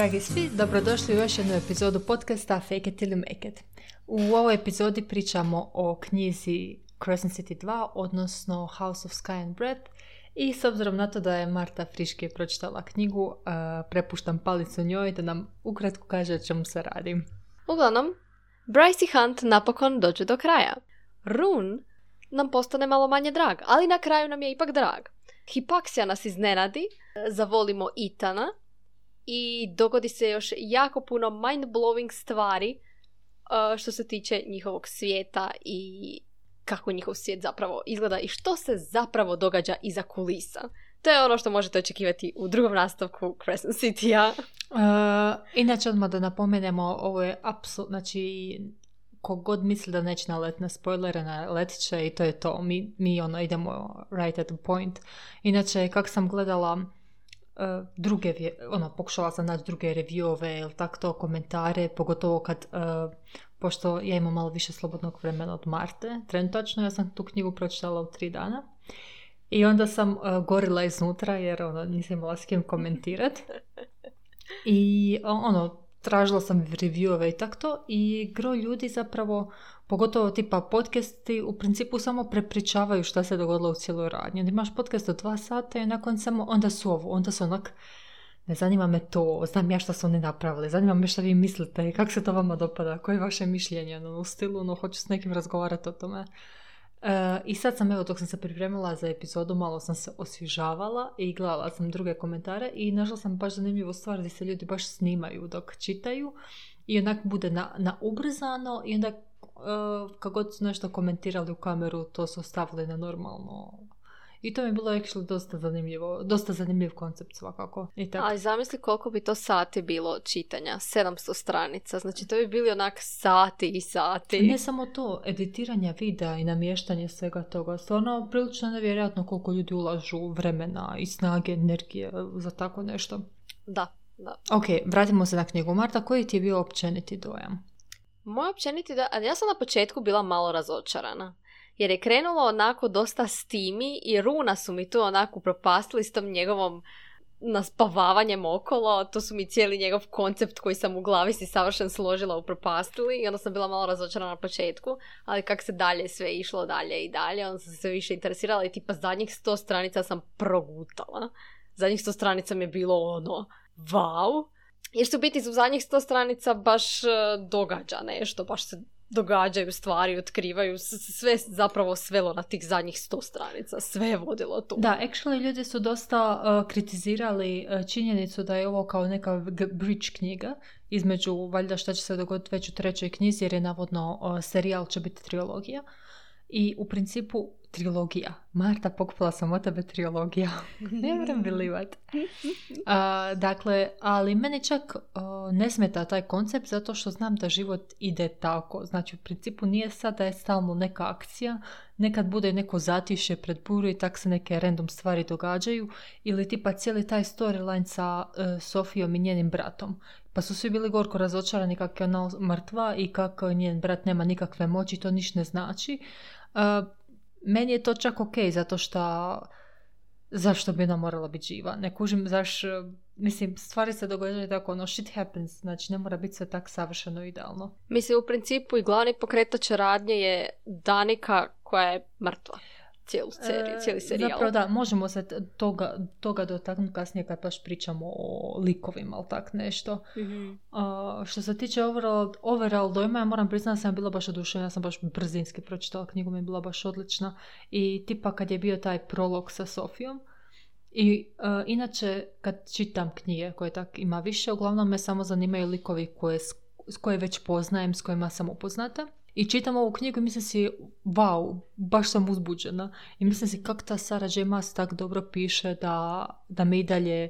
Dragi 0.00 0.20
svi, 0.20 0.50
dobrodošli 0.52 1.14
u 1.14 1.18
još 1.18 1.38
jednu 1.38 1.54
epizodu 1.54 2.00
podcasta 2.00 2.60
Fake 2.60 2.90
it 2.90 2.98
till 2.98 3.10
you 3.12 3.16
make 3.16 3.48
it. 3.48 3.64
U 4.06 4.20
ovoj 4.34 4.54
epizodi 4.54 5.02
pričamo 5.02 5.70
o 5.74 6.00
knjizi 6.00 6.76
Crescent 7.04 7.32
City 7.32 7.64
2, 7.64 7.88
odnosno 7.94 8.68
House 8.78 9.08
of 9.08 9.12
Sky 9.12 9.42
and 9.42 9.56
Breath. 9.56 9.90
I 10.34 10.52
s 10.52 10.64
obzirom 10.64 10.96
na 10.96 11.10
to 11.10 11.20
da 11.20 11.36
je 11.36 11.46
Marta 11.46 11.84
Friške 11.84 12.28
pročitala 12.28 12.82
knjigu, 12.82 13.22
uh, 13.24 13.34
prepuštam 13.90 14.38
palicu 14.38 14.82
njoj 14.82 15.12
da 15.12 15.22
nam 15.22 15.54
ukratko 15.64 16.06
kaže 16.08 16.34
o 16.34 16.44
čemu 16.46 16.64
se 16.64 16.82
radi. 16.82 17.16
Uglavnom, 17.68 18.14
Bryce 18.66 19.04
i 19.04 19.08
Hunt 19.12 19.42
napokon 19.42 20.00
dođu 20.00 20.24
do 20.24 20.36
kraja. 20.36 20.74
Rune 21.24 21.78
nam 22.30 22.50
postane 22.50 22.86
malo 22.86 23.08
manje 23.08 23.30
drag, 23.30 23.58
ali 23.66 23.86
na 23.86 23.98
kraju 23.98 24.28
nam 24.28 24.42
je 24.42 24.52
ipak 24.52 24.72
drag. 24.72 25.00
Hipaksija 25.52 26.06
nas 26.06 26.24
iznenadi, 26.24 26.88
zavolimo 27.30 27.88
Itana 27.96 28.52
i 29.32 29.68
dogodi 29.74 30.08
se 30.08 30.30
još 30.30 30.52
jako 30.56 31.00
puno 31.00 31.30
mind-blowing 31.30 32.12
stvari 32.12 32.78
uh, 32.80 33.78
što 33.78 33.92
se 33.92 34.08
tiče 34.08 34.42
njihovog 34.46 34.88
svijeta 34.88 35.50
i 35.64 36.20
kako 36.64 36.92
njihov 36.92 37.14
svijet 37.14 37.42
zapravo 37.42 37.82
izgleda 37.86 38.18
i 38.18 38.28
što 38.28 38.56
se 38.56 38.76
zapravo 38.76 39.36
događa 39.36 39.74
iza 39.82 40.02
kulisa. 40.02 40.60
To 41.02 41.10
je 41.10 41.24
ono 41.24 41.38
što 41.38 41.50
možete 41.50 41.78
očekivati 41.78 42.32
u 42.36 42.48
drugom 42.48 42.74
nastavku 42.74 43.36
Crescent 43.44 43.74
City-a. 43.74 44.32
Uh, 44.70 45.40
inače, 45.54 45.88
odmah 45.88 46.10
da 46.10 46.20
napomenemo, 46.20 46.96
ovo 47.00 47.22
je 47.22 47.38
apsolutno, 47.42 47.98
znači, 47.98 48.60
kogod 49.20 49.64
misli 49.64 49.92
da 49.92 50.02
neće 50.02 50.32
nalet 50.32 50.60
na 50.60 50.68
spoilere, 50.68 51.22
naletit 51.22 51.78
će 51.78 52.06
i 52.06 52.10
to 52.10 52.24
je 52.24 52.40
to. 52.40 52.62
Mi, 52.62 52.94
mi 52.98 53.20
ono, 53.20 53.40
idemo 53.40 54.04
right 54.10 54.38
at 54.38 54.46
the 54.46 54.56
point. 54.56 55.00
Inače, 55.42 55.88
kak 55.88 56.08
sam 56.08 56.28
gledala 56.28 56.84
uh, 57.56 57.86
druge, 57.96 58.34
ono, 58.70 58.90
pokušala 58.96 59.30
sam 59.30 59.46
naći 59.46 59.64
druge 59.66 59.94
reviewove 59.94 60.60
ili 60.60 60.74
tak 60.74 60.98
to, 60.98 61.12
komentare, 61.12 61.88
pogotovo 61.88 62.40
kad, 62.40 62.66
uh, 62.72 63.12
pošto 63.58 64.00
ja 64.00 64.16
imam 64.16 64.32
malo 64.34 64.48
više 64.48 64.72
slobodnog 64.72 65.18
vremena 65.22 65.54
od 65.54 65.66
Marte, 65.66 66.20
trenutačno 66.28 66.82
ja 66.82 66.90
sam 66.90 67.10
tu 67.14 67.24
knjigu 67.24 67.52
pročitala 67.52 68.00
u 68.00 68.10
tri 68.10 68.30
dana. 68.30 68.62
I 69.50 69.64
onda 69.64 69.86
sam 69.86 70.10
uh, 70.10 70.44
gorila 70.46 70.84
iznutra 70.84 71.36
jer 71.36 71.62
ono, 71.62 71.84
nisam 71.84 72.18
imala 72.18 72.36
s 72.36 72.44
kim 72.44 72.62
komentirat. 72.62 73.32
I 74.64 75.18
ono, 75.24 75.79
tražila 76.00 76.40
sam 76.40 76.66
reviewove 76.66 77.28
i 77.28 77.38
tak 77.38 77.56
to 77.56 77.84
i 77.88 78.32
gro 78.34 78.54
ljudi 78.54 78.88
zapravo, 78.88 79.52
pogotovo 79.86 80.30
tipa 80.30 80.60
podcasti, 80.60 81.42
u 81.42 81.52
principu 81.52 81.98
samo 81.98 82.24
prepričavaju 82.24 83.04
šta 83.04 83.24
se 83.24 83.36
dogodilo 83.36 83.70
u 83.70 83.74
cijeloj 83.74 84.08
radnji. 84.08 84.40
Onda 84.40 84.50
imaš 84.50 84.74
podcast 84.74 85.08
od 85.08 85.16
dva 85.16 85.36
sata 85.36 85.78
i 85.78 85.86
nakon 85.86 86.18
samo 86.18 86.46
onda 86.48 86.70
su 86.70 86.90
ovo, 86.90 87.10
onda 87.10 87.30
su 87.30 87.44
onak 87.44 87.72
ne 88.46 88.54
zanima 88.54 88.86
me 88.86 88.98
to, 88.98 89.44
znam 89.52 89.70
ja 89.70 89.78
šta 89.78 89.92
su 89.92 90.06
oni 90.06 90.18
napravili, 90.18 90.70
zanima 90.70 90.94
me 90.94 91.06
šta 91.06 91.22
vi 91.22 91.34
mislite, 91.34 91.92
kako 91.92 92.10
se 92.10 92.24
to 92.24 92.32
vama 92.32 92.56
dopada, 92.56 92.98
koje 92.98 93.16
je 93.16 93.20
vaše 93.20 93.46
mišljenje, 93.46 94.00
no, 94.00 94.18
u 94.18 94.24
stilu, 94.24 94.64
no, 94.64 94.74
hoću 94.74 95.00
s 95.00 95.08
nekim 95.08 95.32
razgovarati 95.32 95.88
o 95.88 95.92
tome. 95.92 96.24
E, 97.02 97.40
I 97.44 97.54
sad 97.54 97.76
sam, 97.76 97.92
evo, 97.92 98.04
dok 98.04 98.18
sam 98.18 98.26
se 98.26 98.36
pripremila 98.36 98.94
za 98.94 99.08
epizodu, 99.08 99.54
malo 99.54 99.80
sam 99.80 99.94
se 99.94 100.10
osvježavala 100.18 101.14
i 101.18 101.32
gledala 101.34 101.70
sam 101.70 101.90
druge 101.90 102.14
komentare 102.14 102.70
i 102.74 102.92
našla 102.92 103.16
sam 103.16 103.36
baš 103.36 103.54
zanimljivu 103.54 103.92
stvar 103.92 104.18
gdje 104.18 104.30
se 104.30 104.44
ljudi 104.44 104.66
baš 104.66 104.86
snimaju 104.86 105.48
dok 105.48 105.76
čitaju 105.76 106.32
i 106.86 106.98
onak 106.98 107.18
bude 107.24 107.50
na, 107.50 107.74
na 107.78 107.96
ubrzano 108.00 108.82
i 108.86 108.94
onda 108.94 109.08
uh, 109.08 110.16
kako 110.18 110.30
god 110.30 110.56
su 110.56 110.64
nešto 110.64 110.88
komentirali 110.88 111.52
u 111.52 111.54
kameru, 111.54 112.04
to 112.04 112.26
su 112.26 112.42
stavili 112.42 112.86
na 112.86 112.96
normalno 112.96 113.78
i 114.42 114.54
to 114.54 114.62
mi 114.62 114.68
je 114.68 114.72
bilo 114.72 114.90
actually 114.90 115.26
dosta 115.26 115.58
zanimljivo, 115.58 116.22
dosta 116.22 116.52
zanimljiv 116.52 116.94
koncept 116.94 117.36
svakako. 117.36 117.86
I 117.96 118.10
tako. 118.10 118.26
Ali 118.26 118.38
zamisli 118.38 118.78
koliko 118.78 119.10
bi 119.10 119.24
to 119.24 119.34
sati 119.34 119.82
bilo 119.82 120.18
čitanja, 120.20 120.76
700 120.76 121.34
stranica, 121.34 121.98
znači 121.98 122.26
to 122.26 122.36
bi 122.36 122.46
bili 122.46 122.70
onak 122.70 122.94
sati 122.96 123.68
i 123.68 123.80
sati. 123.80 124.40
Ne 124.42 124.58
samo 124.58 124.86
to, 124.86 125.22
editiranja 125.26 125.94
videa 126.00 126.36
i 126.36 126.44
namještanje 126.44 127.08
svega 127.08 127.42
toga, 127.42 127.78
stvarno 127.78 128.28
prilično 128.30 128.70
nevjerojatno 128.70 129.26
koliko 129.26 129.52
ljudi 129.52 129.74
ulažu 129.74 130.28
vremena 130.28 130.96
i 130.98 131.06
snage, 131.06 131.52
energije 131.52 132.10
za 132.36 132.50
tako 132.50 132.82
nešto. 132.82 133.20
Da, 133.66 133.86
da. 134.18 134.34
Ok, 134.52 134.64
vratimo 134.86 135.26
se 135.26 135.36
na 135.36 135.44
knjigu. 135.44 135.74
Marta, 135.74 136.04
koji 136.04 136.26
ti 136.26 136.36
je 136.36 136.40
bio 136.40 136.60
općeniti 136.60 137.16
dojam? 137.16 137.64
Moj 138.24 138.50
općeniti 138.50 138.94
dojam, 138.94 139.22
ja 139.22 139.34
sam 139.34 139.48
na 139.48 139.58
početku 139.58 140.00
bila 140.00 140.22
malo 140.22 140.52
razočarana 140.52 141.34
jer 141.80 141.90
je 141.90 142.00
krenulo 142.00 142.42
onako 142.42 142.88
dosta 142.88 143.26
stimi 143.26 144.00
i 144.04 144.20
runa 144.20 144.56
su 144.56 144.72
mi 144.72 144.90
tu 144.90 145.00
onako 145.00 145.40
propastili 145.40 146.04
s 146.04 146.12
tom 146.12 146.24
njegovom 146.24 146.82
naspavavanjem 147.40 148.44
okolo, 148.44 149.04
to 149.04 149.20
su 149.20 149.34
mi 149.34 149.48
cijeli 149.48 149.78
njegov 149.78 150.06
koncept 150.10 150.58
koji 150.58 150.74
sam 150.74 150.96
u 150.96 151.00
glavi 151.00 151.32
si 151.32 151.46
savršen 151.46 151.90
složila 151.90 152.36
upropastili 152.36 153.22
i 153.22 153.26
onda 153.26 153.38
sam 153.38 153.52
bila 153.52 153.68
malo 153.68 153.86
razočarana 153.86 154.30
na 154.30 154.36
početku, 154.36 154.98
ali 155.24 155.42
kak 155.42 155.62
se 155.62 155.72
dalje 155.72 156.08
sve 156.08 156.32
išlo 156.32 156.66
dalje 156.66 157.04
i 157.04 157.10
dalje, 157.10 157.46
onda 157.46 157.58
sam 157.58 157.72
se 157.72 157.88
više 157.88 158.14
interesirala 158.14 158.64
i 158.64 158.72
tipa 158.72 158.92
zadnjih 158.92 159.34
sto 159.34 159.56
stranica 159.56 160.02
sam 160.02 160.20
progutala. 160.36 161.28
Zadnjih 161.74 162.00
sto 162.00 162.12
stranica 162.12 162.54
mi 162.54 162.64
je 162.64 162.68
bilo 162.68 162.94
ono, 162.94 163.46
wow, 163.76 164.48
jer 164.92 165.06
su 165.06 165.18
biti 165.18 165.38
u 165.38 165.52
zadnjih 165.52 165.84
sto 165.84 166.00
stranica 166.00 166.54
baš 166.54 167.04
e, 167.04 167.08
događa 167.48 168.00
nešto, 168.04 168.44
baš 168.44 168.68
se 168.68 168.82
događaju 169.10 169.72
stvari, 169.72 170.18
otkrivaju, 170.18 170.78
sve 170.78 171.36
zapravo 171.36 171.96
svelo 171.96 172.32
na 172.32 172.42
tih 172.42 172.66
zadnjih 172.66 173.00
sto 173.00 173.22
stranica, 173.22 173.80
sve 173.80 174.08
je 174.08 174.16
vodilo 174.16 174.60
tu. 174.60 174.76
Da, 174.78 174.98
actually 175.02 175.40
ljudi 175.42 175.64
su 175.64 175.78
dosta 175.78 176.42
uh, 176.42 176.68
kritizirali 176.68 177.66
uh, 177.70 177.86
činjenicu 177.86 178.42
da 178.42 178.56
je 178.56 178.68
ovo 178.68 178.86
kao 178.86 179.06
neka 179.06 179.44
bridge 179.72 180.06
knjiga 180.16 180.54
između, 180.90 181.46
valjda 181.46 181.76
šta 181.76 181.94
će 181.94 182.02
se 182.02 182.16
dogoditi 182.16 182.48
već 182.52 182.68
u 182.68 182.74
trećoj 182.74 183.10
knjizi 183.10 183.44
jer 183.44 183.52
je 183.52 183.60
navodno 183.60 184.18
uh, 184.20 184.44
serijal 184.44 184.86
će 184.86 185.00
biti 185.00 185.24
trilogija 185.24 185.82
i 186.48 186.74
u 186.78 186.84
principu 186.84 187.52
trilogija. 187.70 188.34
Marta, 188.52 188.90
pokupila 188.90 189.30
sam 189.30 189.52
od 189.52 189.62
tebe 189.62 189.82
trilogija. 189.82 190.50
ne 191.02 191.14
moram 191.14 191.42
bilivat. 191.42 191.96
dakle, 193.36 193.88
ali 194.00 194.34
meni 194.34 194.64
čak 194.64 194.96
ne 195.52 195.70
smeta 195.70 196.04
taj 196.04 196.22
koncept 196.22 196.66
zato 196.66 196.94
što 196.94 197.10
znam 197.10 197.36
da 197.36 197.48
život 197.48 197.92
ide 197.98 198.28
tako. 198.28 198.86
Znači, 198.86 199.16
u 199.16 199.18
principu 199.18 199.66
nije 199.66 199.90
sad 199.90 200.18
da 200.18 200.24
je 200.24 200.32
stalno 200.32 200.74
neka 200.74 201.10
akcija, 201.10 201.60
nekad 201.96 202.26
bude 202.26 202.52
neko 202.52 202.78
zatiše 202.78 203.36
pred 203.36 203.58
buru 203.66 203.88
i 203.88 203.98
tak 203.98 204.18
se 204.18 204.28
neke 204.28 204.60
random 204.60 204.88
stvari 204.88 205.24
događaju 205.28 205.88
ili 206.24 206.48
tipa 206.48 206.72
cijeli 206.72 207.06
taj 207.06 207.24
storyline 207.24 207.84
sa 207.84 208.24
uh, 208.28 208.62
Sofijom 208.62 209.14
i 209.14 209.18
njenim 209.18 209.50
bratom. 209.50 210.00
Pa 210.32 210.42
su 210.42 210.54
svi 210.54 210.70
bili 210.70 210.90
gorko 210.90 211.18
razočarani 211.18 211.76
kako 211.76 212.02
je 212.02 212.08
ona 212.08 212.30
mrtva 212.40 212.94
i 212.96 213.12
kako 213.12 213.52
njen 213.52 213.80
brat 213.80 214.06
nema 214.06 214.24
nikakve 214.24 214.66
moći, 214.66 214.96
to 214.96 215.10
ništa 215.10 215.38
ne 215.38 215.44
znači. 215.44 215.98
Uh, 216.54 216.60
meni 217.40 217.72
je 217.72 217.82
to 217.82 217.94
čak 217.94 218.20
ok, 218.20 218.34
zato 218.50 218.78
što 218.78 219.00
zašto 220.30 220.72
bi 220.72 220.82
ona 220.82 220.96
morala 220.96 221.28
biti 221.28 221.46
živa? 221.54 221.76
Ne 221.76 221.94
kužim 221.94 222.28
zaš, 222.28 222.62
mislim, 223.16 223.56
stvari 223.56 223.92
se 223.92 224.06
događaju 224.06 224.48
tako, 224.48 224.72
ono, 224.72 224.86
shit 224.86 225.14
happens, 225.14 225.60
znači 225.60 225.92
ne 225.92 225.98
mora 225.98 226.16
biti 226.16 226.34
sve 226.34 226.48
tako 226.48 226.68
savršeno 226.68 227.24
idealno. 227.24 227.74
Mislim, 227.88 228.18
u 228.18 228.26
principu 228.26 228.76
i 228.76 228.82
glavni 228.82 229.14
pokretač 229.20 229.70
radnje 229.70 230.14
je 230.14 230.48
Danika 230.66 231.48
koja 231.62 231.90
je 231.90 232.06
mrtva 232.20 232.58
cijelu 233.10 233.30
seriju, 233.30 233.76
e, 233.76 233.80
cijeli 233.80 234.00
serijal. 234.00 234.30
Zapravo 234.30 234.50
da, 234.50 234.66
možemo 234.68 235.08
se 235.08 235.26
toga, 235.56 235.96
toga 236.20 236.44
dotaknuti 236.44 236.92
kasnije 236.92 237.26
kad 237.26 237.42
baš 237.42 237.64
pričamo 237.64 238.06
o 238.06 238.58
likovima 238.60 239.16
ili 239.16 239.26
tak 239.28 239.52
nešto. 239.52 240.04
mm 240.16 240.58
što 241.24 241.42
se 241.42 241.58
tiče 241.58 241.84
overall, 241.84 242.32
overall 242.42 242.92
dojma, 242.92 243.18
ja 243.18 243.24
moram 243.24 243.48
priznati 243.48 243.76
da 243.76 243.80
sam 243.80 243.94
bila 243.94 244.10
baš 244.10 244.28
oduševljena, 244.28 244.66
ja 244.66 244.70
sam 244.70 244.82
baš 244.82 245.00
brzinski 245.00 245.60
pročitala 245.60 246.06
knjigu, 246.06 246.30
mi 246.30 246.38
je 246.38 246.42
bila 246.42 246.60
baš 246.60 246.84
odlična. 246.84 247.36
I 247.70 248.04
tipa 248.06 248.34
kad 248.34 248.50
je 248.50 248.58
bio 248.58 248.76
taj 248.76 248.98
prolog 248.98 249.50
sa 249.50 249.66
Sofijom, 249.66 250.20
i 250.90 251.28
uh, 251.38 251.44
inače 251.66 252.26
kad 252.40 252.72
čitam 252.72 253.10
knjige 253.14 253.52
koje 253.52 253.70
tak 253.70 253.98
ima 253.98 254.20
više, 254.20 254.52
uglavnom 254.52 254.88
me 254.88 254.98
samo 254.98 255.24
zanimaju 255.24 255.66
likovi 255.66 256.06
koje, 256.06 256.38
koje 257.00 257.18
već 257.18 257.38
poznajem, 257.38 257.94
s 257.94 258.02
kojima 258.02 258.30
sam 258.30 258.48
upoznata. 258.48 259.06
I 259.34 259.44
čitam 259.44 259.76
ovu 259.76 259.92
knjigu 259.92 260.18
i 260.18 260.22
mislim 260.22 260.42
si, 260.42 260.70
wow, 261.04 261.60
baš 261.76 262.10
sam 262.10 262.28
uzbuđena. 262.28 262.92
I 263.18 263.24
mislim 263.24 263.48
si 263.48 263.62
kako 263.62 263.82
ta 263.82 263.98
Sara 263.98 264.28
J. 264.36 264.44
Maas 264.44 264.74
tak 264.74 264.94
dobro 264.94 265.28
piše 265.32 265.74
da, 265.74 266.26
da 266.48 266.64
me 266.64 266.78
i 266.78 266.84
dalje 266.84 267.28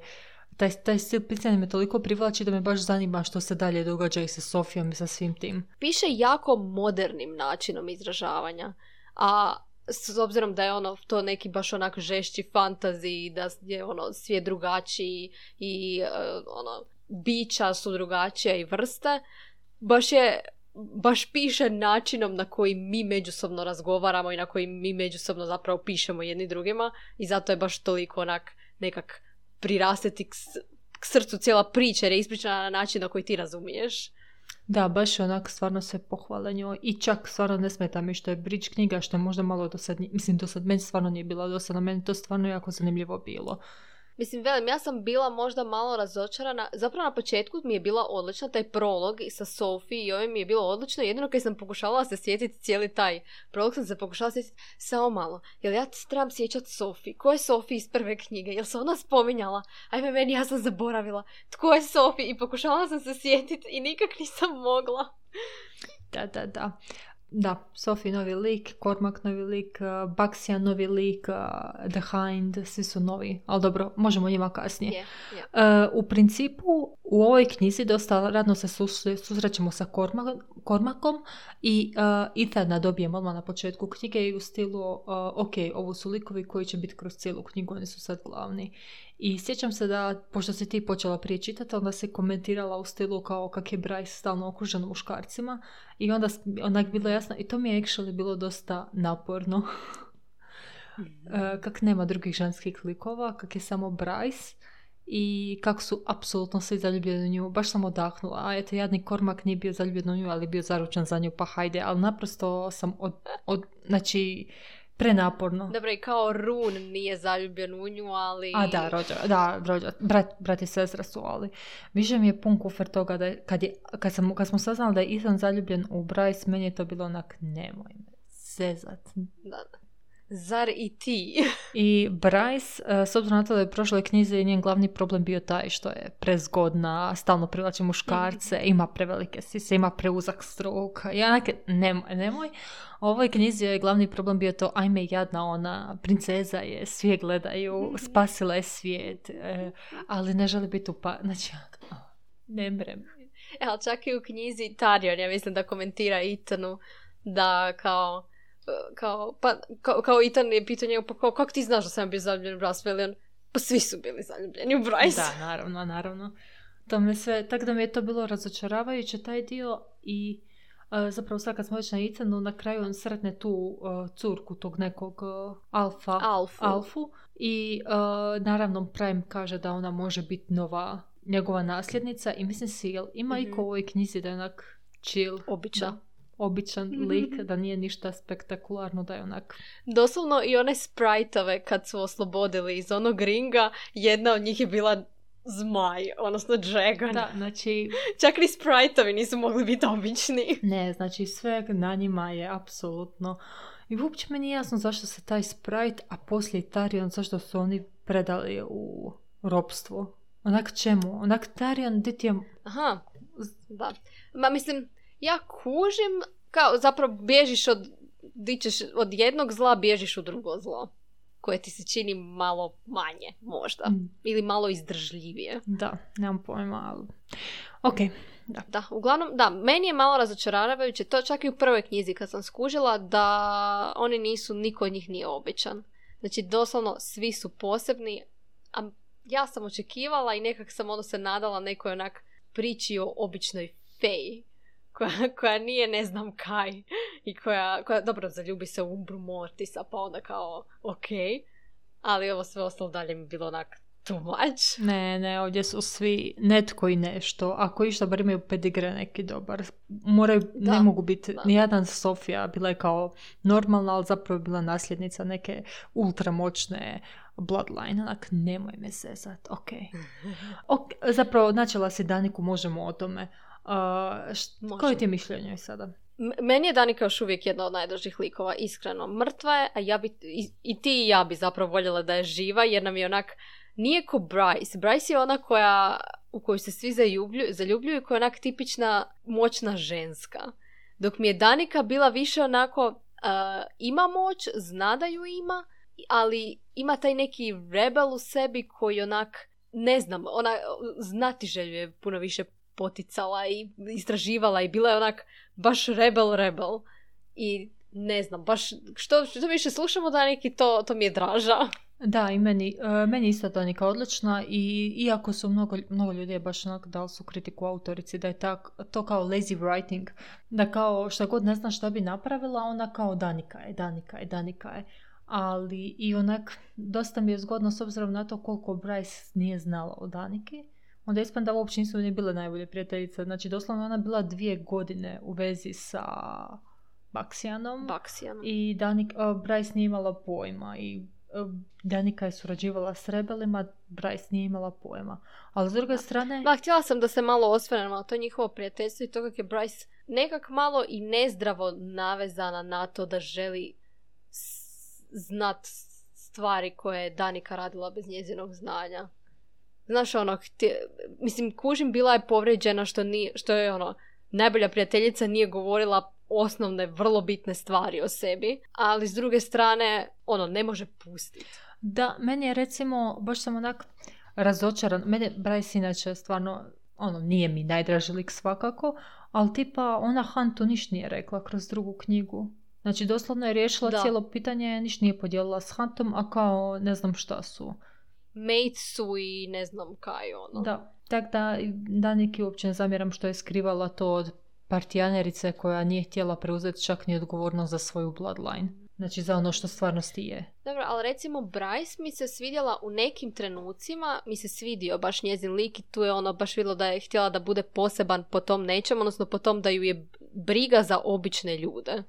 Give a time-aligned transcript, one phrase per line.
[0.56, 4.20] taj, taj stil pisanja me toliko privlači da me baš zanima što se dalje događa
[4.20, 5.69] i sa Sofijom i sa svim tim.
[5.79, 8.75] Piše jako modernim načinom izražavanja.
[9.17, 9.55] A
[9.88, 14.44] s obzirom da je ono to neki baš onak žešći fantazi, da je ono svijet
[14.44, 19.20] drugačiji i uh, ono bića su drugačija i vrste,
[19.81, 20.41] baš je
[20.75, 26.22] baš piše načinom na koji mi međusobno razgovaramo i na koji mi međusobno zapravo pišemo
[26.22, 29.22] jedni drugima i zato je baš toliko onak nekak
[29.61, 30.28] prirasteti
[31.00, 34.12] k srcu cijela priča jer je ispričana na način na koji ti razumiješ.
[34.67, 38.37] Da, baš onak stvarno sve pohvale njoj i čak stvarno ne smeta mi što je
[38.37, 42.05] Bridge knjiga što je možda malo dosadnije, mislim dosad meni stvarno nije bila dosadna, meni
[42.05, 43.61] to stvarno jako zanimljivo bilo.
[44.20, 46.69] Mislim, velim, ja sam bila možda malo razočarana.
[46.72, 50.46] Zapravo na početku mi je bila odlična, taj prolog sa Sophie i ovim mi je
[50.46, 51.05] bilo odlično.
[51.05, 53.20] Jedino kad sam pokušala se sjetiti cijeli taj
[53.50, 55.40] prolog, sam se pokušala sjetiti samo malo.
[55.62, 57.14] Jel ja trebam sjećati Sophie?
[57.14, 58.50] Ko je Sophie iz prve knjige?
[58.50, 59.62] Jel se ona spominjala?
[59.90, 61.23] Ajme, meni ja sam zaboravila.
[61.50, 62.28] Tko je Sophie?
[62.28, 65.08] I pokušala sam se sjetiti i nikak nisam mogla.
[66.12, 66.73] Da, da, da.
[67.32, 72.85] Da, Sophie novi lik, Cormac novi lik, uh, Baxia novi lik, uh, The Hind, svi
[72.85, 74.93] su novi, ali dobro, možemo njima kasnije.
[74.93, 75.05] Yeah,
[75.53, 78.69] Uh, u principu, u ovoj knjizi dosta radno se
[79.17, 79.87] susrećemo sa
[80.65, 81.17] Kormakom
[81.62, 85.00] i uh, Ethana dobijemo odmah na početku knjige i u stilu, uh,
[85.35, 88.73] ok, ovo su likovi koji će biti kroz cijelu knjigu, oni su sad glavni.
[89.22, 93.22] I sjećam se da, pošto si ti počela prije čitati, onda se komentirala u stilu
[93.22, 95.62] kao kak je Bryce stalno okružen muškarcima
[95.99, 96.28] i onda
[96.62, 99.62] onak bilo jasno, i to mi je actually bilo dosta naporno.
[100.99, 101.34] Mhm.
[101.34, 104.55] E, kak nema drugih ženskih likova, kak je samo Bryce
[105.06, 107.50] i kako su apsolutno svi zaljubljeni u nju.
[107.50, 108.43] Baš sam odahnula.
[108.44, 111.44] A eto, jadni Kormak nije bio zaljubljen u nju, ali bio zaručen za nju, pa
[111.44, 111.81] hajde.
[111.81, 113.14] Ali naprosto sam od,
[113.46, 114.49] od znači,
[115.00, 115.70] prenaporno.
[115.73, 118.52] Dobro, i kao Run nije zaljubljen u nju, ali...
[118.56, 121.49] A da, rođa, da, rođa, brat, brat i sestra su, ali
[121.93, 124.94] više mi je pun kufer toga da je, kad, je, kad, sam, kad smo saznali
[124.94, 128.12] da je Ethan zaljubljen u Bryce, meni je to bilo onak, nemoj me
[128.56, 129.08] zezat.
[129.14, 129.80] Da, da.
[130.32, 131.44] Zar i ti?
[131.75, 135.25] I Bryce, e, s obzirom na to da je u prošloj knjizi njen glavni problem
[135.25, 141.00] bio taj što je prezgodna, stalno privlači muškarce, ima prevelike sise, ima preuzak struk.
[141.12, 142.49] Ja neke, nemoj, nemoj.
[143.00, 147.17] U ovoj knjizi je glavni problem bio to, ajme jadna ona, princeza je, svi je
[147.17, 149.71] gledaju, spasila je svijet, e,
[150.09, 151.19] ali ne želi biti upa...
[151.23, 151.53] Znači,
[152.47, 153.05] ne mrem.
[153.61, 156.79] E, ali čak i u knjizi Tarion, ja mislim da komentira Itanu
[157.25, 158.30] da kao
[158.94, 162.11] kao, pa, kao, kao Ethan je pitao njega, pa kao, kako ti znaš da sam
[162.11, 162.84] bio zaljubljen u Bryce?
[162.87, 163.14] Veli on,
[163.52, 165.17] pa svi su bili zaljubljeni u Bryce.
[165.17, 166.37] Da, naravno, naravno.
[166.88, 170.40] To me sve, tako da mi je to bilo razočaravajuće, taj dio i
[170.90, 173.50] uh, zapravo sad kad smo već na Ethanu, na kraju on sretne tu
[173.81, 176.64] uh, curku tog nekog uh, alfa, Alfu.
[176.64, 177.93] alfu i uh,
[178.43, 183.34] naravno Prime kaže da ona može biti nova njegova nasljednica i mislim si, jel ima
[183.34, 183.49] Mhm.
[183.49, 185.90] iko u ovoj knjizi da je onak chill, Običan.
[185.90, 186.00] da,
[186.40, 189.54] običan lik, da nije ništa spektakularno, da je onak
[189.87, 195.04] Doslovno i one sprajtove kad su oslobodili iz onog ringa, jedna od njih je bila
[195.44, 197.12] zmaj, odnosno dragon.
[197.12, 197.90] Da, znači,
[198.20, 200.58] Čak ni sprajtovi nisu mogli biti obični.
[200.62, 203.38] ne, znači sve na njima je apsolutno...
[203.88, 207.58] I uopće meni nije jasno zašto se taj Sprite, a poslije i Tarion, zašto su
[207.60, 210.16] oni predali u ropstvo.
[210.44, 211.22] Onak čemu?
[211.22, 212.34] Onak Tarion, di ti je...
[212.64, 213.00] Aha,
[213.69, 213.92] da.
[214.34, 214.88] Ma mislim,
[215.20, 217.88] ja kužim, kao zapravo bježiš od,
[218.22, 220.88] di ćeš od jednog zla, bježiš u drugo zlo.
[221.40, 223.88] Koje ti se čini malo manje, možda.
[223.88, 225.61] Mm, Ili malo izdržljivije.
[225.67, 227.06] Da, nemam pojma, ali...
[227.82, 227.99] Ok,
[228.46, 228.62] da.
[228.69, 232.43] Da, uglavnom, da, meni je malo razočaravajuće, to čak i u prvoj knjizi kad sam
[232.43, 235.82] skužila da oni nisu, niko od njih nije običan.
[236.20, 238.23] Znači, doslovno, svi su posebni,
[238.73, 238.90] a
[239.25, 244.45] ja sam očekivala i nekak sam ono se nadala nekoj onak priči o običnoj feji.
[245.00, 246.83] Koja, koja nije ne znam kaj
[247.25, 251.07] i koja, koja dobro zaljubi se u Umbru Mortisa pa onda kao ok
[252.02, 256.35] ali ovo sve ostalo dalje mi bilo onak too much Ne, ne, ovdje su svi
[256.38, 257.54] netko i nešto.
[257.59, 259.62] Ako išta, bar imaju pedigre neki dobar.
[259.88, 261.42] Moraju, Da, ne mogu biti, da.
[261.45, 265.62] nijedan Sofija bila je kao normalna, ali zapravo je bila nasljednica neke
[265.95, 267.00] ultramoćne
[267.37, 268.02] bloodline.
[268.02, 269.69] Onak, nemoj me zezat, ok.
[270.78, 270.90] ok.
[271.12, 273.28] Zapravo, načela si Daniku, možemo o tome.
[273.64, 275.88] Uh, koje ti je mišljenje sada?
[276.43, 279.07] Meni je Danika još uvijek jedna od najdražih likova, iskreno.
[279.07, 282.25] Mrtva je, a ja bi, i, i ti i ja bi zapravo voljela da je
[282.25, 283.26] živa, jer nam je onak,
[283.76, 284.79] nije ko Bryce.
[284.79, 286.00] Bryce je ona koja,
[286.33, 290.52] u koju se svi zaljubljuju, zaljubljuju i koja je onak tipična moćna ženska.
[290.99, 292.95] Dok mi je Danika bila više onako, uh,
[293.79, 295.64] ima moć, zna da ju ima,
[296.09, 299.37] ali ima taj neki rebel u sebi koji onak,
[299.73, 300.57] ne znam, ona
[300.99, 302.45] znatiželju je puno više
[302.80, 306.80] poticala i istraživala i bila je onak baš rebel rebel.
[307.37, 311.58] I ne znam, baš što, što više slušamo da neki to, to mi je draža.
[311.99, 316.66] Da, i meni, e, meni isto Danika odlična i iako su mnogo, mnogo ljudi baš
[316.66, 320.10] onak dali su kritiku autorici da je tak, to kao lazy writing,
[320.50, 324.26] da kao šta god ne zna šta bi napravila, ona kao Danika je, Danika je,
[324.26, 324.84] Danika je.
[325.26, 329.94] Ali i onak, dosta mi je zgodno s obzirom na to koliko Bryce nije znala
[329.96, 330.64] o Daniki.
[331.07, 333.25] Onda ispada da uopće nisu ni bile najbolje prijateljice.
[333.25, 336.04] Znači, doslovno ona bila dvije godine u vezi sa
[337.12, 337.87] Baksijanom.
[337.87, 338.42] Baksijanom.
[338.45, 344.26] I Danik, uh, Bryce nije imala pojma i uh, Danika je surađivala s rebelima, Bryce
[344.30, 345.21] nije imala pojma.
[345.52, 346.40] Ali s druge strane...
[346.40, 349.40] Ma, htjela sam da se malo osvrnem, ali to je njihovo prijateljstvo i to kako
[349.40, 353.75] je Bryce nekak malo i nezdravo navezana na to da želi
[355.11, 355.66] znat
[356.14, 359.09] stvari koje je Danika radila bez njezinog znanja.
[359.90, 360.80] Znaš, ono, htje-
[361.20, 363.94] mislim, kužim bila je povrijeđena što, nije, što je, ono,
[364.30, 370.47] najbolja prijateljica nije govorila osnovne, vrlo bitne stvari o sebi, ali s druge strane, ono,
[370.47, 371.47] ne može pustiti.
[371.80, 373.87] Da, meni je recimo, baš sam onak
[374.35, 375.02] razočaran.
[375.06, 376.64] Mene Bryce inače stvarno,
[376.97, 378.94] ono, nije mi najdraži lik svakako,
[379.32, 382.50] ali tipa ona Huntu niš nije rekla kroz drugu knjigu.
[382.82, 384.00] Znači, doslovno je riješila Da.
[384.02, 387.75] cijelo pitanje, niš nije podijelila s Huntom, a kao ne znam šta su.
[388.34, 390.60] Mates su i ne znam kaj, ono.
[390.60, 391.58] Da, tako da,
[391.88, 394.30] da neki uopće ne zamjeram što je skrivala to od
[394.68, 398.68] partijanerice koja nije htjela preuzeti čak ni odgovornost za svoju bloodline.
[398.96, 400.52] Znači, za ono što stvarnosti je.
[400.64, 405.52] Dobro, ali recimo Bryce mi se svidjela u nekim trenucima, mi se svidio baš njezin
[405.52, 408.64] lik i tu je ono baš vidjelo da je htjela da bude poseban po tom
[408.64, 412.02] nečem, odnosno po tom da ju je briga za obične ljude.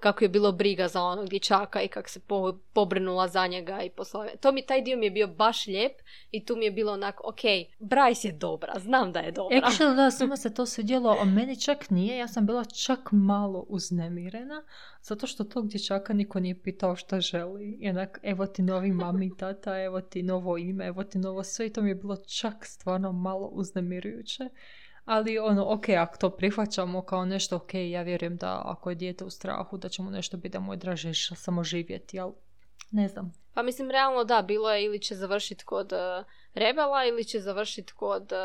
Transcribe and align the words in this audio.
Kako 0.00 0.24
je 0.24 0.28
bilo 0.28 0.52
briga 0.52 0.88
za 0.88 1.02
onog 1.02 1.28
dječaka 1.28 1.82
i 1.82 1.88
kako 1.88 2.08
se 2.08 2.20
po, 2.20 2.58
pobrinula 2.72 3.28
za 3.28 3.46
njega 3.46 3.82
i 3.82 3.90
poslala. 3.90 4.26
To 4.40 4.52
mi, 4.52 4.66
taj 4.66 4.82
dio 4.82 4.96
mi 4.96 5.06
je 5.06 5.10
bio 5.10 5.26
baš 5.26 5.66
lijep 5.66 5.92
i 6.30 6.44
tu 6.44 6.56
mi 6.56 6.64
je 6.64 6.70
bilo 6.70 6.92
onako, 6.92 7.28
ok, 7.28 7.40
Bryce 7.80 8.26
je 8.26 8.32
dobra, 8.32 8.72
znam 8.78 9.12
da 9.12 9.20
je 9.20 9.32
dobra. 9.32 9.56
Actually, 9.56 9.96
da, 9.96 10.10
svima 10.10 10.36
se 10.44 10.54
to 10.54 10.66
svidjelo, 10.66 11.16
a 11.20 11.24
meni 11.24 11.60
čak 11.60 11.90
nije. 11.90 12.18
Ja 12.18 12.28
sam 12.28 12.46
bila 12.46 12.64
čak 12.64 12.98
malo 13.12 13.64
uznemirena, 13.68 14.62
zato 15.02 15.26
što 15.26 15.44
tog 15.44 15.68
dječaka 15.68 16.12
niko 16.12 16.40
nije 16.40 16.62
pitao 16.62 16.96
šta 16.96 17.20
želi. 17.20 17.78
I 17.80 17.88
onak, 17.90 18.20
evo 18.22 18.46
ti 18.46 18.62
novi 18.62 18.92
mami 18.92 19.26
i 19.26 19.36
tata, 19.40 19.82
evo 19.82 20.00
ti 20.00 20.22
novo 20.22 20.58
ime, 20.58 20.86
evo 20.86 21.04
ti 21.04 21.18
novo 21.18 21.44
sve. 21.44 21.66
I 21.66 21.72
to 21.72 21.82
mi 21.82 21.88
je 21.88 21.94
bilo 21.94 22.16
čak 22.16 22.66
stvarno 22.66 23.12
malo 23.12 23.46
uznemirujuće. 23.46 24.48
Ali 25.08 25.38
ono, 25.38 25.64
ok, 25.72 25.88
ako 25.88 26.16
to 26.16 26.30
prihvaćamo 26.30 27.02
kao 27.02 27.24
nešto, 27.24 27.56
ok, 27.56 27.74
ja 27.74 28.02
vjerujem 28.02 28.36
da 28.36 28.62
ako 28.64 28.90
je 28.90 28.94
dijete 28.94 29.24
u 29.24 29.30
strahu, 29.30 29.76
da 29.76 29.88
će 29.88 30.02
mu 30.02 30.10
nešto 30.10 30.36
biti 30.36 30.52
da 30.52 30.60
mu 30.60 30.72
je 30.72 30.76
draže 30.76 31.14
samo 31.36 31.64
živjeti, 31.64 32.20
ali 32.20 32.32
ne 32.90 33.08
znam. 33.08 33.32
Pa 33.54 33.62
mislim, 33.62 33.90
realno 33.90 34.24
da, 34.24 34.42
bilo 34.42 34.70
je 34.70 34.84
ili 34.84 34.98
će 35.00 35.14
završiti 35.14 35.64
kod 35.64 35.92
eh, 35.92 36.24
Rebela 36.54 37.04
ili 37.04 37.24
će 37.24 37.40
završiti 37.40 37.92
kod... 37.92 38.32
eh, 38.32 38.36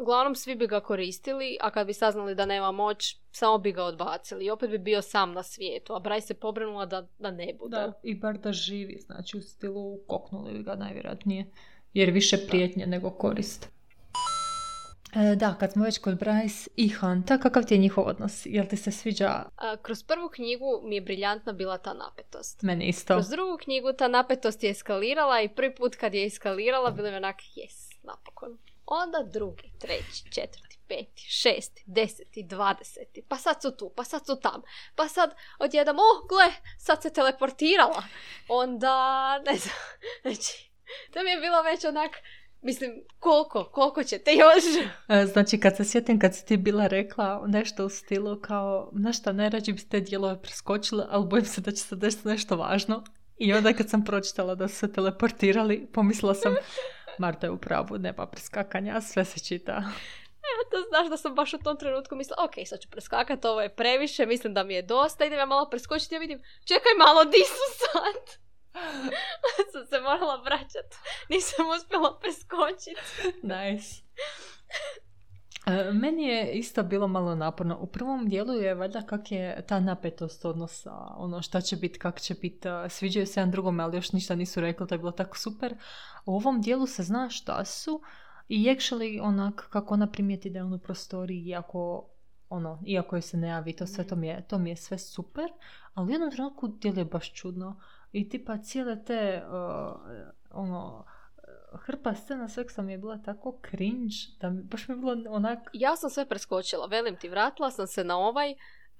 uglavnom 0.00 0.34
svi 0.34 0.54
bi 0.54 0.66
ga 0.66 0.80
koristili, 0.80 1.56
a 1.60 1.70
kad 1.70 1.86
bi 1.86 1.92
saznali 1.92 2.34
da 2.34 2.46
nema 2.46 2.72
moć, 2.72 3.16
samo 3.30 3.58
bi 3.58 3.72
ga 3.72 3.84
odbacili. 3.84 4.44
I 4.44 4.50
opet 4.50 4.70
bi 4.70 4.78
bio 4.78 5.02
sam 5.02 5.32
na 5.32 5.42
svijetu, 5.42 5.94
a 5.94 6.00
Bryce 6.00 6.20
se 6.20 6.34
pobrinula 6.34 6.86
da, 6.86 7.06
da 7.18 7.30
ne 7.30 7.54
bude. 7.58 7.76
Da, 7.76 7.92
i 8.02 8.14
bar 8.14 8.38
da 8.38 8.52
živi, 8.52 8.98
znači 9.00 9.38
u 9.38 9.42
stilu 9.42 9.98
koknuli 10.06 10.52
bi 10.52 10.62
ga 10.62 10.74
najvjerojatnije. 10.74 11.46
Jer 11.94 12.10
više 12.10 12.36
prijetnje 12.46 12.86
nego 12.86 13.10
korist. 13.10 13.68
E, 15.16 15.36
da, 15.36 15.54
kad 15.60 15.72
smo 15.72 15.84
već 15.84 15.98
kod 15.98 16.14
Bryce 16.18 16.68
i 16.76 16.88
Hunta, 16.88 17.38
kakav 17.38 17.64
ti 17.64 17.74
je 17.74 17.78
njihov 17.78 18.08
odnos? 18.08 18.46
Jel 18.46 18.66
ti 18.66 18.76
se 18.76 18.90
sviđa 18.90 19.44
A, 19.56 19.76
kroz 19.82 20.02
prvu 20.02 20.28
knjigu 20.28 20.80
mi 20.84 20.94
je 20.94 21.00
briljantna 21.00 21.52
bila 21.52 21.78
ta 21.78 21.94
napetost. 21.94 22.62
meni 22.62 22.84
isto? 22.84 23.14
Kroz 23.14 23.28
drugu 23.28 23.58
knjigu 23.58 23.92
ta 23.92 24.08
napetost 24.08 24.62
je 24.62 24.70
eskalirala 24.70 25.40
i 25.40 25.48
prvi 25.48 25.74
put 25.74 25.96
kad 25.96 26.14
je 26.14 26.26
eskalirala 26.26 26.90
bilo 26.90 27.10
mi 27.10 27.16
onak, 27.16 27.36
yes, 27.36 27.94
napokon. 28.02 28.58
Onda 28.86 29.18
drugi, 29.32 29.72
treći, 29.78 30.32
četvrti, 30.32 30.78
peti, 30.88 31.22
šesti, 31.28 31.84
deseti, 31.86 32.42
dvadeseti, 32.42 33.22
pa 33.28 33.36
sad 33.36 33.62
su 33.62 33.76
tu, 33.76 33.92
pa 33.96 34.04
sad 34.04 34.26
su 34.26 34.40
tam, 34.40 34.62
pa 34.96 35.08
sad 35.08 35.34
odjedam, 35.58 35.96
oh, 35.96 36.28
gle, 36.28 36.52
sad 36.78 37.02
se 37.02 37.12
teleportirala. 37.12 38.02
Onda, 38.48 39.38
ne 39.38 39.56
znam, 39.56 39.76
znači, 40.22 40.70
to 41.12 41.22
mi 41.22 41.30
je 41.30 41.40
bilo 41.40 41.62
već 41.62 41.84
onak, 41.84 42.10
mislim, 42.62 43.04
koliko, 43.18 43.64
koliko 43.64 44.04
ćete 44.04 44.30
još? 44.30 44.86
E, 45.08 45.26
Znači, 45.26 45.60
kad 45.60 45.76
se 45.76 45.84
sjetim 45.84 46.18
kad 46.18 46.34
si 46.34 46.46
ti 46.46 46.56
bila 46.56 46.86
rekla 46.86 47.44
nešto 47.46 47.86
u 47.86 47.88
stilu 47.88 48.40
kao, 48.40 48.90
znaš 48.92 49.18
šta, 49.18 49.32
najrađe 49.32 49.72
bi 49.72 49.88
te 49.88 50.00
dijelove 50.00 50.42
preskočila, 50.42 51.06
ali 51.10 51.26
bojim 51.26 51.44
se 51.44 51.60
da 51.60 51.70
će 51.70 51.82
se 51.82 51.96
desiti 51.96 52.28
nešto 52.28 52.56
važno. 52.56 53.04
I 53.38 53.54
onda 53.54 53.72
kad 53.72 53.90
sam 53.90 54.04
pročitala 54.04 54.54
da 54.54 54.68
su 54.68 54.74
se 54.74 54.92
teleportirali, 54.92 55.86
pomislila 55.92 56.34
sam, 56.34 56.54
Marta 57.18 57.46
je 57.46 57.50
u 57.50 57.58
pravu, 57.58 57.98
nema 57.98 58.26
preskakanja, 58.26 59.00
sve 59.00 59.24
se 59.24 59.40
čita. 59.40 59.82
da 60.72 60.78
znaš 60.88 61.08
da 61.08 61.16
sam 61.16 61.34
baš 61.34 61.54
u 61.54 61.58
tom 61.58 61.76
trenutku 61.76 62.16
mislila, 62.16 62.44
ok, 62.44 62.54
sad 62.66 62.80
ću 62.80 62.88
preskakati, 62.90 63.46
ovo 63.46 63.60
je 63.60 63.74
previše, 63.74 64.26
mislim 64.26 64.54
da 64.54 64.64
mi 64.64 64.74
je 64.74 64.82
dosta, 64.82 65.24
idem 65.24 65.38
ja 65.38 65.46
malo 65.46 65.70
preskočiti, 65.70 66.14
ja 66.14 66.18
vidim, 66.18 66.38
čekaj 66.64 66.92
malo, 66.98 67.24
di 67.24 67.42
su 67.46 67.66
sad? 67.78 68.42
sam 69.72 69.86
se 69.86 70.00
morala 70.00 70.42
vraćati, 70.42 70.96
nisam 71.30 71.66
uspjela 71.76 72.18
preskočiti. 72.20 73.00
Nice. 73.52 74.02
E, 75.66 75.92
Meni 75.92 76.26
je 76.26 76.52
isto 76.52 76.82
bilo 76.82 77.08
malo 77.08 77.34
naporno. 77.34 77.78
U 77.80 77.86
prvom 77.86 78.28
dijelu 78.28 78.52
je 78.52 78.74
valjda 78.74 79.02
kak 79.02 79.32
je 79.32 79.64
ta 79.66 79.80
napetost 79.80 80.44
odnosa, 80.44 80.92
ono 81.16 81.42
šta 81.42 81.60
će 81.60 81.76
biti, 81.76 81.98
kak 81.98 82.20
će 82.20 82.34
biti, 82.34 82.68
e, 82.68 82.88
sviđaju 82.88 83.26
se 83.26 83.40
jedan 83.40 83.50
drugome, 83.50 83.82
ali 83.82 83.96
još 83.96 84.12
ništa 84.12 84.34
nisu 84.34 84.60
rekli, 84.60 84.86
to 84.86 84.94
je 84.94 84.98
bilo 84.98 85.12
tako 85.12 85.38
super. 85.38 85.74
U 86.26 86.34
ovom 86.34 86.60
dijelu 86.60 86.86
se 86.86 87.02
zna 87.02 87.30
šta 87.30 87.64
su 87.64 88.02
i 88.48 88.64
actually 88.64 89.20
onak 89.22 89.68
kako 89.70 89.94
ona 89.94 90.06
primijeti 90.06 90.50
da 90.50 90.58
je 90.58 90.64
on 90.64 90.72
u 90.72 90.78
prostoriji, 90.78 91.44
iako 91.44 92.08
ono, 92.48 92.82
iako 92.86 93.16
joj 93.16 93.22
se 93.22 93.36
ne 93.36 93.48
javi, 93.48 93.76
to 93.76 93.86
sve, 93.86 94.06
to 94.06 94.16
mi 94.16 94.26
je, 94.26 94.46
to 94.48 94.58
mi 94.58 94.70
je 94.70 94.76
sve 94.76 94.98
super, 94.98 95.44
ali 95.94 96.08
u 96.08 96.10
jednom 96.10 96.30
trenutku 96.30 96.68
djeluje 96.68 97.04
baš 97.04 97.32
čudno. 97.32 97.80
I 98.12 98.28
tipa 98.28 98.58
cijele 98.58 99.04
te, 99.04 99.42
uh, 99.46 100.00
ono, 100.50 101.04
hrpa 101.72 102.14
scena 102.14 102.48
seksa 102.48 102.82
mi 102.82 102.92
je 102.92 102.98
bila 102.98 103.18
tako 103.18 103.58
cringe 103.70 104.14
da 104.40 104.50
mi, 104.50 104.62
baš 104.62 104.88
mi 104.88 104.94
je 104.94 104.98
bilo 104.98 105.16
onak 105.28 105.58
Ja 105.72 105.96
sam 105.96 106.10
sve 106.10 106.28
preskočila, 106.28 106.86
velim 106.86 107.16
ti, 107.16 107.28
vratila 107.28 107.70
sam 107.70 107.86
se 107.86 108.04
na 108.04 108.18
ovaj, 108.18 108.54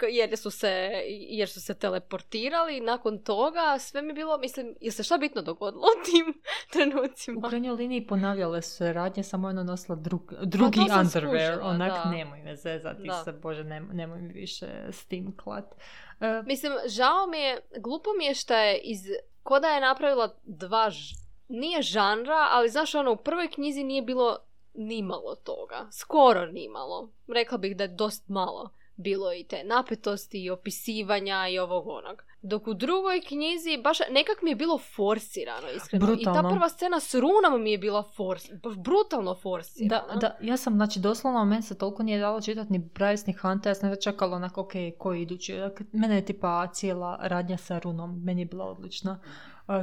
jer 0.04 0.36
su 0.36 0.50
se, 0.50 0.90
jer 1.08 1.48
su 1.48 1.60
se 1.60 1.74
teleportirali, 1.74 2.80
nakon 2.82 3.18
toga 3.18 3.78
sve 3.80 4.02
mi 4.02 4.08
je 4.08 4.14
bilo, 4.14 4.38
mislim, 4.38 4.74
je 4.80 4.92
se 4.92 5.02
šta 5.02 5.18
bitno 5.18 5.42
dogodilo 5.42 5.82
u 5.82 6.04
tim 6.04 6.28
u 6.68 6.72
trenucima? 6.72 7.48
krajnjoj 7.48 7.72
liniji 7.72 8.06
ponavljale 8.06 8.62
su 8.62 8.70
se 8.70 8.92
radnje, 8.92 9.22
samo 9.22 9.48
ona 9.48 9.62
nosila 9.62 9.96
drug, 9.96 10.34
drugi 10.42 10.78
Pa 10.78 10.84
to 10.84 10.88
sam 10.90 11.06
underwear, 11.22 11.52
skužila, 11.52 11.66
onak 11.66 11.92
da. 11.94 12.10
nemoj 12.10 12.38
me 12.40 12.56
zezati 12.56 13.02
Da. 13.02 13.14
se, 13.14 13.32
bože, 13.32 13.64
nem- 13.64 13.88
nemoj 13.92 14.20
mi 14.20 14.32
više 14.32 14.66
s 14.90 15.04
tim 15.04 15.36
klat. 15.36 15.74
E, 16.20 16.42
Mislim, 16.42 16.72
žao 16.86 17.26
mi 17.26 17.38
je, 17.38 17.60
glupo 17.78 18.10
mi 18.18 18.24
je 18.24 18.34
što 18.34 18.54
je 18.54 18.78
iz, 18.78 19.00
ko 19.42 19.60
da 19.60 19.68
je 19.68 19.80
napravila 19.80 20.34
dva, 20.42 20.90
ž- 20.90 21.14
nije 21.48 21.82
žanra, 21.82 22.48
ali 22.50 22.68
znaš 22.68 22.94
ono, 22.94 23.12
u 23.12 23.16
prvoj 23.16 23.48
knjizi 23.48 23.84
nije 23.84 24.02
bilo 24.02 24.38
nimalo 24.74 25.34
toga, 25.36 25.88
skoro 25.92 26.46
nimalo. 26.46 27.10
Rekla 27.28 27.58
bih 27.58 27.76
da 27.76 27.84
je 27.84 27.88
dost 27.88 28.28
malo 28.28 28.70
bilo 29.02 29.32
i 29.32 29.44
te 29.44 29.64
napetosti 29.64 30.42
i 30.44 30.50
opisivanja 30.50 31.48
i 31.48 31.58
ovog 31.58 31.86
onog. 31.86 32.22
Dok 32.42 32.66
u 32.66 32.74
drugoj 32.74 33.20
knjizi 33.20 33.82
baš 33.82 33.98
nekak 34.10 34.42
mi 34.42 34.50
je 34.50 34.56
bilo 34.56 34.78
forsirano, 34.78 35.68
iskreno. 35.76 36.04
I 36.04 36.08
ta 36.08 36.14
Brutalno. 36.14 36.50
prva 36.50 36.68
scena 36.68 37.00
s 37.00 37.14
runom 37.14 37.62
mi 37.62 37.70
je 37.70 37.78
bila 37.78 38.02
fors, 38.16 38.44
brutalno 38.84 39.34
forsirana. 39.34 40.14
Da, 40.14 40.18
da, 40.18 40.36
ja 40.40 40.56
sam, 40.56 40.74
znači, 40.74 41.00
doslovno, 41.00 41.44
meni 41.44 41.62
se 41.62 41.78
toliko 41.78 42.02
nije 42.02 42.18
dalo 42.18 42.40
čitati 42.40 42.72
ni 42.72 42.78
Bryce, 42.94 43.26
ni 43.26 43.32
Hunter, 43.32 43.70
ja 43.70 43.74
sam 43.74 43.90
već 43.90 44.04
čekala 44.04 44.36
onak, 44.36 44.58
ok, 44.58 44.72
koji 44.98 45.22
idući. 45.22 45.54
Mene 45.92 46.14
je 46.14 46.24
tipa 46.24 46.66
cijela 46.72 47.18
radnja 47.22 47.56
sa 47.56 47.78
runom, 47.78 48.22
meni 48.24 48.40
je 48.40 48.46
bila 48.46 48.64
odlična. 48.64 49.20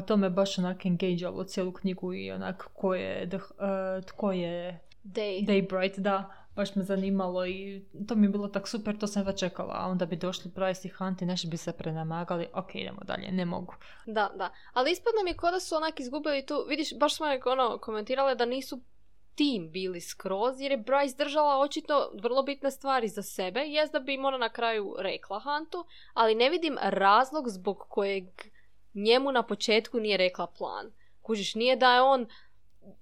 To 0.07 0.17
me 0.17 0.29
baš 0.29 0.57
onak 0.57 0.85
engagealo 0.85 1.43
cijelu 1.43 1.71
knjigu 1.71 2.13
i 2.13 2.31
onak, 2.31 2.69
ko 2.73 2.95
je, 2.95 3.23
e, 3.23 4.01
tko 4.01 4.31
je 4.31 4.79
Day. 5.03 5.45
Daybright, 5.45 5.99
da, 5.99 6.29
baš 6.55 6.75
me 6.75 6.83
zanimalo 6.83 7.45
i 7.45 7.85
to 8.07 8.15
mi 8.15 8.25
je 8.25 8.29
bilo 8.29 8.47
tak 8.47 8.67
super, 8.67 8.97
to 8.97 9.07
sam 9.07 9.25
već 9.25 9.39
čekala, 9.39 9.73
a 9.77 9.87
onda 9.87 10.05
bi 10.05 10.15
došli 10.15 10.51
Bryce 10.51 10.85
i 10.85 10.89
Hunt 10.89 11.21
i 11.21 11.25
nešto 11.25 11.47
bi 11.47 11.57
se 11.57 11.71
prenamagali, 11.71 12.47
ok, 12.53 12.75
idemo 12.75 13.01
dalje, 13.03 13.31
ne 13.31 13.45
mogu. 13.45 13.73
Da, 14.05 14.31
da. 14.35 14.53
Ali 14.73 14.91
ispadno 14.91 15.23
mi 15.23 15.29
je 15.29 15.51
da 15.51 15.59
su 15.59 15.75
onak 15.75 15.99
izgubili 15.99 16.45
tu, 16.45 16.65
vidiš, 16.69 16.97
baš 16.97 17.15
smo 17.15 17.25
ono 17.45 17.77
komentirale 17.77 18.35
da 18.35 18.45
nisu 18.45 18.81
tim 19.35 19.71
bili 19.71 20.01
skroz, 20.01 20.61
jer 20.61 20.71
je 20.71 20.77
Bryce 20.77 21.17
držala 21.17 21.59
očito 21.59 22.11
vrlo 22.21 22.43
bitne 22.43 22.71
stvari 22.71 23.07
za 23.07 23.21
sebe. 23.21 23.59
Jest 23.59 23.93
da 23.93 23.99
bi 23.99 24.13
im 24.13 24.25
ona 24.25 24.37
na 24.37 24.49
kraju 24.49 24.95
rekla 24.99 25.39
Hantu, 25.39 25.85
ali 26.13 26.35
ne 26.35 26.49
vidim 26.49 26.77
razlog 26.81 27.49
zbog 27.49 27.85
kojeg 27.89 28.23
njemu 28.93 29.31
na 29.31 29.43
početku 29.43 29.99
nije 29.99 30.17
rekla 30.17 30.47
plan. 30.47 30.91
Kužiš, 31.21 31.55
nije 31.55 31.75
da 31.75 31.93
je 31.93 32.01
on, 32.01 32.27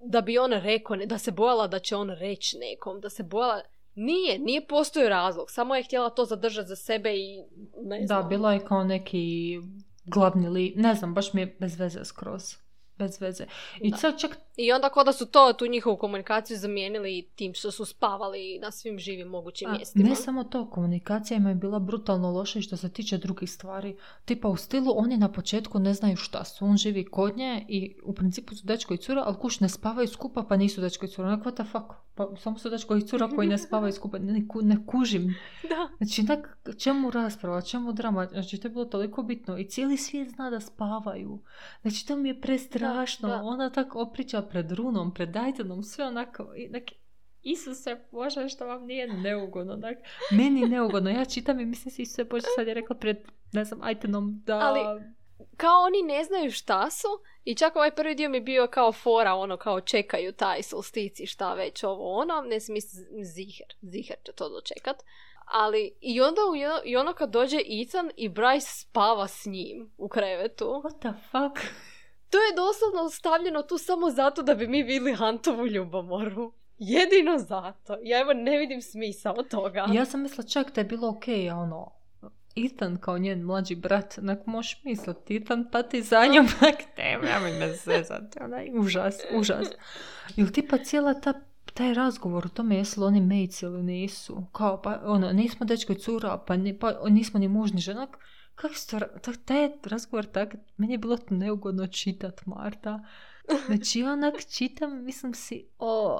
da 0.00 0.20
bi 0.20 0.38
on 0.38 0.52
rekao, 0.52 0.96
da 0.96 1.18
se 1.18 1.30
bojala 1.30 1.66
da 1.66 1.78
će 1.78 1.96
on 1.96 2.10
reći 2.10 2.58
nekom, 2.58 3.00
da 3.00 3.10
se 3.10 3.22
bojala... 3.22 3.60
Nije, 3.94 4.38
nije 4.38 4.66
postojao 4.66 5.08
razlog, 5.08 5.50
samo 5.50 5.74
je 5.74 5.82
htjela 5.82 6.10
to 6.10 6.24
zadržati 6.24 6.68
za 6.68 6.76
sebe 6.76 7.16
i 7.16 7.42
ne 7.84 8.06
znam. 8.06 8.22
Da, 8.22 8.28
bila 8.28 8.52
je 8.52 8.64
kao 8.64 8.84
neki 8.84 9.58
glavni 10.04 10.48
li, 10.48 10.74
ne 10.76 10.94
znam, 10.94 11.14
baš 11.14 11.32
mi 11.32 11.40
je 11.40 11.56
bez 11.60 11.80
veze 11.80 12.04
skroz 12.04 12.67
bez 12.98 13.20
veze. 13.20 13.46
I, 13.80 13.92
čak... 14.18 14.38
I 14.56 14.72
onda 14.72 14.88
kod 14.88 15.06
da 15.06 15.12
su 15.12 15.26
to, 15.26 15.52
tu 15.52 15.66
njihovu 15.66 15.96
komunikaciju 15.96 16.58
zamijenili 16.58 17.28
tim 17.34 17.54
što 17.54 17.70
su 17.70 17.84
spavali 17.84 18.58
na 18.62 18.70
svim 18.70 18.98
živim 18.98 19.28
mogućim 19.28 19.70
mjestima. 19.70 20.08
Ne 20.08 20.16
samo 20.16 20.44
to, 20.44 20.70
komunikacija 20.70 21.36
im 21.36 21.46
je 21.46 21.54
bila 21.54 21.78
brutalno 21.78 22.30
loša 22.30 22.58
i 22.58 22.62
što 22.62 22.76
se 22.76 22.92
tiče 22.92 23.18
drugih 23.18 23.50
stvari. 23.50 23.96
Tipa 24.24 24.48
u 24.48 24.56
stilu, 24.56 24.92
oni 24.96 25.16
na 25.16 25.32
početku 25.32 25.78
ne 25.78 25.94
znaju 25.94 26.16
šta 26.16 26.44
su. 26.44 26.64
On 26.64 26.76
živi 26.76 27.04
kod 27.04 27.36
nje 27.36 27.64
i 27.68 27.96
u 28.04 28.14
principu 28.14 28.54
su 28.54 28.66
dečko 28.66 28.94
i 28.94 28.98
cura, 28.98 29.22
ali 29.26 29.36
kuš 29.36 29.60
ne 29.60 29.68
spavaju 29.68 30.08
skupa 30.08 30.42
pa 30.48 30.56
nisu 30.56 30.80
dečko 30.80 31.06
i 31.06 31.08
cura. 31.08 31.28
Onak, 31.28 31.44
what 31.44 31.54
the 31.54 31.64
fuck? 31.64 32.07
Pa 32.18 32.36
samo 32.36 32.58
su 32.58 32.70
dečko 32.70 32.96
i 32.96 33.06
cura 33.06 33.28
koji 33.28 33.48
ne 33.48 33.58
spavaju 33.58 33.92
skupa. 33.92 34.18
Ne, 34.18 34.46
ne 34.62 34.86
kužim. 34.86 35.34
Da. 35.62 35.88
Znači, 35.96 36.26
tak, 36.26 36.58
čemu 36.78 37.10
rasprava, 37.10 37.62
čemu 37.62 37.92
drama? 37.92 38.26
Znači, 38.26 38.58
to 38.58 38.68
je 38.68 38.72
bilo 38.72 38.84
toliko 38.84 39.22
bitno. 39.22 39.58
I 39.58 39.68
cijeli 39.68 39.96
svijet 39.96 40.28
zna 40.28 40.50
da 40.50 40.60
spavaju. 40.60 41.42
Znači, 41.82 42.06
to 42.06 42.16
mi 42.16 42.28
je 42.28 42.40
prestra 42.40 42.90
strašno. 42.90 43.40
Ona 43.42 43.70
tako 43.70 44.02
opriča 44.02 44.42
pred 44.42 44.72
runom, 44.72 45.14
pred 45.14 45.28
Dajtonom, 45.28 45.82
sve 45.82 46.06
onako, 46.06 46.42
onak, 46.42 46.82
Isuse 47.42 47.96
Bože, 48.12 48.48
što 48.48 48.66
vam 48.66 48.86
nije 48.86 49.12
neugodno. 49.12 49.72
Onak, 49.72 49.98
meni 50.32 50.66
neugodno. 50.66 51.10
Ja 51.10 51.24
čitam 51.24 51.60
i 51.60 51.66
mislim 51.66 51.92
si 51.92 52.02
Isuse 52.02 52.24
Bože, 52.24 52.46
sad 52.56 52.66
je 52.66 52.74
rekla 52.74 52.96
pred, 52.96 53.16
ne 53.52 53.64
znam, 53.64 53.82
Ajtenom 53.82 54.42
da... 54.46 54.58
Ali, 54.58 54.80
kao 55.56 55.82
oni 55.82 56.02
ne 56.02 56.24
znaju 56.24 56.50
šta 56.50 56.90
su 56.90 57.08
i 57.44 57.54
čak 57.54 57.76
ovaj 57.76 57.94
prvi 57.94 58.14
dio 58.14 58.28
mi 58.28 58.40
bio 58.40 58.66
kao 58.66 58.92
fora, 58.92 59.34
ono 59.34 59.56
kao 59.56 59.80
čekaju 59.80 60.32
taj 60.32 60.62
solstici, 60.62 61.26
šta 61.26 61.54
već 61.54 61.84
ovo 61.84 62.14
ono, 62.14 62.40
ne 62.40 62.60
smisli 62.60 63.24
ziher, 63.24 63.66
ziher 63.80 64.16
će 64.26 64.32
to 64.32 64.48
dočekat. 64.48 65.02
Ali 65.44 65.96
i 66.00 66.20
onda 66.20 66.40
i 66.84 66.96
ono 66.96 67.12
kad 67.12 67.30
dođe 67.30 67.58
Ethan 67.82 68.10
i 68.16 68.28
Bryce 68.28 68.80
spava 68.80 69.28
s 69.28 69.46
njim 69.46 69.92
u 69.98 70.08
krevetu. 70.08 70.64
What 70.64 70.98
the 70.98 71.12
fuck? 71.30 71.72
To 72.30 72.38
je 72.38 72.54
doslovno 72.56 73.10
stavljeno 73.10 73.62
tu 73.62 73.78
samo 73.78 74.10
zato 74.10 74.42
da 74.42 74.54
bi 74.54 74.66
mi 74.66 74.82
vidjeli 74.82 75.14
Hantovu 75.14 75.66
ljubomoru. 75.66 76.52
Jedino 76.78 77.38
zato. 77.38 77.96
Ja 78.02 78.20
evo 78.20 78.32
ne 78.32 78.58
vidim 78.58 78.82
smisao 78.82 79.42
toga. 79.50 79.86
Ja 79.92 80.04
sam 80.04 80.22
mislila 80.22 80.48
čak 80.48 80.74
da 80.74 80.80
je 80.80 80.84
bilo 80.84 81.08
ok, 81.08 81.24
ono, 81.52 81.92
Ethan 82.66 82.96
kao 82.96 83.18
njen 83.18 83.42
mlađi 83.42 83.74
brat, 83.74 84.18
onak 84.18 84.46
možeš 84.46 84.80
misliti, 84.84 85.36
Ethan 85.36 85.70
pati 85.72 86.02
za 86.02 86.26
njom, 86.26 86.48
onak 86.62 86.76
mi 87.44 87.58
me 87.58 87.72
zezati, 87.72 88.38
onaj, 88.42 88.68
užas, 88.72 89.16
užas. 89.34 89.68
Ili 90.36 90.52
tipa 90.52 90.78
cijela 90.78 91.20
ta 91.20 91.32
taj 91.74 91.94
razgovor 91.94 92.46
o 92.46 92.48
tome 92.48 92.76
jesu 92.76 93.00
li 93.00 93.06
oni 93.06 93.20
mejci 93.20 93.64
ili 93.64 93.82
nisu. 93.82 94.44
Kao, 94.52 94.82
pa, 94.82 95.00
ono, 95.04 95.32
nismo 95.32 95.66
dečko 95.66 95.92
i 95.92 95.98
cura, 95.98 96.38
pa, 96.46 96.54
pa 96.80 97.08
nismo 97.08 97.40
ni 97.40 97.48
mužni 97.48 97.80
ženak 97.80 98.18
kako 98.60 98.74
se 98.74 98.98
to, 99.22 99.32
taj 99.44 99.68
razgovor 99.84 100.26
tak, 100.26 100.54
meni 100.76 100.94
je 100.94 100.98
bilo 100.98 101.16
to 101.16 101.34
neugodno 101.34 101.86
čitat, 101.86 102.46
Marta. 102.46 103.04
Znači, 103.66 104.02
onak 104.02 104.34
čitam, 104.50 105.04
mislim 105.04 105.34
si, 105.34 105.66
o... 105.78 106.18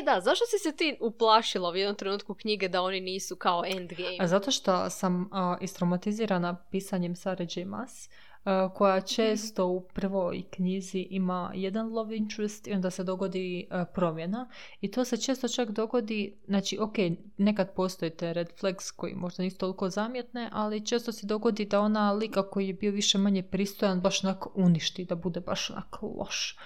e, 0.00 0.04
da, 0.04 0.20
zašto 0.20 0.44
si 0.46 0.58
se 0.58 0.76
ti 0.76 0.98
uplašila 1.00 1.70
u 1.70 1.76
jednom 1.76 1.96
trenutku 1.96 2.34
knjige 2.34 2.68
da 2.68 2.82
oni 2.82 3.00
nisu 3.00 3.36
kao 3.36 3.62
endgame? 3.66 4.16
A 4.20 4.26
zato 4.26 4.50
što 4.50 4.90
sam 4.90 5.22
uh, 5.22 5.28
istraumatizirana 5.60 6.64
pisanjem 6.70 7.16
Sara 7.16 7.46
J. 7.56 7.64
Maas 7.64 8.08
E, 8.08 8.27
koja 8.74 9.00
često 9.00 9.66
u 9.66 9.80
prvoj 9.80 10.42
knjizi 10.50 11.06
ima 11.10 11.52
jedan 11.54 11.92
love 11.92 12.16
interest 12.16 12.66
i 12.66 12.72
onda 12.72 12.90
se 12.90 13.04
dogodi 13.04 13.66
e, 13.70 13.84
promjena. 13.94 14.48
I 14.80 14.90
to 14.90 15.04
se 15.04 15.16
često 15.16 15.48
čak 15.48 15.70
dogodi, 15.70 16.36
znači 16.46 16.78
ok, 16.80 16.94
nekad 17.36 17.74
postoje 17.74 18.10
te 18.10 18.32
red 18.32 18.48
flags 18.60 18.90
koji 18.90 19.14
možda 19.14 19.42
nisu 19.42 19.58
toliko 19.58 19.90
zamjetne, 19.90 20.48
ali 20.52 20.86
često 20.86 21.12
se 21.12 21.26
dogodi 21.26 21.64
da 21.64 21.80
ona 21.80 22.12
lika 22.12 22.50
koji 22.50 22.66
je 22.66 22.74
bio 22.74 22.92
više 22.92 23.18
manje 23.18 23.42
pristojan 23.42 24.00
baš 24.00 24.24
onako 24.24 24.52
uništi, 24.54 25.04
da 25.04 25.14
bude 25.14 25.40
baš 25.40 25.70
onako 25.70 26.06
loš. 26.06 26.56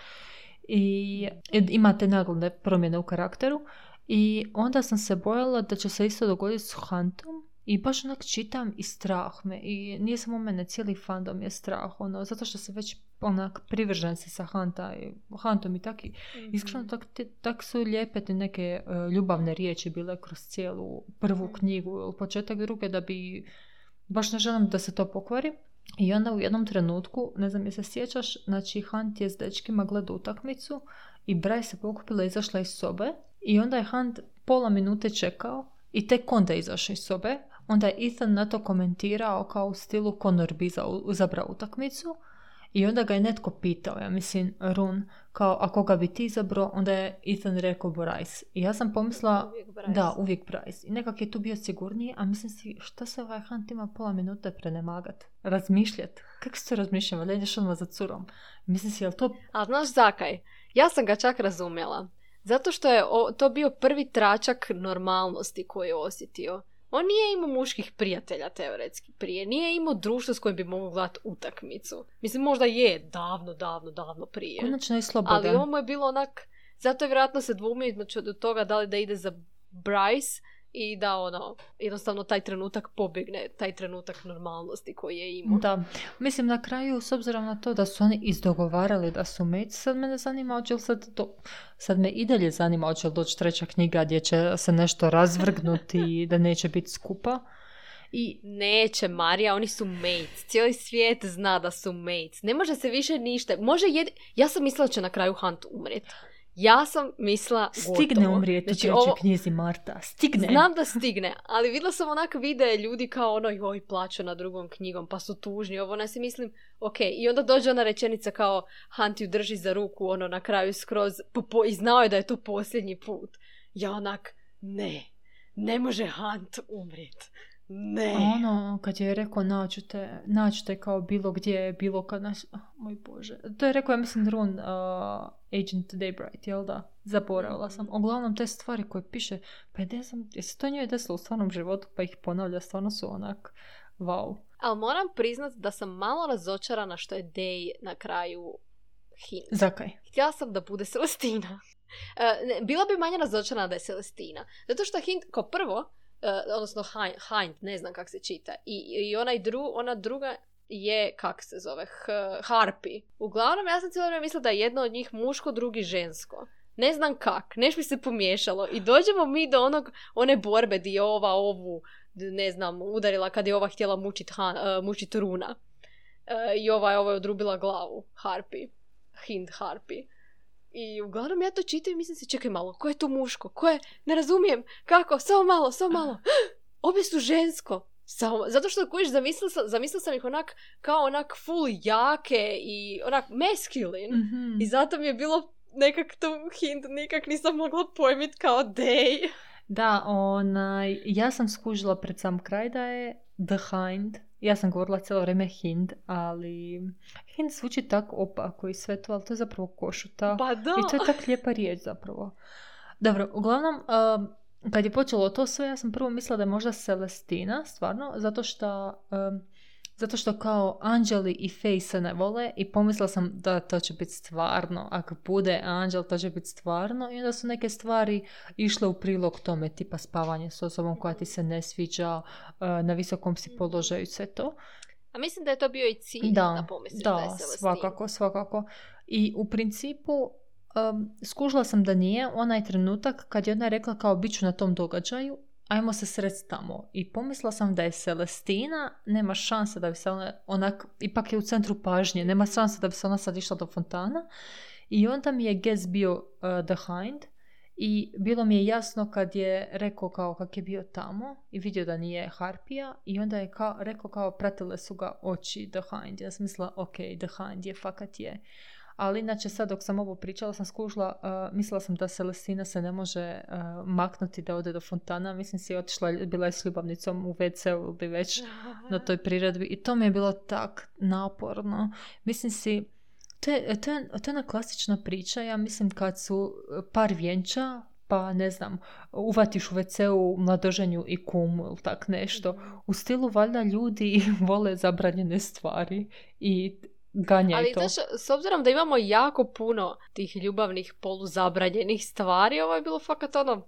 I 0.69 1.29
imate 1.53 2.09
nagle 2.09 2.51
promjene 2.51 2.99
u 2.99 3.03
karakteru. 3.03 3.61
I 4.09 4.47
onda 4.55 4.83
sam 4.83 4.99
se 4.99 5.17
bojala 5.17 5.61
da 5.63 5.77
će 5.77 5.89
se 5.89 6.07
isto 6.07 6.27
dogoditi 6.27 6.65
s 6.65 6.73
Huntom 6.73 7.52
i 7.67 7.79
baš 7.79 8.05
onak 8.05 8.25
čitam 8.25 8.73
i 8.77 8.83
strah 8.83 9.33
me. 9.45 9.61
I 9.63 9.99
nije 9.99 10.19
samo 10.19 10.39
mene, 10.39 10.65
cijeli 10.65 10.95
fandom 10.95 11.43
je 11.43 11.51
strah. 11.51 12.01
Ono, 12.01 12.25
zato 12.25 12.45
što 12.45 12.59
se 12.59 12.73
već 12.73 12.97
onak 13.21 13.61
privržen 13.69 14.17
se 14.17 14.31
sa 14.31 14.45
Hanta 14.45 14.95
i 14.95 15.13
Hantom 15.39 15.77
i 15.77 15.79
taki. 15.79 16.09
Mm-hmm. 16.09 16.55
Iskreno, 16.55 16.87
tak, 16.89 17.07
tak 17.41 17.63
su 17.63 17.81
lijepe 17.83 18.21
te 18.21 18.35
neke 18.35 18.83
uh, 18.87 19.13
ljubavne 19.13 19.55
riječi 19.55 19.91
bile 19.91 20.21
kroz 20.21 20.39
cijelu 20.39 21.03
prvu 21.19 21.45
mm 21.45 21.53
knjigu 21.53 22.01
ili 22.01 22.13
početak 22.19 22.59
druge 22.59 22.89
da 22.89 23.01
bi 23.01 23.47
baš 24.09 24.33
ne 24.33 24.39
želim 24.39 24.69
da 24.69 24.79
se 24.79 24.95
to 24.95 25.05
pokvari. 25.05 25.53
I 25.99 26.13
onda 26.13 26.33
u 26.33 26.41
jednom 26.41 26.67
trenutku, 26.67 27.33
ne 27.37 27.51
znam 27.51 27.67
je 27.67 27.73
se 27.73 27.83
sjećaš, 27.83 28.45
znači 28.45 28.81
Hunt 28.81 29.21
je 29.21 29.31
s 29.31 29.37
dečkima 29.37 29.85
gleda 29.85 30.13
utakmicu 30.13 30.81
i 31.27 31.35
Bryce 31.35 31.63
se 31.63 31.77
pokupila 31.77 32.25
i 32.25 32.27
izašla 32.27 32.61
iz 32.61 32.69
sobe 32.69 33.13
i 33.41 33.61
onda 33.61 33.77
je 33.77 33.85
Hunt 33.85 34.21
pola 34.45 34.69
minute 34.69 35.11
čekao 35.11 35.67
i 35.93 36.07
tek 36.07 36.33
onda 36.33 36.55
izašao 36.55 36.93
iz 36.93 36.99
sobe, 36.99 37.39
Onda 37.69 37.87
je 37.87 37.95
Ethan 37.99 38.33
na 38.33 38.47
to 38.49 38.65
komentirao 38.65 39.45
kao 39.45 39.67
u 39.67 39.75
stilu 39.75 40.19
Conor 40.23 40.55
bi 40.55 40.71
izabrao 41.11 41.47
utakmicu 41.49 42.17
i 42.73 42.87
onda 42.87 43.03
ga 43.03 43.15
je 43.15 43.21
netko 43.21 43.51
pitao, 43.51 43.99
ja 43.99 44.11
mislim 44.11 44.55
Run, 44.61 45.09
kao 45.33 45.57
ako 45.61 45.83
ga 45.83 45.97
bi 45.97 46.09
ti 46.09 46.25
izabrao, 46.25 46.71
onda 46.75 46.93
je 46.93 47.21
Ethan 47.27 47.59
rekao 47.59 47.91
Bryce. 47.91 48.43
I 48.55 48.63
ja 48.63 48.75
sam 48.75 48.93
pomislila, 48.93 49.53
da, 49.87 50.15
uvijek 50.19 50.45
Bryce. 50.47 50.87
I 50.87 50.91
nekak 50.91 51.21
je 51.21 51.31
tu 51.31 51.39
bio 51.39 51.57
sigurniji, 51.57 52.15
a 52.17 52.25
mislim 52.25 52.51
si, 52.51 52.77
šta 52.81 53.07
se 53.07 53.23
ovaj 53.23 53.41
Hunt 53.49 53.71
ima 53.71 53.89
pola 53.97 54.13
minute 54.13 54.51
prenemagat? 54.51 55.25
Razmišljat. 55.43 56.21
Kako 56.41 56.57
se 56.57 56.77
razmišljam? 56.77 57.21
Ali 57.21 57.37
ideš 57.37 57.59
odmah 57.59 57.79
za 57.79 57.85
curom. 57.87 58.27
Mislim 58.67 58.93
si, 58.93 59.05
jel 59.05 59.13
to... 59.13 59.37
A 59.53 59.65
znaš 59.65 59.93
zakaj? 59.95 60.41
Ja 60.75 60.89
sam 60.89 61.05
ga 61.05 61.17
čak 61.17 61.41
razumjela. 61.41 62.09
Zato 62.45 62.73
što 62.73 62.89
je 62.89 63.03
to 63.37 63.49
bio 63.49 63.71
prvi 63.71 64.11
tračak 64.11 64.71
normalnosti 64.75 65.67
koji 65.69 65.89
je 65.89 65.95
osjetio. 65.95 66.63
On 66.95 67.07
nije 67.07 67.33
imao 67.33 67.49
muških 67.49 67.93
prijatelja 67.97 68.49
teoretski 68.49 69.13
prije. 69.13 69.47
Nije 69.47 69.77
imao 69.77 69.95
društvo 69.95 70.35
s 70.35 70.39
kojim 70.39 70.57
bi 70.57 70.65
mogao 70.65 70.91
gledati 70.91 71.21
utakmicu. 71.25 72.05
Mislim, 72.21 72.43
možda 72.43 72.65
je 72.65 72.99
davno, 72.99 73.55
davno, 73.55 73.91
davno 73.91 74.27
prije. 74.27 74.61
Konačno 74.61 74.97
je 74.97 75.03
slobodan. 75.03 75.37
Ali 75.37 75.49
ovo 75.49 75.67
mu 75.67 75.77
je 75.77 75.83
bilo 75.83 76.07
onak... 76.07 76.49
Zato 76.79 77.05
je 77.05 77.09
vjerojatno 77.09 77.41
se 77.41 77.55
dvumi 77.55 77.93
znači, 77.93 78.19
od 78.19 78.39
toga 78.39 78.65
da 78.65 78.79
li 78.79 78.87
da 78.87 78.97
ide 78.97 79.17
za 79.17 79.33
Bryce 79.73 80.43
i 80.73 80.97
da 80.97 81.17
ono, 81.17 81.57
jednostavno 81.79 82.23
taj 82.23 82.41
trenutak 82.41 82.89
pobjegne, 82.97 83.49
taj 83.57 83.75
trenutak 83.75 84.25
normalnosti 84.25 84.95
koji 84.95 85.19
je 85.19 85.39
imao. 85.39 85.59
Da, 85.59 85.85
mislim 86.19 86.47
na 86.47 86.63
kraju, 86.63 87.01
s 87.01 87.13
obzirom 87.13 87.45
na 87.45 87.61
to 87.61 87.75
da 87.75 87.87
su 87.87 88.05
oni 88.05 88.21
izdogovarali 88.23 89.11
da 89.11 89.25
su 89.25 89.45
meci, 89.45 89.77
sad 89.77 89.97
mene 89.97 90.19
zanima 90.19 90.55
hoće 90.55 90.75
li 90.75 90.81
sad 90.81 91.15
to, 91.15 91.35
sad 91.79 91.99
me 91.99 92.09
i 92.09 92.25
dalje 92.25 92.51
zanima 92.51 92.87
hoće 92.87 93.09
li 93.09 93.15
doći 93.15 93.39
treća 93.39 93.67
knjiga 93.67 94.05
gdje 94.05 94.21
će 94.21 94.57
se 94.57 94.73
nešto 94.73 95.11
razvrgnuti 95.11 95.99
i 96.09 96.27
da 96.27 96.39
neće 96.39 96.69
biti 96.69 96.91
skupa. 96.91 97.39
I 98.15 98.41
neće 98.43 99.09
Marija, 99.09 99.55
oni 99.55 99.67
su 99.67 99.85
mates. 99.85 100.45
Cijeli 100.47 100.73
svijet 100.73 101.25
zna 101.25 101.59
da 101.59 101.71
su 101.71 101.93
mates. 101.93 102.43
Ne 102.43 102.55
može 102.55 102.75
se 102.75 102.91
više 102.91 103.19
ništa. 103.19 103.57
Može 103.61 103.87
jed... 103.89 104.09
Ja 104.37 104.49
sam 104.49 104.63
mislila 104.63 104.87
da 104.87 104.93
će 104.93 105.01
na 105.01 105.11
kraju 105.11 105.35
Hunt 105.35 105.65
umrijeti. 105.71 106.09
Ja 106.55 106.87
sam 106.87 107.11
mislila 107.19 107.71
Stigne 107.73 108.29
umrijeti 108.29 108.75
znači, 108.75 108.91
u 108.91 108.95
ovo... 108.95 109.15
knjizi 109.15 109.51
Marta. 109.51 110.01
Stigne. 110.03 110.49
Znam 110.51 110.75
da 110.75 110.85
stigne, 110.85 111.35
ali 111.47 111.71
vidjela 111.71 111.93
sam 111.93 112.09
onak 112.09 112.35
videe 112.35 112.77
ljudi 112.77 113.09
kao 113.09 113.35
ono 113.35 113.51
joj 113.51 113.87
plaću 113.87 114.23
na 114.23 114.35
drugom 114.35 114.69
knjigom 114.69 115.07
pa 115.07 115.19
su 115.19 115.35
tužni. 115.35 115.79
Ovo 115.79 115.97
ne 115.97 116.09
si 116.09 116.21
mislim, 116.21 116.53
ok. 116.81 117.01
I 117.01 117.29
onda 117.29 117.43
dođe 117.43 117.71
ona 117.71 117.83
rečenica 117.83 118.31
kao 118.31 118.63
Hunt 118.97 119.21
ju 119.21 119.29
drži 119.29 119.57
za 119.57 119.73
ruku 119.73 120.09
ono 120.09 120.29
na 120.29 120.41
kraju 120.41 120.73
skroz 120.73 121.13
po, 121.33 121.43
po, 121.43 121.65
i 121.65 121.73
znao 121.73 122.03
je 122.03 122.09
da 122.09 122.17
je 122.17 122.27
to 122.27 122.37
posljednji 122.37 123.01
put. 123.01 123.39
Ja 123.75 123.91
onak 123.91 124.35
ne, 124.61 125.05
ne 125.55 125.79
može 125.79 126.07
Hunt 126.07 126.59
umrijeti. 126.69 127.31
Ne. 127.75 128.15
A 128.15 128.19
ono, 128.37 128.79
kad 128.83 129.01
je 129.01 129.15
rekao 129.15 129.43
naću 129.43 129.89
te, 129.89 130.23
naću 130.27 130.65
te 130.65 130.81
kao 130.81 131.01
bilo 131.01 131.33
gdje, 131.33 131.73
bilo 131.73 132.07
kad 132.07 132.23
naš... 132.23 132.45
Oh, 132.53 132.61
moj 132.77 132.97
Bože. 133.05 133.39
To 133.59 133.67
je 133.67 133.73
rekao, 133.73 133.93
ja 133.93 133.97
mislim, 133.97 134.29
Run, 134.29 134.49
uh, 134.49 134.65
Agent 135.53 135.95
Daybright, 135.95 136.49
jel 136.49 136.65
da? 136.65 136.91
Zaboravila 137.05 137.71
sam. 137.71 137.87
Mhm. 137.87 137.95
Uglavnom, 137.95 138.37
te 138.37 138.47
stvari 138.47 138.89
koje 138.89 139.11
piše, 139.11 139.39
pa 139.73 139.83
ne 139.85 140.03
znam, 140.03 140.29
se 140.43 140.59
to 140.59 140.69
njoj 140.69 140.87
desilo 140.87 141.15
u 141.15 141.19
stvarnom 141.19 141.51
životu, 141.51 141.89
pa 141.97 142.03
ih 142.03 142.17
ponavlja, 142.23 142.61
stvarno 142.61 142.91
su 142.91 143.15
onak, 143.15 143.55
wow. 143.99 144.37
Ali 144.59 144.79
moram 144.79 145.07
priznat 145.17 145.53
da 145.57 145.71
sam 145.71 145.89
malo 145.89 146.27
razočarana 146.27 146.97
što 146.97 147.15
je 147.15 147.25
Day 147.25 147.71
na 147.83 147.95
kraju 147.95 148.59
hin. 149.29 149.43
Zakaj? 149.51 149.89
Htjela 150.11 150.33
sam 150.33 150.53
da 150.53 150.61
bude 150.61 150.85
Celestina. 150.85 151.61
Uh, 151.93 152.67
bila 152.67 152.85
bi 152.85 152.99
manje 152.99 153.19
razočarana 153.19 153.69
da 153.69 153.75
je 153.75 153.81
Celestina. 153.81 154.47
Zato 154.69 154.85
što 154.85 155.01
Hind, 155.01 155.23
kao 155.31 155.51
prvo, 155.51 155.93
odnosno 156.57 156.83
Hind, 157.29 157.55
ne 157.61 157.79
znam 157.79 157.93
kako 157.93 158.11
se 158.11 158.19
čita, 158.19 158.55
i, 158.67 159.11
i 159.11 159.17
onaj 159.17 159.39
dru, 159.39 159.71
ona 159.75 159.95
druga 159.95 160.37
je, 160.69 161.15
kak 161.17 161.43
se 161.43 161.59
zove, 161.59 161.87
H- 161.87 162.41
Harpi. 162.43 163.03
Uglavnom, 163.19 163.67
ja 163.67 163.81
sam 163.81 163.91
cijelo 163.91 164.07
vrijeme 164.07 164.25
mislila 164.25 164.41
da 164.41 164.49
je 164.49 164.59
jedno 164.59 164.83
od 164.83 164.93
njih 164.93 165.15
muško, 165.15 165.53
drugi 165.53 165.83
žensko. 165.83 166.47
Ne 166.77 166.93
znam 166.93 167.15
kak, 167.15 167.57
neš 167.57 167.77
mi 167.77 167.83
se 167.83 167.97
pomiješalo. 167.97 168.69
I 168.73 168.81
dođemo 168.81 169.27
mi 169.27 169.51
do 169.51 169.65
onog, 169.65 169.93
one 170.15 170.37
borbe 170.37 170.79
di 170.79 170.93
je 170.93 171.03
ova 171.03 171.33
ovu, 171.33 171.83
ne 172.15 172.51
znam, 172.51 172.83
udarila 172.83 173.31
kad 173.31 173.47
je 173.47 173.57
ova 173.57 173.69
htjela 173.69 173.97
mučit, 173.97 174.31
Han, 174.31 174.57
uh, 174.57 174.85
mučit 174.85 175.15
Runa. 175.15 175.55
Uh, 176.27 176.63
I 176.63 176.71
ova 176.71 176.93
je 176.93 176.99
ova 176.99 177.11
je 177.11 177.17
odrubila 177.17 177.57
glavu 177.57 178.05
Harpi. 178.15 178.69
Hind 179.27 179.49
Harpi. 179.53 180.07
I 180.75 181.03
uglavnom 181.03 181.43
ja 181.43 181.51
to 181.51 181.63
čitam 181.63 181.93
i 181.93 181.97
mislim 181.97 182.17
se, 182.17 182.27
čekaj 182.27 182.51
malo, 182.51 182.73
ko 182.73 182.89
je 182.89 182.95
tu 182.95 183.09
muško? 183.09 183.49
Ko 183.49 183.69
je? 183.69 183.79
Ne 184.05 184.15
razumijem. 184.15 184.63
Kako? 184.85 185.19
Samo 185.19 185.45
malo, 185.45 185.73
samo 185.73 185.93
malo. 185.93 186.19
Obje 186.83 187.05
su 187.05 187.19
žensko. 187.19 187.89
Samo, 188.05 188.45
zato 188.49 188.69
što 188.69 188.89
kojiš, 188.89 189.11
zamislila 189.11 189.51
sam, 189.51 189.63
zamislila 189.67 190.01
sam 190.01 190.15
ih 190.15 190.25
onak 190.25 190.57
kao 190.81 191.05
onak 191.05 191.33
full 191.45 191.69
jake 191.83 192.59
i 192.61 193.01
onak 193.05 193.25
masculine. 193.29 194.17
Mhm. 194.17 194.61
I 194.61 194.67
zato 194.67 194.99
mi 194.99 195.07
je 195.07 195.15
bilo 195.15 195.53
nekak 195.75 196.17
tu 196.17 196.27
hint, 196.61 196.85
nikak 196.89 197.27
nisam 197.27 197.57
mogla 197.57 197.85
pojmit 197.97 198.35
kao 198.39 198.65
day. 198.65 199.29
Da, 199.69 200.03
onaj, 200.07 201.03
ja 201.05 201.31
sam 201.31 201.49
skužila 201.49 202.01
pred 202.01 202.21
sam 202.21 202.39
kraj 202.39 202.69
da 202.69 202.85
je 202.85 203.23
The 203.47 203.57
Hind. 203.71 204.17
Ja 204.43 204.57
sam 204.57 204.71
govorila 204.71 204.99
cijelo 204.99 205.23
vrijeme 205.23 205.47
Hind, 205.47 205.93
ali 206.07 206.81
Hind 207.27 207.51
zvuči 207.51 207.83
tako 207.83 208.17
opako 208.17 208.69
i 208.69 208.75
sve 208.75 209.03
to, 209.03 209.13
ali 209.13 209.25
to 209.25 209.33
je 209.33 209.37
zapravo 209.37 209.67
košuta. 209.67 210.37
Pa 210.39 210.55
da. 210.55 210.71
I 210.71 210.91
to 210.91 210.97
je 210.97 211.07
tak 211.07 211.27
lijepa 211.27 211.53
riječ 211.53 211.81
zapravo. 211.83 212.31
Dobro, 213.01 213.31
uglavnom, 213.33 213.75
um, 213.75 214.35
kad 214.73 214.85
je 214.85 214.91
počelo 214.91 215.29
to 215.29 215.47
sve, 215.47 215.67
ja 215.67 215.77
sam 215.77 215.93
prvo 215.93 216.11
mislila 216.11 216.37
da 216.37 216.43
je 216.43 216.47
možda 216.47 216.73
Celestina, 216.73 217.65
stvarno, 217.65 218.13
zato 218.17 218.43
što, 218.43 218.89
um, 219.11 219.43
zato 219.97 220.17
što 220.17 220.39
kao 220.39 220.79
Anđeli 220.81 221.33
i 221.33 221.49
Fej 221.49 221.81
se 221.81 222.01
ne 222.01 222.13
vole 222.13 222.51
i 222.57 222.73
pomislila 222.73 223.09
sam 223.09 223.31
da 223.35 223.61
to 223.61 223.81
će 223.81 223.95
biti 223.95 224.13
stvarno. 224.13 224.89
Ako 224.91 225.15
bude 225.25 225.61
Anđel, 225.65 226.03
to 226.03 226.19
će 226.19 226.31
biti 226.31 226.47
stvarno. 226.47 227.13
I 227.13 227.19
onda 227.19 227.33
su 227.33 227.47
neke 227.47 227.69
stvari 227.69 228.27
išle 228.57 228.89
u 228.89 228.95
prilog 228.95 229.41
tome, 229.41 229.69
tipa 229.69 229.99
spavanje 229.99 230.51
s 230.51 230.63
osobom 230.63 230.97
koja 230.97 231.15
ti 231.15 231.25
se 231.25 231.43
ne 231.43 231.63
sviđa, 231.63 232.17
uh, 232.17 232.23
na 232.61 232.95
visokom 232.95 233.37
si 233.37 233.57
položaju, 233.57 234.07
sve 234.07 234.27
to. 234.27 234.55
A 235.13 235.19
mislim 235.19 235.45
da 235.45 235.51
je 235.51 235.59
to 235.59 235.69
bio 235.69 235.87
i 235.87 235.95
cilj 235.95 236.33
da, 236.33 236.43
Da, 236.61 236.67
pomisliš 236.69 237.05
da, 237.05 237.11
da, 237.11 237.37
svakako, 237.39 238.09
svakako. 238.09 238.65
I 239.07 239.35
u 239.37 239.45
principu 239.45 240.13
um, 240.13 241.17
skužila 241.25 241.65
sam 241.65 241.85
da 241.85 241.95
nije 241.95 242.29
onaj 242.29 242.65
trenutak 242.65 243.27
kad 243.29 243.47
je 243.47 243.53
ona 243.53 243.69
rekla 243.69 243.99
kao 243.99 244.17
bit 244.17 244.33
ću 244.33 244.45
na 244.45 244.53
tom 244.53 244.75
događaju, 244.75 245.39
ajmo 245.73 245.93
se 245.93 246.07
srest 246.07 246.49
tamo. 246.49 246.91
I 246.93 247.13
pomislila 247.13 247.53
sam 247.53 247.75
da 247.75 247.83
je 247.83 247.91
Celestina, 247.91 248.91
nema 249.07 249.35
šanse 249.35 249.81
da 249.81 249.91
bi 249.91 249.97
se 249.97 250.11
ona, 250.11 250.33
onak, 250.47 250.87
ipak 251.01 251.33
je 251.33 251.39
u 251.39 251.43
centru 251.43 251.83
pažnje, 251.83 252.25
nema 252.25 252.47
šanse 252.47 252.81
da 252.81 252.89
bi 252.89 252.95
se 252.95 253.07
ona 253.07 253.19
sad 253.19 253.37
išla 253.37 253.57
do 253.57 253.67
fontana. 253.67 254.27
I 254.89 255.09
onda 255.09 255.33
mi 255.33 255.45
je 255.45 255.55
Gez 255.55 255.87
bio 255.87 256.13
uh, 256.15 256.67
the 256.67 256.77
hind 256.87 257.25
i 257.77 258.15
bilo 258.19 258.45
mi 258.45 258.57
je 258.57 258.67
jasno 258.67 259.11
kad 259.11 259.37
je 259.37 259.69
rekao 259.73 260.09
kao 260.09 260.35
kak 260.35 260.57
je 260.57 260.63
bio 260.63 260.83
tamo 260.83 261.37
i 261.51 261.59
vidio 261.59 261.85
da 261.85 261.97
nije 261.97 262.29
Harpija 262.29 262.95
i 263.05 263.21
onda 263.21 263.39
je 263.39 263.51
kao, 263.51 263.77
rekao 263.81 264.11
kao 264.11 264.31
pratile 264.31 264.79
su 264.79 264.95
ga 264.95 265.19
oči 265.23 265.71
The 265.71 265.81
Hind. 265.91 266.21
Ja 266.21 266.31
sam 266.31 266.45
mislila 266.45 266.73
ok, 266.77 266.97
The 266.97 267.29
Hind 267.37 267.67
je 267.67 267.75
fakat 267.75 268.21
je. 268.21 268.41
Ali 268.97 269.21
inače 269.21 269.49
sad 269.49 269.69
dok 269.69 269.83
sam 269.83 269.99
ovo 269.99 270.15
pričala 270.15 270.53
sam 270.53 270.67
skužila, 270.67 271.21
uh, 271.23 271.57
mislila 271.57 271.81
sam 271.81 271.95
da 271.95 272.09
Celestina 272.09 272.65
se 272.65 272.83
ne 272.83 272.93
može 272.93 273.41
uh, 273.49 273.89
maknuti 273.89 274.43
da 274.43 274.57
ode 274.57 274.73
do 274.73 274.81
fontana. 274.81 275.33
Mislim 275.33 275.59
si 275.59 275.73
je 275.73 275.79
otišla, 275.79 276.13
bila 276.13 276.47
je 276.47 276.53
s 276.53 276.65
ljubavnicom 276.65 277.27
u 277.27 277.35
WC 277.35 277.95
ili 278.01 278.13
već 278.13 278.43
na 278.91 278.99
toj 278.99 279.17
priredbi 279.17 279.65
i 279.65 279.83
to 279.83 279.95
mi 279.95 280.05
je 280.05 280.11
bilo 280.11 280.33
tak 280.33 280.93
naporno. 280.97 281.93
Mislim 282.25 282.51
si, 282.51 282.85
to 283.41 283.51
je, 283.51 283.81
to, 283.81 283.91
je, 283.91 284.09
to 284.09 284.15
je 284.15 284.21
jedna 284.27 284.43
klasična 284.43 284.97
priča, 285.05 285.43
ja 285.43 285.57
mislim 285.57 285.91
kad 285.91 286.21
su 286.21 286.55
par 286.93 287.15
vjenča, 287.15 287.83
pa 288.07 288.33
ne 288.33 288.51
znam, 288.51 288.79
uvatiš 289.13 289.71
u 289.71 289.75
WC-u 289.75 290.37
mladoženju 290.39 291.05
i 291.07 291.25
kumu 291.25 291.67
ili 291.67 291.77
tak 291.83 292.09
nešto. 292.09 292.59
U 292.87 292.93
stilu 292.93 293.29
valjda 293.29 293.63
ljudi 293.63 294.23
vole 294.49 294.77
zabranjene 294.77 295.39
stvari 295.39 296.09
i 296.41 296.81
ganjaj 297.13 297.59
Ali 297.59 297.73
to. 297.73 297.81
znaš, 297.81 298.07
s 298.19 298.31
obzirom 298.31 298.63
da 298.63 298.71
imamo 298.71 298.97
jako 298.97 299.45
puno 299.45 299.97
tih 300.13 300.37
ljubavnih 300.37 300.95
poluzabranjenih 301.01 302.05
stvari, 302.07 302.61
ovo 302.61 302.75
je 302.75 302.83
bilo 302.83 302.99
fakat 302.99 303.37
ono, 303.37 303.67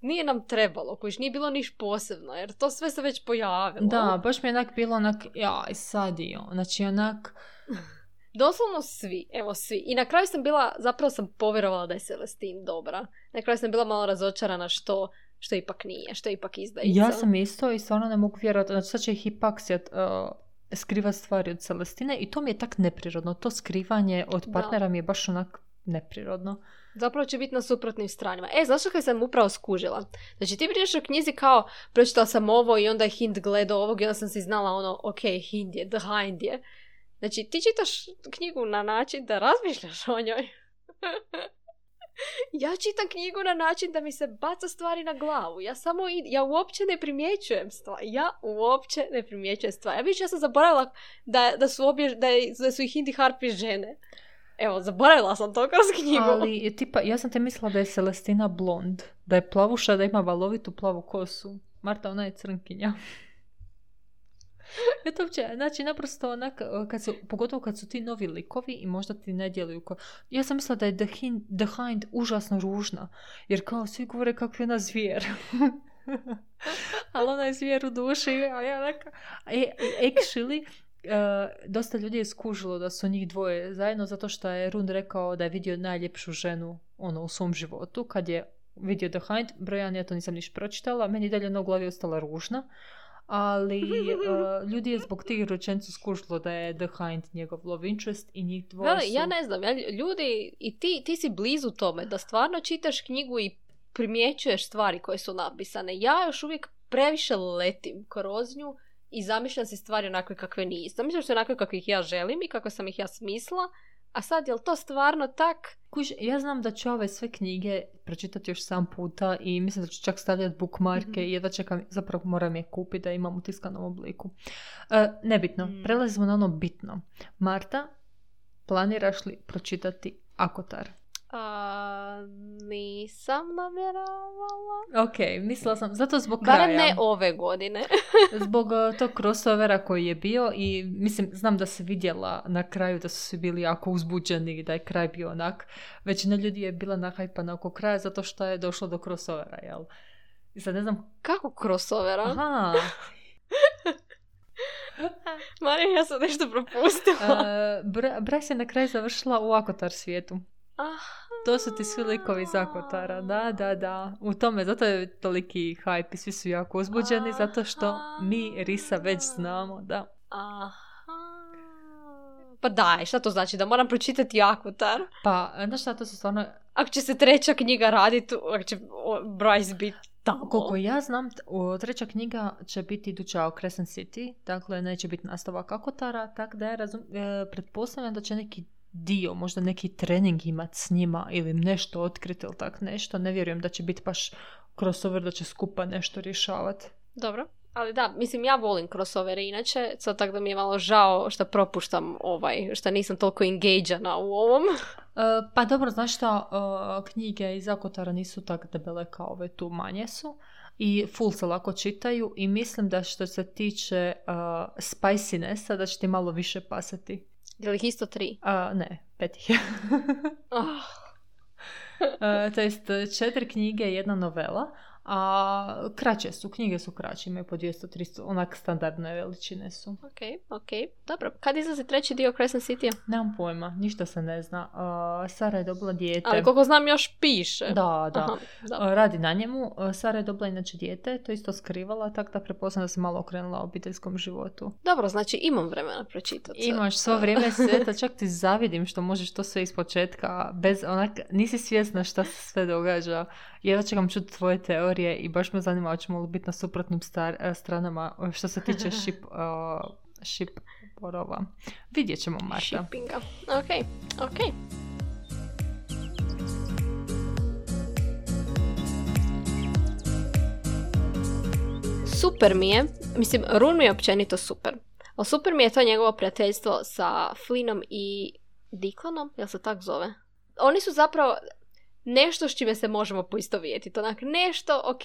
nije 0.00 0.24
nam 0.24 0.46
trebalo, 0.46 0.96
kojiš 0.96 1.18
nije 1.18 1.30
bilo 1.30 1.50
niš 1.50 1.76
posebno, 1.76 2.34
jer 2.34 2.52
to 2.52 2.70
sve 2.70 2.90
se 2.90 3.02
već 3.02 3.24
pojavilo. 3.24 3.86
Da, 3.86 4.20
baš 4.22 4.42
mi 4.42 4.48
je 4.48 4.56
onak 4.56 4.74
bilo 4.76 4.96
onak, 4.96 5.16
jaj, 5.34 5.74
sad 5.74 6.20
i. 6.20 6.36
Znači 6.52 6.84
onak, 6.84 7.34
Doslovno 8.38 8.82
svi, 8.82 9.28
evo 9.32 9.54
svi. 9.54 9.82
I 9.86 9.94
na 9.94 10.04
kraju 10.04 10.26
sam 10.26 10.42
bila, 10.42 10.72
zapravo 10.78 11.10
sam 11.10 11.28
povjerovala 11.38 11.86
da 11.86 11.94
je 11.94 12.00
Celestin 12.00 12.64
dobra. 12.64 13.06
Na 13.32 13.42
kraju 13.42 13.58
sam 13.58 13.70
bila 13.70 13.84
malo 13.84 14.06
razočarana 14.06 14.68
što, 14.68 15.08
što 15.38 15.54
ipak 15.54 15.84
nije, 15.84 16.14
što 16.14 16.30
ipak 16.30 16.58
izdajica. 16.58 17.00
ja 17.00 17.12
sam 17.12 17.34
isto 17.34 17.70
i 17.70 17.78
stvarno 17.78 18.08
ne 18.08 18.16
mogu 18.16 18.38
vjerovati. 18.42 18.72
Znači 18.72 18.88
sad 18.88 19.00
će 19.00 19.14
Hipaksija 19.14 19.78
uh, 19.78 20.36
skriva 20.72 21.12
stvari 21.12 21.50
od 21.50 21.58
Celestine 21.58 22.16
i 22.16 22.30
to 22.30 22.40
mi 22.40 22.50
je 22.50 22.58
tak 22.58 22.78
neprirodno. 22.78 23.34
To 23.34 23.50
skrivanje 23.50 24.24
od 24.28 24.46
Da. 24.46 24.52
partnera 24.52 24.88
mi 24.88 24.98
je 24.98 25.02
baš 25.02 25.28
onak 25.28 25.58
neprirodno. 25.84 26.62
Zapravo 26.94 27.24
će 27.24 27.38
biti 27.38 27.54
na 27.54 27.62
suprotnim 27.62 28.08
stranima. 28.08 28.48
E, 28.52 28.64
znaš 28.64 28.80
što 28.80 28.90
kaj 28.90 29.02
sam 29.02 29.22
upravo 29.22 29.48
skužila? 29.48 30.04
Znači 30.38 30.56
ti 30.56 30.68
pričaš 30.68 30.94
o 30.94 31.06
knjizi 31.06 31.32
kao 31.32 31.68
pročitala 31.92 32.26
sam 32.26 32.48
ovo 32.48 32.78
i 32.78 32.88
onda 32.88 33.04
je 33.04 33.10
Hind 33.10 33.38
gledao 33.38 33.82
ovog 33.82 34.00
i 34.00 34.04
onda 34.04 34.14
sam 34.14 34.28
si 34.28 34.40
znala 34.40 34.70
ono, 34.70 35.00
ok, 35.02 35.20
Hind 35.50 35.74
je, 35.74 35.90
The 35.90 35.98
Hind 35.98 36.42
je. 36.42 36.62
Znači 37.18 37.48
ti 37.50 37.60
čitaš 37.62 38.04
knjigu 38.30 38.66
na 38.66 38.82
način 38.82 39.26
da 39.26 39.38
razmišljaš 39.38 40.08
o 40.08 40.20
njoj. 40.20 40.48
ja 42.64 42.70
čitam 42.76 43.08
knjigu 43.08 43.42
na 43.44 43.54
način 43.54 43.92
da 43.92 44.00
mi 44.00 44.12
se 44.12 44.26
baca 44.26 44.68
stvari 44.68 45.04
na 45.04 45.12
glavu. 45.12 45.60
Ja 45.60 45.74
samo, 45.74 46.02
id- 46.02 46.26
ja 46.26 46.42
uopće 46.44 46.84
ne 46.90 47.00
primjećujem 47.00 47.70
stvari. 47.70 48.12
Ja 48.12 48.30
uopće 48.42 49.06
ne 49.12 49.22
primjećujem 49.22 49.72
stvari. 49.72 49.98
Ja 49.98 50.02
vidiš, 50.02 50.20
ja 50.20 50.28
sam 50.28 50.38
zaboravila 50.38 50.90
da, 51.24 51.52
da 51.58 51.68
su 51.68 51.86
obje, 51.88 52.14
da, 52.14 52.26
da 52.58 52.72
su 52.72 52.82
i 52.82 52.88
Hind 52.88 53.08
i 53.08 53.12
Harpi 53.12 53.50
žene. 53.50 53.96
Evo, 54.58 54.80
zaboravila 54.80 55.36
sam 55.36 55.54
to 55.54 55.68
kroz 55.68 56.00
knjigu. 56.00 56.24
Ali 56.24 56.76
tipa, 56.76 57.00
ja 57.00 57.18
sam 57.18 57.30
te 57.30 57.38
mislila 57.38 57.70
da 57.70 57.78
je 57.78 57.84
Celestina 57.84 58.48
blond. 58.48 59.02
Da 59.26 59.36
je 59.36 59.50
plavuša, 59.50 59.96
da 59.96 60.04
ima 60.04 60.20
valovitu 60.20 60.70
plavu 60.70 61.02
kosu. 61.02 61.58
Marta, 61.82 62.10
ona 62.10 62.24
je 62.24 62.30
crnkinja. 62.30 62.92
Eto 65.04 65.22
uopće, 65.22 65.48
znači 65.54 65.84
naprosto 65.84 66.30
onak, 66.30 66.62
kad 66.88 67.02
su, 67.02 67.14
pogotovo 67.28 67.62
kad 67.62 67.78
su 67.78 67.88
ti 67.88 68.00
novi 68.00 68.26
likovi 68.26 68.72
i 68.72 68.86
možda 68.86 69.14
ti 69.14 69.32
ne 69.32 69.50
djeluju 69.50 69.80
ko... 69.80 69.96
Ja 70.30 70.42
sam 70.42 70.56
mislila 70.56 70.76
da 70.76 70.86
je 70.86 70.96
The 70.96 71.06
Hind, 71.06 71.42
The 71.58 71.66
Hind 71.76 72.04
užasno 72.12 72.60
ružna, 72.60 73.08
jer 73.48 73.64
kao 73.64 73.86
svi 73.86 74.06
govore 74.06 74.34
kako 74.34 74.54
je 74.58 74.64
ona 74.64 74.78
zvijer. 74.78 75.26
Ali 77.12 77.28
ona 77.28 77.44
je 77.44 77.52
zvijer 77.52 77.86
u 77.86 77.90
duši, 77.90 78.30
a 78.30 78.62
ja 78.62 78.78
onak... 78.78 78.96
E, 79.46 79.72
actually, 80.00 80.66
Uh, 81.06 81.12
dosta 81.66 81.98
ljudi 81.98 82.18
je 82.18 82.24
skužilo 82.24 82.78
da 82.78 82.90
su 82.90 83.08
njih 83.08 83.28
dvoje 83.28 83.74
zajedno 83.74 84.06
zato 84.06 84.28
što 84.28 84.48
je 84.48 84.70
Rund 84.70 84.90
rekao 84.90 85.36
da 85.36 85.44
je 85.44 85.50
vidio 85.50 85.76
najljepšu 85.76 86.32
ženu 86.32 86.78
ono, 86.98 87.22
u 87.22 87.28
svom 87.28 87.54
životu 87.54 88.04
kad 88.04 88.28
je 88.28 88.44
vidio 88.76 89.08
The 89.08 89.20
Hind. 89.28 89.48
Broj 89.58 89.78
jedan, 89.78 89.96
ja 89.96 90.04
to 90.04 90.14
nisam 90.14 90.34
niš 90.34 90.52
pročitala, 90.52 91.08
meni 91.08 91.28
dalje 91.28 91.50
na 91.50 91.62
glavi 91.62 91.86
ostala 91.86 92.18
ružna. 92.18 92.68
Ali 93.26 93.82
uh, 93.82 94.68
ljudi 94.72 94.90
je 94.90 94.98
zbog 94.98 95.24
tih 95.24 95.44
rečencu 95.44 95.92
skužilo 95.92 96.38
da 96.38 96.52
je 96.52 96.76
The 96.78 96.88
Hind 96.98 97.24
njegov 97.32 97.60
love 97.64 97.88
interest 97.88 98.30
i 98.32 98.42
njih 98.42 98.68
dvoje 98.68 98.90
Veli, 98.90 99.06
su... 99.06 99.14
ja 99.14 99.26
ne 99.26 99.42
znam, 99.42 99.62
ja, 99.62 99.72
ljudi, 99.90 100.56
i 100.58 100.78
ti, 100.78 101.02
ti 101.06 101.16
si 101.16 101.30
blizu 101.30 101.70
tome, 101.70 102.06
da 102.06 102.18
stvarno 102.18 102.60
čitaš 102.60 103.00
knjigu 103.00 103.40
i 103.40 103.56
primjećuješ 103.92 104.66
stvari 104.66 104.98
koje 104.98 105.18
su 105.18 105.34
napisane. 105.34 106.00
Ja 106.00 106.26
još 106.26 106.42
uvijek 106.42 106.68
previše 106.88 107.36
letim 107.36 108.06
kroz 108.08 108.56
nju 108.56 108.76
i 109.10 109.22
zamišljam 109.22 109.66
si 109.66 109.76
stvari 109.76 110.06
onakve 110.06 110.36
kakve 110.36 110.66
nisu. 110.66 110.96
Zamišljam 110.96 111.22
se 111.22 111.32
onakve 111.32 111.56
kakve 111.56 111.78
ih 111.78 111.88
ja 111.88 112.02
želim 112.02 112.42
i 112.42 112.48
kako 112.48 112.70
sam 112.70 112.88
ih 112.88 112.98
ja 112.98 113.06
smisla, 113.06 113.68
a 114.16 114.22
sad, 114.22 114.48
jel 114.48 114.58
to 114.58 114.76
stvarno 114.76 115.26
tak? 115.26 115.56
Kuž, 115.90 116.10
ja 116.20 116.40
znam 116.40 116.62
da 116.62 116.70
ću 116.70 116.90
ove 116.90 117.08
sve 117.08 117.30
knjige 117.30 117.82
pročitati 118.04 118.50
još 118.50 118.64
sam 118.64 118.86
puta 118.86 119.36
i 119.40 119.60
mislim 119.60 119.84
da 119.84 119.90
ću 119.90 120.02
čak 120.02 120.18
stavljati 120.18 120.56
bookmarke 120.58 121.10
Mhm. 121.10 121.20
i 121.20 121.32
jedva 121.32 121.48
čekam, 121.48 121.84
zapravo 121.90 122.24
moram 122.24 122.56
je 122.56 122.62
kupiti 122.62 123.02
da 123.02 123.12
imam 123.12 123.36
u 123.36 123.40
tiskanom 123.40 123.84
obliku. 123.84 124.30
E, 124.90 125.08
nebitno, 125.22 125.66
Mm. 125.66 125.82
prelazimo 125.82 126.26
na 126.26 126.34
ono 126.34 126.48
bitno. 126.48 127.00
Marta, 127.38 127.86
planiraš 128.66 129.26
li 129.26 129.38
pročitati 129.46 130.18
Akotar? 130.36 130.88
A, 131.38 132.26
nisam 132.62 133.46
namjeravala. 133.56 135.08
Ok, 135.08 135.18
mislila 135.40 135.76
sam, 135.76 135.94
zato 135.94 136.18
zbog 136.18 136.40
kraja. 136.44 136.58
Barem 136.58 136.76
ne 136.76 136.94
ove 136.98 137.32
godine. 137.32 137.84
Zbog 138.44 138.66
uh, 138.66 138.98
tog 138.98 139.10
crossovera 139.16 139.84
koji 139.84 140.06
je 140.06 140.14
bio 140.14 140.52
i 140.54 140.84
mislim, 140.84 141.28
znam 141.32 141.56
da 141.56 141.66
se 141.66 141.82
vidjela 141.82 142.42
na 142.46 142.70
kraju 142.70 142.98
da 142.98 143.08
su 143.08 143.20
svi 143.20 143.38
bili 143.38 143.60
jako 143.60 143.90
uzbuđeni 143.90 144.58
i 144.58 144.62
da 144.62 144.72
je 144.72 144.84
kraj 144.84 145.08
bio 145.08 145.30
onak. 145.30 145.66
Većina 146.04 146.36
ljudi 146.36 146.60
je 146.60 146.72
bila 146.72 146.96
nahajpana 146.96 147.54
oko 147.54 147.70
kraja 147.70 147.98
zato 147.98 148.22
što 148.22 148.44
je 148.44 148.58
došlo 148.58 148.88
do 148.88 148.98
crossovera, 148.98 149.58
jel? 149.62 149.84
I 150.54 150.60
sad 150.60 150.74
ne 150.74 150.82
znam... 150.82 151.18
Kako 151.22 151.54
crossovera? 151.62 152.22
Aha, 152.22 152.74
Marija, 155.60 155.88
ja 155.96 156.04
sam 156.04 156.20
nešto 156.20 156.50
propustila. 156.50 157.16
uh, 157.20 157.92
Bra- 157.92 158.20
Bryce 158.20 158.50
je 158.50 158.56
na 158.56 158.66
kraju 158.66 158.88
završila 158.88 159.40
u 159.40 159.52
Akotar 159.52 159.92
svijetu. 159.92 160.38
Aha. 160.76 161.25
To 161.46 161.58
su 161.58 161.74
ti 161.74 161.84
svi 161.84 162.04
likovi 162.04 162.42
iz 162.42 162.54
Akotara, 162.54 163.20
da, 163.20 163.52
da, 163.52 163.74
da. 163.74 164.12
U 164.20 164.34
tome, 164.34 164.64
zato 164.64 164.84
je 164.84 165.06
toliki 165.20 165.76
hype 165.84 166.04
i 166.12 166.16
svi 166.16 166.32
su 166.32 166.48
jako 166.48 166.78
uzbuđeni, 166.78 167.32
zato 167.32 167.64
što 167.64 167.98
mi 168.22 168.64
Risa 168.64 168.96
već 168.96 169.22
znamo, 169.22 169.80
da. 169.82 170.06
Aha. 170.28 170.70
Pa 172.60 172.68
daj, 172.68 173.06
šta 173.06 173.18
to 173.18 173.30
znači? 173.30 173.56
Da 173.56 173.66
moram 173.66 173.88
pročitati 173.88 174.42
Akutar? 174.42 175.00
Pa, 175.24 175.52
znaš 175.66 175.80
šta, 175.80 175.94
to 175.94 176.06
su 176.06 176.16
stvarno, 176.16 176.44
Ako 176.74 176.90
će 176.90 177.00
se 177.00 177.18
treća 177.18 177.54
knjiga 177.54 177.90
raditi, 177.90 178.34
ako 178.54 178.64
će 178.64 178.78
Bryce 179.24 179.76
biti 179.76 179.98
tamo. 180.22 180.48
koliko 180.48 180.76
ja 180.76 181.00
znam, 181.00 181.30
treća 181.80 182.06
knjiga 182.06 182.56
će 182.66 182.82
biti 182.82 183.10
iduća 183.10 183.44
o 183.46 183.50
Crescent 183.60 183.88
City, 183.88 184.34
dakle 184.46 184.82
neće 184.82 185.08
biti 185.08 185.26
nastavak 185.26 185.72
Akotara, 185.72 186.26
tako 186.26 186.56
da 186.56 186.66
ja 186.66 186.74
razum, 186.76 187.00
e, 187.00 187.50
pretpostavljam 187.52 188.14
da 188.14 188.20
će 188.20 188.36
neki 188.36 188.64
dio, 189.04 189.34
možda 189.34 189.60
neki 189.60 189.88
trening 189.88 190.46
imat 190.46 190.74
s 190.74 190.90
njima 190.90 191.28
ili 191.30 191.54
nešto 191.54 192.02
otkriti 192.02 192.46
ili 192.46 192.56
tak 192.56 192.80
nešto, 192.80 193.18
ne 193.18 193.32
vjerujem 193.32 193.60
da 193.60 193.68
će 193.68 193.82
biti 193.82 194.02
baš 194.04 194.30
crossover 194.78 195.22
da 195.22 195.30
će 195.30 195.44
skupa 195.44 195.84
nešto 195.84 196.20
rješavati. 196.20 196.86
Dobro. 197.14 197.46
Ali 197.72 197.92
da, 197.92 198.14
mislim, 198.16 198.44
ja 198.44 198.56
volim 198.56 198.88
crossovere 198.88 199.44
inače, 199.44 199.94
sad 199.98 200.18
tako 200.18 200.32
da 200.32 200.40
mi 200.40 200.50
je 200.50 200.56
malo 200.56 200.78
žao 200.78 201.30
što 201.30 201.44
propuštam 201.44 202.16
ovaj, 202.20 202.70
što 202.74 202.90
nisam 202.90 203.16
toliko 203.16 203.44
engageana 203.44 204.16
u 204.16 204.32
ovom. 204.32 204.62
E, 205.16 205.18
pa 205.54 205.64
dobro, 205.64 205.90
znaš 205.90 206.14
šta, 206.14 206.48
e, 206.50 207.10
knjige 207.12 207.56
iz 207.56 207.68
Akotara 207.68 208.12
nisu 208.12 208.44
tak 208.44 208.72
debele 208.72 209.04
kao 209.04 209.26
ove 209.26 209.48
tu, 209.48 209.68
manje 209.68 210.06
su. 210.08 210.38
I 210.78 211.06
full 211.06 211.32
se 211.32 211.46
lako 211.46 211.72
čitaju 211.72 212.32
i 212.36 212.48
mislim 212.48 212.88
da 212.88 213.02
što 213.02 213.26
se 213.26 213.46
tiče 213.46 214.12
uh, 214.26 214.34
spicinessa 214.78 215.76
da 215.76 215.86
će 215.86 215.98
ti 215.98 216.08
malo 216.08 216.30
više 216.30 216.60
pasati. 216.60 217.26
Je 217.58 217.70
li 217.70 217.76
ih 217.76 217.84
isto 217.84 218.06
tri? 218.06 218.38
A, 218.42 218.74
ne, 218.74 218.98
pet 219.16 219.36
ih 219.36 219.50
je. 219.50 219.58
E, 222.20 222.50
to 222.54 222.60
jest 222.60 222.90
četiri 223.18 223.48
knjige 223.48 223.84
i 223.84 223.94
jedna 223.94 224.14
novela, 224.14 224.72
a 225.08 225.88
kraće 225.94 226.32
su, 226.32 226.50
knjige 226.50 226.78
su 226.78 226.90
kraće, 226.90 227.30
imaju 227.30 227.44
po 227.44 227.56
200-300, 227.56 228.20
onak 228.24 228.56
standardne 228.56 229.14
veličine 229.14 229.70
su. 229.70 229.90
ok, 229.90 230.20
ok. 230.50 230.68
Dobro. 231.06 231.30
Kad 231.40 231.56
izlazi 231.56 231.84
treći 231.84 232.14
dio 232.14 232.32
Crescent 232.32 232.64
City? 232.64 232.92
Nemam 233.06 233.34
pojma, 233.36 233.70
ništa 233.70 234.06
se 234.06 234.22
ne 234.22 234.42
zna. 234.42 234.70
A, 234.72 235.26
Sara 235.28 235.58
je 235.58 235.64
dobila 235.64 235.92
dijete. 235.92 236.28
Ali 236.32 236.42
koliko 236.42 236.64
znam 236.64 236.88
još 236.88 237.18
piše. 237.20 237.64
Da, 237.66 238.10
da. 238.14 238.20
Aha, 238.20 238.36
da. 238.68 238.76
A, 238.80 238.94
Radi 238.94 239.18
na 239.18 239.32
njemu. 239.32 239.74
Sara 239.94 240.18
je 240.18 240.24
dobila 240.24 240.48
inače 240.48 240.76
dijete, 240.76 241.22
to 241.22 241.32
isto 241.32 241.52
skrivala, 241.52 242.10
tako 242.10 242.32
da 242.32 242.40
prepoznam 242.40 242.84
da 242.84 242.88
se 242.88 243.00
malo 243.00 243.20
okrenula 243.20 243.62
obiteljskom 243.62 244.18
životu. 244.18 244.72
Dobro, 244.84 245.08
znači 245.08 245.38
imam 245.42 245.68
vremena 245.68 246.04
pročitati. 246.04 246.58
Imaš 246.60 246.98
svo 246.98 247.16
vrijeme 247.18 247.50
svijeta, 247.50 247.92
čak 247.92 248.12
ti 248.16 248.28
zavidim 248.28 248.86
što 248.86 249.02
možeš 249.02 249.34
to 249.34 249.44
sve 249.44 249.62
ispočetka, 249.62 250.50
bez 250.54 250.84
onak, 250.84 251.10
nisi 251.30 251.58
svjesna 251.58 252.04
šta 252.04 252.24
se 252.24 252.42
sve 252.42 252.66
događa. 252.66 253.26
Jedva 253.66 253.82
čekam 253.82 254.08
čuti 254.08 254.32
tvoje 254.32 254.62
teorije 254.62 255.16
i 255.16 255.28
baš 255.28 255.52
me 255.52 255.60
zanima 255.60 255.90
hoćemo 255.90 256.20
li 256.20 256.28
biti 256.28 256.46
na 256.46 256.52
suprotnim 256.52 257.00
star- 257.00 257.36
e, 257.40 257.54
stranama 257.54 258.12
što 258.32 258.48
se 258.48 258.60
tiče 258.60 258.90
ship, 258.90 259.24
uh, 259.24 259.30
ship 260.22 260.60
porova. 261.00 261.44
Vidjet 261.90 262.18
ćemo, 262.18 262.38
Marta. 262.42 262.66
Shippinga. 262.66 263.16
Ok, 263.48 263.86
ok. 264.20 264.38
Super 272.20 272.54
mi 272.54 272.70
je, 272.70 272.84
mislim, 273.16 273.42
Run 273.52 273.76
mi 273.76 273.84
je 273.84 273.90
općenito 273.90 274.36
super. 274.36 274.76
Ali 275.16 275.26
super 275.26 275.54
mi 275.54 275.62
je 275.62 275.70
to 275.70 275.82
njegovo 275.82 276.12
prijateljstvo 276.12 276.80
sa 276.84 277.34
Flinom 277.46 277.82
i 277.90 278.32
Dikonom, 278.70 279.32
jel 279.36 279.46
se 279.48 279.62
tak 279.62 279.82
zove? 279.82 280.14
Oni 280.60 280.80
su 280.80 280.92
zapravo 280.92 281.36
nešto 282.06 282.48
s 282.48 282.54
čime 282.54 282.74
se 282.74 282.88
možemo 282.88 283.22
poistovjetiti. 283.22 284.00
Onak, 284.00 284.18
nešto, 284.22 284.82
ok, 284.84 285.02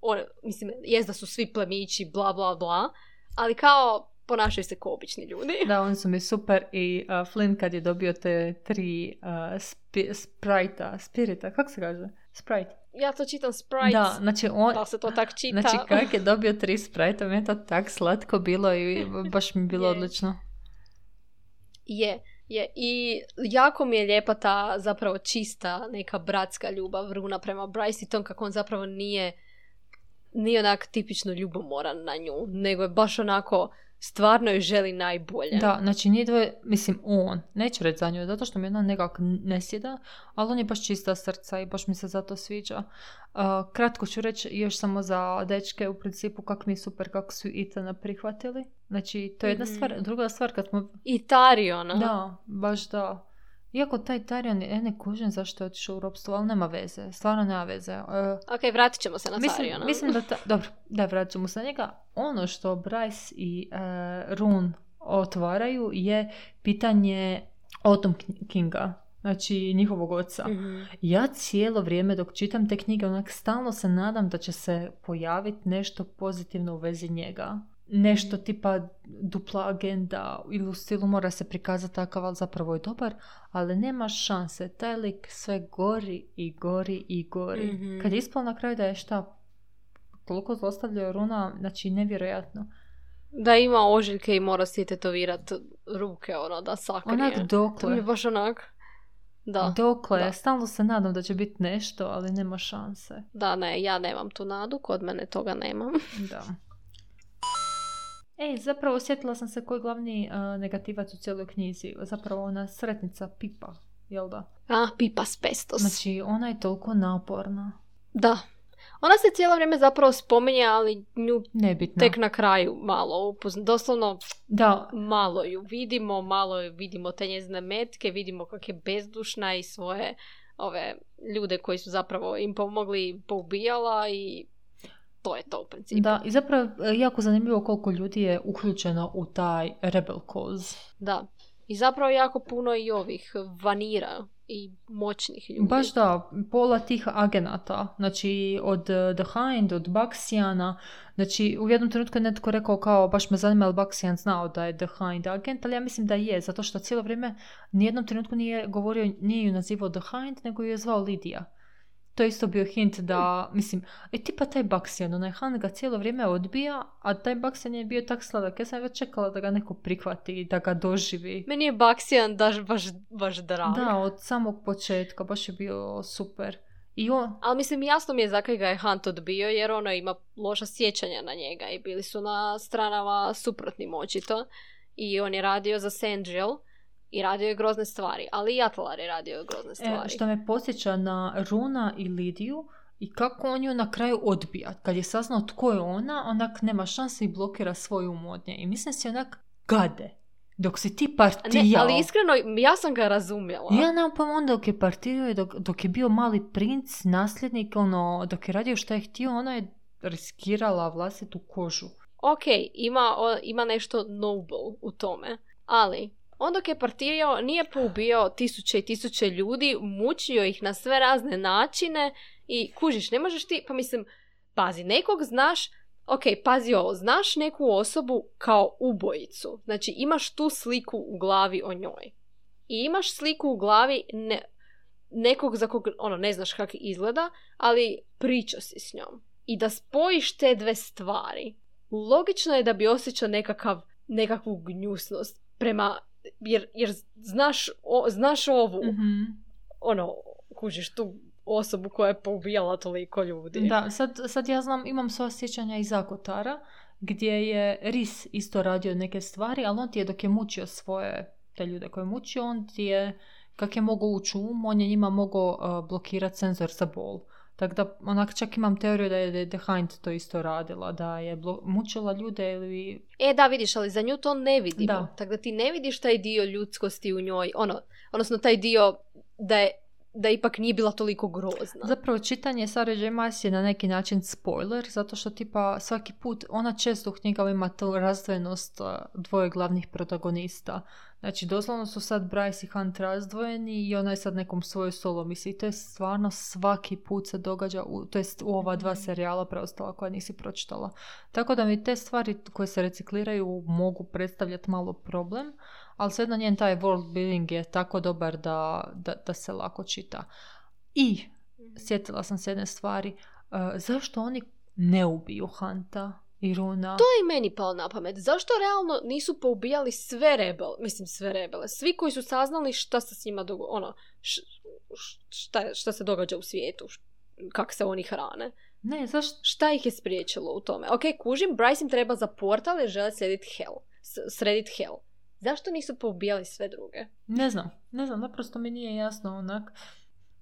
on, 0.00 0.18
mislim, 0.42 0.70
jest 0.84 1.06
da 1.06 1.12
su 1.12 1.26
svi 1.26 1.52
plemići, 1.52 2.10
bla, 2.12 2.32
bla, 2.32 2.54
bla, 2.54 2.92
ali 3.36 3.54
kao 3.54 4.10
ponašaju 4.26 4.64
se 4.64 4.76
kao 4.76 4.94
obični 4.94 5.24
ljudi. 5.24 5.52
Da, 5.66 5.82
oni 5.82 5.96
su 5.96 6.08
mi 6.08 6.20
super 6.20 6.64
i 6.72 7.06
uh, 7.08 7.12
Flynn 7.12 7.60
kad 7.60 7.74
je 7.74 7.80
dobio 7.80 8.12
te 8.12 8.54
tri 8.64 9.18
uh, 9.22 9.28
spi- 9.58 10.14
spirita, 10.98 11.50
kako 11.50 11.70
se 11.70 11.80
kaže? 11.80 12.08
Sprite. 12.32 12.76
Ja 12.94 13.12
to 13.12 13.24
čitam 13.24 13.52
Sprite. 13.52 13.98
Da, 13.98 14.16
znači 14.20 14.48
on, 14.52 14.74
Da 14.74 14.84
se 14.84 14.98
to 14.98 15.10
tak 15.10 15.34
čita? 15.34 15.60
Znači, 15.60 15.76
kak 15.88 16.14
je 16.14 16.20
dobio 16.20 16.52
tri 16.52 16.78
sprite, 16.78 17.24
meni 17.24 17.36
je 17.36 17.44
to 17.44 17.54
tak 17.54 17.90
slatko 17.90 18.38
bilo 18.38 18.74
i 18.74 19.06
baš 19.30 19.54
mi 19.54 19.66
bilo 19.66 19.86
Je. 19.86 19.90
odlično. 19.90 20.40
Je, 21.86 22.18
je. 22.50 22.66
I 22.76 23.22
jako 23.36 23.84
mi 23.84 23.96
je 23.96 24.06
lijepa 24.06 24.34
ta 24.34 24.74
zapravo 24.78 25.18
čista 25.18 25.88
neka 25.92 26.18
bratska 26.18 26.70
ljubav 26.70 27.12
Runa 27.12 27.38
prema 27.38 27.62
Bryce 27.62 28.02
i 28.02 28.08
tom 28.08 28.24
kako 28.24 28.44
on 28.44 28.52
zapravo 28.52 28.86
nije 28.86 29.32
nije 30.32 30.60
onak 30.60 30.86
tipično 30.86 31.32
ljubomoran 31.32 32.04
na 32.04 32.16
nju, 32.16 32.46
nego 32.46 32.82
je 32.82 32.88
baš 32.88 33.18
onako 33.18 33.70
stvarno 34.00 34.50
joj 34.50 34.60
želi 34.60 34.92
najbolje. 34.92 35.58
Da, 35.60 35.78
znači 35.82 36.10
nije 36.10 36.24
dvoje, 36.24 36.60
mislim 36.64 37.00
on, 37.04 37.40
neću 37.54 37.84
reći 37.84 37.98
za 37.98 38.10
nju, 38.10 38.26
zato 38.26 38.44
što 38.44 38.58
mi 38.58 38.66
ona 38.66 38.82
nekak 38.82 39.16
ne 39.20 39.60
sjeda, 39.60 39.98
ali 40.34 40.52
on 40.52 40.58
je 40.58 40.64
baš 40.64 40.86
čista 40.86 41.14
srca 41.14 41.60
i 41.60 41.66
baš 41.66 41.86
mi 41.86 41.94
se 41.94 42.08
zato 42.08 42.36
sviđa. 42.36 42.82
Uh, 43.34 43.40
kratko 43.72 44.06
ću 44.06 44.20
reći 44.20 44.48
još 44.52 44.78
samo 44.78 45.02
za 45.02 45.44
dečke 45.44 45.88
u 45.88 45.94
principu 45.94 46.42
kak 46.42 46.66
mi 46.66 46.72
je 46.72 46.76
super 46.76 47.08
kako 47.12 47.32
su 47.32 47.48
Itana 47.48 47.94
prihvatili. 47.94 48.64
Znači, 48.88 49.36
to 49.40 49.46
je 49.46 49.50
jedna 49.50 49.64
Mhm. 49.64 49.74
stvar. 49.74 50.00
Druga 50.00 50.28
stvar 50.28 50.52
kad 50.54 50.68
smo... 50.68 50.88
I 51.04 51.26
Tariona. 51.26 51.94
Da, 51.94 52.36
baš 52.46 52.88
da. 52.88 53.29
Iako 53.72 53.98
taj 53.98 54.26
Tarion, 54.26 54.62
ja 54.62 54.80
ne 54.80 54.98
kužim 54.98 55.30
zašto 55.30 55.64
je 55.64 55.66
otišao 55.66 55.96
u 55.96 56.00
ropstvo, 56.00 56.34
ali 56.34 56.46
nema 56.46 56.66
veze. 56.66 57.12
Stvarno 57.12 57.44
nema 57.44 57.64
veze. 57.64 57.96
Uh, 57.98 58.04
Ok, 58.54 58.60
vratit 58.72 59.00
ćemo 59.00 59.18
se 59.18 59.30
na 59.30 59.38
Mislim, 59.38 59.56
Tariona. 59.56 59.84
mislim 59.84 60.12
da, 60.12 60.20
ta, 60.20 60.36
dobro, 60.44 60.68
da 60.88 61.04
vratit 61.06 61.32
ćemo 61.32 61.48
se 61.48 61.58
na 61.58 61.64
njega. 61.64 62.02
Ono 62.14 62.46
što 62.46 62.76
Bryce 62.76 63.32
i 63.36 63.68
uh, 63.72 63.78
Rune 64.38 64.72
otvaraju 64.98 65.90
je 65.92 66.30
pitanje 66.62 67.42
Autumn 67.82 68.14
Kinga, 68.48 68.92
znači 69.20 69.74
njihovog 69.74 70.12
oca. 70.12 70.48
Mhm. 70.48 70.82
Ja 71.02 71.26
cijelo 71.26 71.80
vrijeme 71.80 72.16
dok 72.16 72.32
čitam 72.32 72.68
te 72.68 72.76
knjige, 72.76 73.06
onak 73.06 73.30
stalno 73.30 73.72
se 73.72 73.88
nadam 73.88 74.28
da 74.28 74.38
će 74.38 74.52
se 74.52 74.90
pojaviti 75.06 75.68
nešto 75.68 76.04
pozitivno 76.04 76.74
u 76.74 76.78
vezi 76.78 77.08
njega. 77.08 77.60
Nešto 77.92 78.36
tipa 78.36 78.80
dupla 79.04 79.68
agenda 79.68 80.42
ili 80.50 80.68
u 80.68 80.74
stilu 80.74 81.06
mora 81.06 81.30
se 81.30 81.44
prikazati 81.44 81.94
takav, 81.94 82.24
ali 82.24 82.34
zapravo 82.34 82.74
je 82.74 82.80
dobar, 82.80 83.14
ali 83.50 83.76
nema 83.76 84.08
šanse. 84.08 84.68
Taj 84.68 84.96
lik 84.96 85.26
sve 85.30 85.68
gori 85.72 86.26
i 86.36 86.52
gori 86.52 87.04
i 87.08 87.28
gori. 87.28 87.72
Mhm. 87.72 88.00
Kad 88.02 88.12
je 88.12 88.18
ispalo 88.18 88.44
na 88.44 88.56
kraju 88.56 88.76
da 88.76 88.84
je 88.84 88.94
šta 88.94 89.36
toliko 90.24 90.54
zlostavljao 90.54 91.12
Runa, 91.12 91.52
znači 91.58 91.90
nevjerojatno. 91.90 92.66
Da 93.32 93.56
ima 93.56 93.78
ožiljke 93.88 94.36
i 94.36 94.40
mora 94.40 94.66
si 94.66 94.84
tetovirat 94.84 95.52
ruke, 95.98 96.36
ono, 96.36 96.60
da 96.60 96.76
sakrije. 96.76 97.14
Onak 97.14 97.34
To 97.34 97.40
mi 97.40 97.46
dokle, 97.46 97.96
je 97.96 98.02
baš 98.02 98.24
onak... 98.24 98.74
Da, 99.44 99.74
dokle, 99.76 100.18
da. 100.18 100.32
stalno 100.32 100.66
se 100.66 100.84
nadam 100.84 101.12
da 101.12 101.22
će 101.22 101.34
biti 101.34 101.62
nešto, 101.62 102.06
ali 102.06 102.32
nema 102.32 102.58
šanse. 102.58 103.14
da, 103.32 103.56
ne, 103.56 103.82
ja 103.82 103.98
nemam 103.98 104.30
tu 104.30 104.44
nadu, 104.44 104.78
kod 104.78 105.02
mene 105.02 105.26
toga 105.26 105.54
nemam. 105.54 105.92
Da. 106.30 106.42
Ej, 108.40 108.56
zapravo 108.56 108.96
osjetila 108.96 109.34
sam 109.34 109.48
se 109.48 109.64
koji 109.64 109.78
je 109.78 109.82
glavni 109.82 110.28
a, 110.32 110.56
negativac 110.56 111.14
u 111.14 111.16
cijeloj 111.16 111.46
knjizi. 111.46 111.94
Zapravo 112.02 112.44
ona 112.44 112.66
sretnica 112.66 113.28
Pipa, 113.38 113.74
jel 114.08 114.28
da? 114.28 114.50
A, 114.68 114.86
pipa 114.98 115.24
s 115.24 115.36
pestos. 115.36 115.80
Znači, 115.80 116.22
ona 116.24 116.48
je 116.48 116.60
toliko 116.60 116.94
naporna. 116.94 117.72
Da. 118.12 118.38
Ona 119.00 119.14
se 119.18 119.34
cijelo 119.34 119.54
vrijeme 119.54 119.78
zapravo 119.78 120.12
spominje, 120.12 120.64
ali 120.64 121.04
nju 121.16 121.42
Nebitna. 121.52 122.00
tek 122.00 122.16
na 122.16 122.28
kraju 122.28 122.76
malo 122.82 123.28
upozna. 123.28 123.62
Doslovno 123.62 124.18
Da, 124.48 124.90
malo 124.92 125.44
ju 125.44 125.64
vidimo, 125.70 126.22
malo 126.22 126.60
ju 126.60 126.72
vidimo 126.72 127.12
te 127.12 127.26
njezine 127.26 127.60
metke, 127.60 128.10
vidimo 128.10 128.44
kako 128.44 128.64
je 128.66 128.80
bezdušna 128.84 129.54
i 129.54 129.62
svoje 129.62 130.14
ove 130.56 130.94
ljude 131.34 131.58
koji 131.58 131.78
su 131.78 131.90
zapravo 131.90 132.36
im 132.36 132.54
pomogli 132.54 133.22
poubijala 133.26 134.08
i 134.08 134.46
to 135.22 135.36
je 135.36 135.42
to 135.42 135.60
u 135.60 135.66
principu. 135.70 136.00
da, 136.00 136.22
i 136.24 136.30
zapravo 136.30 136.68
e, 136.84 136.98
jako 136.98 137.22
zanimljivo 137.22 137.64
koliko 137.64 137.90
ljudi 137.90 138.22
je 138.22 138.40
uključeno 138.44 139.10
u 139.14 139.26
taj 139.26 139.72
rebel 139.82 140.18
cause. 140.32 140.76
Da. 140.98 141.26
I 141.68 141.76
zapravo 141.76 142.10
jako 142.10 142.40
puno 142.40 142.74
i 142.76 142.90
ovih 142.90 143.32
vanira 143.62 144.26
i 144.48 144.70
moćnih 144.88 145.50
ljudi. 145.50 145.68
Baš 145.68 145.94
da, 145.94 146.30
pola 146.50 146.78
tih 146.78 147.04
agenata, 147.06 147.94
znači 147.98 148.60
od 148.62 148.80
uh, 148.80 149.16
The 149.16 149.24
Hind, 149.32 149.72
od 149.72 149.88
Baxiana, 149.88 150.74
znači 151.14 151.58
u 151.60 151.70
jednom 151.70 151.90
trenutku 151.90 152.18
je 152.18 152.22
netko 152.22 152.50
rekao 152.50 152.80
kao 152.80 153.08
baš 153.08 153.30
me 153.30 153.36
zanima 153.36 153.66
li 153.66 153.74
Baxian 153.74 154.16
znao 154.16 154.48
da 154.48 154.64
je 154.64 154.76
The 154.76 154.86
Hind 154.98 155.26
agent, 155.26 155.64
ali 155.64 155.74
ja 155.74 155.80
mislim 155.80 156.06
da 156.06 156.14
je, 156.14 156.40
zato 156.40 156.62
što 156.62 156.78
cijelo 156.78 157.02
vrijeme 157.02 157.34
nijednom 157.72 158.06
trenutku 158.06 158.36
nije 158.36 158.66
govorio, 158.66 159.12
nije 159.20 159.46
ju 159.46 159.52
nazivao 159.52 159.90
The 159.90 160.00
Hind, 160.10 160.38
nego 160.44 160.62
ju 160.62 160.68
je 160.70 160.76
zvao 160.76 160.98
Lidija. 160.98 161.44
To 162.14 162.22
je 162.22 162.28
isto 162.28 162.46
bio 162.46 162.64
hint 162.64 163.00
da, 163.00 163.50
mislim, 163.54 163.84
e 164.12 164.18
tipa 164.18 164.44
taj 164.44 164.64
Baxian, 164.64 165.14
onaj 165.14 165.30
Han 165.30 165.58
ga 165.58 165.68
cijelo 165.68 165.98
vrijeme 165.98 166.26
odbija, 166.26 166.82
a 167.00 167.14
taj 167.14 167.34
Baxian 167.34 167.74
je 167.74 167.84
bio 167.84 168.02
tak 168.02 168.24
sladak. 168.24 168.58
Ja 168.58 168.64
sam 168.64 168.82
već 168.82 168.98
čekala 168.98 169.30
da 169.30 169.40
ga 169.40 169.50
neko 169.50 169.74
prihvati 169.74 170.40
i 170.40 170.44
da 170.44 170.58
ga 170.58 170.74
doživi. 170.74 171.44
Meni 171.48 171.64
je 171.64 171.72
Baxian 171.72 172.36
daš 172.36 172.60
baš, 172.60 172.82
baš 173.10 173.36
drag. 173.36 173.74
Da, 173.74 173.96
od 173.96 174.14
samog 174.18 174.64
početka, 174.64 175.24
baš 175.24 175.48
je 175.48 175.54
bio 175.54 176.02
super. 176.02 176.58
I 176.96 177.10
on, 177.10 177.38
Ali 177.42 177.56
mislim, 177.56 177.82
jasno 177.82 178.14
mi 178.14 178.22
je 178.22 178.28
zakaj 178.28 178.56
ga 178.56 178.68
je 178.68 178.78
Hunt 178.78 179.06
odbio, 179.06 179.48
jer 179.48 179.72
ono 179.72 179.92
ima 179.92 180.14
loša 180.36 180.66
sjećanja 180.66 181.22
na 181.22 181.34
njega 181.34 181.68
i 181.68 181.78
bili 181.78 182.02
su 182.02 182.20
na 182.20 182.58
stranama 182.58 183.34
suprotnim 183.34 183.94
očito. 183.94 184.46
I 184.96 185.20
on 185.20 185.34
je 185.34 185.42
radio 185.42 185.78
za 185.78 185.90
Sandriel 185.90 186.56
i 187.10 187.22
radio 187.22 187.48
je 187.48 187.54
grozne 187.54 187.84
stvari, 187.84 188.28
ali 188.32 188.56
i 188.56 188.62
Atlar 188.62 188.98
je 188.98 189.08
radio 189.08 189.44
grozne 189.44 189.72
e, 189.72 189.74
stvari. 189.74 190.08
što 190.08 190.26
me 190.26 190.46
posjeća 190.46 190.96
na 190.96 191.44
Runa 191.50 191.94
i 191.96 192.08
Lidiju, 192.08 192.64
i 192.98 193.12
kako 193.12 193.48
on 193.48 193.64
ju 193.64 193.74
na 193.74 193.90
kraju 193.90 194.20
odbija. 194.22 194.74
Kad 194.74 194.96
je 194.96 195.02
saznao 195.02 195.40
tko 195.40 195.72
je 195.72 195.80
ona, 195.80 196.24
onak 196.26 196.62
nema 196.62 196.86
šanse 196.86 197.24
i 197.24 197.28
blokira 197.28 197.74
svoju 197.74 198.10
um 198.10 198.26
od 198.26 198.40
nje. 198.46 198.54
I 198.54 198.66
mislim 198.66 198.92
si 198.92 199.08
onak 199.08 199.38
gade. 199.68 200.10
Dok 200.56 200.78
si 200.78 200.96
ti 200.96 201.06
Ne, 201.06 201.16
partijao. 201.16 201.82
ali 201.82 201.98
iskreno, 201.98 202.32
ja 202.58 202.76
sam 202.76 202.94
ga 202.94 203.08
razumjela. 203.08 203.68
Ja 203.72 203.92
nemam 203.92 204.10
pojma 204.16 204.32
onda 204.32 204.52
dok 204.52 204.66
je 204.66 204.78
partijao 204.78 205.34
dok, 205.34 205.54
dok 205.54 205.84
je 205.84 205.90
bio 205.90 206.08
mali 206.08 206.42
princ, 206.52 207.04
nasljednik, 207.04 207.76
ono, 207.76 208.26
dok 208.30 208.48
je 208.48 208.52
radio 208.52 208.76
šta 208.76 208.94
je 208.94 209.00
htio, 209.00 209.30
ona 209.30 209.54
je 209.54 209.66
riskirala 210.02 210.88
vlastitu 210.88 211.38
kožu. 211.40 211.86
Ok, 212.22 212.42
ima, 212.74 213.14
o- 213.16 213.38
ima 213.42 213.64
nešto 213.64 214.04
noble 214.04 214.58
u 214.80 214.90
tome, 214.92 215.38
ali 215.66 216.10
on 216.40 216.52
dok 216.52 216.68
je 216.68 216.78
partirao 216.78 217.40
nije 217.40 217.64
poubijao 217.64 218.28
tisuće 218.28 218.78
i 218.78 218.84
tisuće 218.84 219.30
ljudi, 219.30 219.76
mučio 219.80 220.44
ih 220.44 220.62
na 220.62 220.74
sve 220.74 220.98
razne 220.98 221.38
načine 221.38 222.14
i 222.46 222.72
kužiš, 222.72 223.10
ne 223.10 223.18
možeš 223.18 223.44
ti, 223.44 223.64
pa 223.68 223.74
mislim, 223.74 224.04
pazi, 224.54 224.84
nekog 224.84 225.22
znaš, 225.22 225.70
ok, 226.06 226.22
pazi 226.44 226.74
ovo, 226.74 226.94
znaš 226.94 227.36
neku 227.36 227.70
osobu 227.70 228.28
kao 228.38 228.76
ubojicu, 228.80 229.60
znači 229.64 229.94
imaš 229.96 230.34
tu 230.34 230.50
sliku 230.50 230.96
u 230.96 231.18
glavi 231.18 231.62
o 231.64 231.74
njoj. 231.74 232.12
I 232.68 232.84
imaš 232.84 233.12
sliku 233.12 233.48
u 233.48 233.56
glavi 233.56 234.04
ne, 234.12 234.42
nekog 235.10 235.56
za 235.56 235.66
kog, 235.66 235.88
ono, 235.98 236.16
ne 236.16 236.32
znaš 236.32 236.52
kako 236.52 236.72
izgleda, 236.80 237.30
ali 237.56 237.98
pričao 238.18 238.60
si 238.60 238.80
s 238.80 238.94
njom. 238.94 239.22
I 239.46 239.56
da 239.56 239.70
spojiš 239.70 240.36
te 240.36 240.54
dve 240.54 240.74
stvari, 240.74 241.54
logično 241.90 242.54
je 242.54 242.62
da 242.62 242.72
bi 242.72 242.86
osjećao 242.86 243.28
nekakav, 243.28 243.80
nekakvu 244.06 244.56
gnjusnost 244.56 245.40
prema, 245.58 245.98
jer, 246.40 246.66
jer 246.74 246.92
znaš, 247.16 247.70
o, 247.82 248.04
znaš 248.08 248.48
ovu, 248.48 248.84
Mhm. 248.84 249.22
ono, 249.80 250.14
kužiš 250.54 250.94
tu 250.94 251.14
osobu 251.44 251.88
koja 251.88 252.08
je 252.08 252.20
poubijala 252.20 252.76
toliko 252.76 253.22
ljudi. 253.22 253.68
Da, 253.68 253.90
sad, 253.90 254.18
sad 254.28 254.48
ja 254.48 254.62
znam, 254.62 254.86
imam 254.86 255.10
sva 255.10 255.30
sjećanja 255.30 255.76
iz 255.76 255.92
Akotara, 255.92 256.60
gdje 257.00 257.48
je 257.48 257.78
Ris 257.82 258.26
isto 258.32 258.62
radio 258.62 258.94
neke 258.94 259.20
stvari, 259.20 259.64
ali 259.64 259.78
on 259.78 259.90
ti 259.90 259.98
je 259.98 260.04
dok 260.04 260.22
je 260.22 260.28
mučio 260.28 260.66
svoje, 260.66 261.34
te 261.56 261.66
ljude 261.66 261.88
koje 261.88 262.02
je 262.02 262.06
mučio, 262.06 262.44
on 262.44 262.66
ti 262.68 262.84
je, 262.84 263.18
kak 263.56 263.76
je 263.76 263.82
mogao 263.82 264.08
ući 264.08 264.38
um, 264.38 264.64
on 264.64 264.80
je 264.80 264.88
njima 264.88 265.10
mogao 265.10 265.58
uh, 265.80 265.88
blokirati 265.88 266.36
senzor 266.38 266.70
za 266.72 266.86
bol. 266.86 267.20
Tako 267.60 267.74
da, 267.74 267.96
onak, 268.06 268.34
čak 268.34 268.56
imam 268.56 268.76
teoriju 268.80 269.08
da 269.08 269.16
je 269.16 269.48
The 269.48 269.58
Hind 269.66 269.90
to 270.00 270.10
isto 270.10 270.42
radila, 270.42 270.92
da 270.92 271.18
je 271.18 271.36
blo- 271.36 271.60
mučila 271.64 272.12
ljude 272.12 272.52
ili... 272.52 273.06
E, 273.18 273.34
da, 273.34 273.46
vidiš, 273.46 273.76
ali 273.76 273.90
za 273.90 274.02
nju 274.02 274.16
to 274.16 274.34
ne 274.34 274.60
vidimo. 274.60 275.08
Tako 275.16 275.30
da 275.30 275.36
ti 275.36 275.52
ne 275.52 275.72
vidiš 275.72 276.00
taj 276.00 276.18
dio 276.18 276.44
ljudskosti 276.44 277.12
u 277.12 277.20
njoj, 277.20 277.50
ono, 277.54 277.80
odnosno 278.12 278.38
taj 278.38 278.56
dio 278.56 278.96
da 279.38 279.58
je 279.58 279.70
da 280.14 280.28
ipak 280.28 280.58
nije 280.58 280.74
bila 280.74 280.92
toliko 280.92 281.28
grozna. 281.28 281.80
Zapravo, 281.84 282.18
čitanje 282.18 282.66
Sare 282.66 282.94
J. 282.96 283.10
Maas 283.10 283.44
je 283.44 283.50
na 283.50 283.62
neki 283.62 283.88
način 283.88 284.22
spoiler, 284.22 284.86
zato 284.90 285.16
što 285.16 285.30
tipa 285.30 285.80
svaki 285.80 286.12
put, 286.12 286.44
ona 286.48 286.72
često 286.72 287.10
u 287.10 287.12
knjigama 287.12 287.50
ima 287.50 287.68
tu 287.68 287.92
razdvojenost 287.92 288.80
dvoje 289.14 289.50
glavnih 289.50 289.86
protagonista. 289.86 290.80
Znači, 291.20 291.46
doslovno 291.46 291.86
su 291.86 292.00
sad 292.00 292.22
Bryce 292.30 292.64
i 292.64 292.66
Hunt 292.66 293.00
razdvojeni 293.00 293.88
i 293.88 293.96
ona 293.96 294.10
je 294.10 294.16
sad 294.16 294.34
nekom 294.34 294.62
svojoj 294.62 294.92
solo 294.92 295.24
misli. 295.24 295.58
To 295.58 295.66
je 295.66 295.72
stvarno 295.72 296.30
svaki 296.30 296.96
put 296.96 297.26
se 297.28 297.38
događa, 297.38 297.82
u, 297.82 298.04
to 298.04 298.18
jest 298.18 298.42
u 298.42 298.48
ova 298.48 298.76
dva 298.76 298.94
serijala 298.94 299.44
preostala 299.44 299.92
koja 299.92 300.10
nisi 300.10 300.32
pročitala. 300.32 300.90
Tako 301.32 301.54
da 301.54 301.64
mi 301.64 301.84
te 301.84 301.96
stvari 301.96 302.36
koje 302.52 302.66
se 302.66 302.82
recikliraju 302.82 303.64
mogu 303.66 304.04
predstavljati 304.04 304.70
malo 304.70 304.92
problem, 304.92 305.52
ali 306.00 306.12
svejedno 306.12 306.36
njen 306.36 306.56
taj 306.56 306.76
world 306.76 307.04
building 307.04 307.52
je 307.52 307.64
tako 307.64 308.00
dobar 308.00 308.36
da, 308.36 308.58
da, 308.94 309.14
da 309.26 309.34
se 309.34 309.52
lako 309.52 309.84
čita. 309.84 310.24
I 310.94 311.20
sjetila 311.78 312.22
sam 312.22 312.38
se 312.38 312.50
jedne 312.50 312.66
stvari. 312.66 313.16
uh, 313.50 313.58
zašto 313.76 314.20
oni 314.22 314.42
ne 314.76 315.06
ubiju 315.06 315.46
Hanta 315.46 316.12
i 316.40 316.54
Runa? 316.54 316.96
To 316.96 317.04
je 317.04 317.20
i 317.22 317.26
meni 317.26 317.54
palo 317.54 317.74
na 317.74 317.88
pamet. 317.88 318.16
Zašto 318.18 318.52
realno 318.60 319.00
nisu 319.04 319.40
poubijali 319.40 319.92
sve 319.92 320.36
rebele, 320.36 320.76
mislim 320.78 321.06
sve 321.06 321.32
rebele, 321.32 321.68
svi 321.68 321.96
koji 321.96 322.12
su 322.12 322.22
saznali 322.22 322.72
šta 322.72 323.00
se 323.00 323.14
s 323.14 323.24
njima 323.24 323.44
dogo- 323.44 323.66
ono, 323.68 323.94
š- 324.22 324.40
šta, 325.28 325.74
šta 325.74 325.92
se 325.92 326.04
događa 326.04 326.36
u 326.36 326.42
svijetu, 326.42 326.84
š- 326.88 327.00
kak 327.52 327.72
se 327.72 327.84
oni 327.84 328.02
hrane. 328.02 328.50
Ne, 328.82 329.06
zašto? 329.06 329.38
Šta 329.42 329.72
ih 329.72 329.86
je 329.86 329.92
spriječilo 329.92 330.52
u 330.52 330.60
tome? 330.60 330.88
Ok, 330.90 331.00
kužim, 331.18 331.50
Bryce 331.50 331.82
im 331.82 331.88
treba 331.88 332.16
za 332.16 332.26
portal 332.26 332.80
jer 332.80 332.88
žele 332.88 333.12
sredit 333.12 333.40
hell. 333.56 333.74
S- 334.02 334.36
sredit 334.36 334.68
hell. 334.78 334.96
Zašto 335.40 335.70
nisu 335.70 335.98
poubijali 335.98 336.44
sve 336.44 336.68
druge? 336.68 337.06
Ne 337.26 337.50
znam, 337.50 337.70
ne 337.90 338.06
znam, 338.06 338.20
naprosto 338.20 338.58
mi 338.58 338.70
nije 338.70 338.96
jasno 338.96 339.36
onak. 339.38 339.72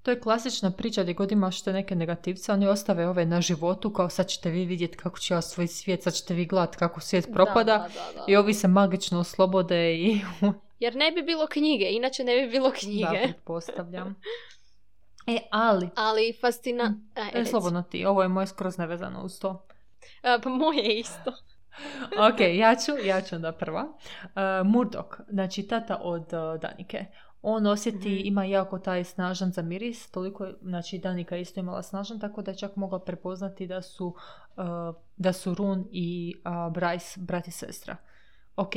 To 0.03 0.11
je 0.11 0.21
klasična 0.21 0.71
priča 0.71 1.03
gdje 1.03 1.15
god 1.15 1.33
imaš 1.33 1.63
te 1.63 1.73
neke 1.73 1.95
negativce, 1.95 2.53
oni 2.53 2.67
ostave 2.67 3.09
ove 3.09 3.27
na 3.27 3.41
životu 3.41 3.93
kao 3.93 4.09
sad 4.09 4.27
ćete 4.27 4.51
vi 4.51 4.65
vidjeti 4.65 4.97
kako 4.97 5.19
će 5.19 5.35
ja 5.35 5.43
svoj 5.43 5.67
svijet, 5.67 6.03
sad 6.03 6.15
ćete 6.15 6.35
vi 6.35 6.47
gledati 6.47 6.77
kako 6.79 7.01
svijet 7.01 7.29
propada 7.33 7.65
Da, 7.65 7.79
da, 7.79 7.89
da, 7.89 8.19
da. 8.19 8.25
i 8.29 8.37
ovi 8.37 8.55
se 8.55 8.69
magično 8.69 9.21
oslobode 9.21 9.95
i 9.95 10.21
Jer 10.81 10.97
ne 10.97 11.13
bi 11.13 11.23
bilo 11.23 11.47
knjige, 11.47 11.85
inače 11.91 12.25
ne 12.25 12.41
bi 12.41 12.51
bilo 12.51 12.69
da, 12.69 12.75
knjige. 12.77 13.21
pretpostavljam. 13.25 14.15
E, 15.27 15.39
ali, 15.51 15.89
Ali 15.97 16.39
fascina... 16.41 16.95
A, 17.15 17.21
e, 17.21 17.31
reci. 17.33 17.51
slobodno 17.51 17.83
ti, 17.83 18.05
ovo 18.05 18.23
je 18.23 18.29
moje 18.29 18.47
skroz 18.47 18.79
nevezano 18.79 19.23
uz 19.23 19.39
to. 19.39 19.67
A, 20.23 20.39
pa 20.43 20.49
moje 20.51 20.99
isto. 20.99 21.33
ok, 22.33 22.41
ja 22.55 22.75
ću, 22.77 23.07
ja 23.07 23.21
ću 23.21 23.37
onda 23.37 23.53
prva. 23.53 23.83
Uh, 24.25 24.31
Murdoch, 24.67 25.21
znači 25.29 25.63
tata 25.63 25.97
od 25.97 26.23
uh, 26.23 26.61
Danike. 26.61 27.05
On 27.43 27.67
osjeti, 27.67 28.09
Mhm. 28.09 28.21
ima 28.25 28.45
jako 28.45 28.79
taj 28.79 29.05
snažan 29.05 29.53
za 29.53 29.63
miris, 29.63 30.11
toliko, 30.11 30.45
je- 30.45 30.55
znači 30.63 30.99
Danika 30.99 31.37
isto 31.37 31.61
imala 31.61 31.83
snažan, 31.83 32.21
tako 32.21 32.43
da 32.43 32.51
je 32.51 32.57
čak 32.57 32.77
mogla 32.77 32.99
prepoznati 33.01 33.67
da 33.67 33.83
su, 33.83 34.07
uh, 34.07 34.65
da 35.17 35.33
su 35.33 35.55
Run 35.55 35.89
i 35.91 36.35
uh, 36.39 36.51
Bryce 36.53 37.19
brat 37.19 37.49
i 37.49 37.51
sestra. 37.51 37.97
Ok, 38.57 38.73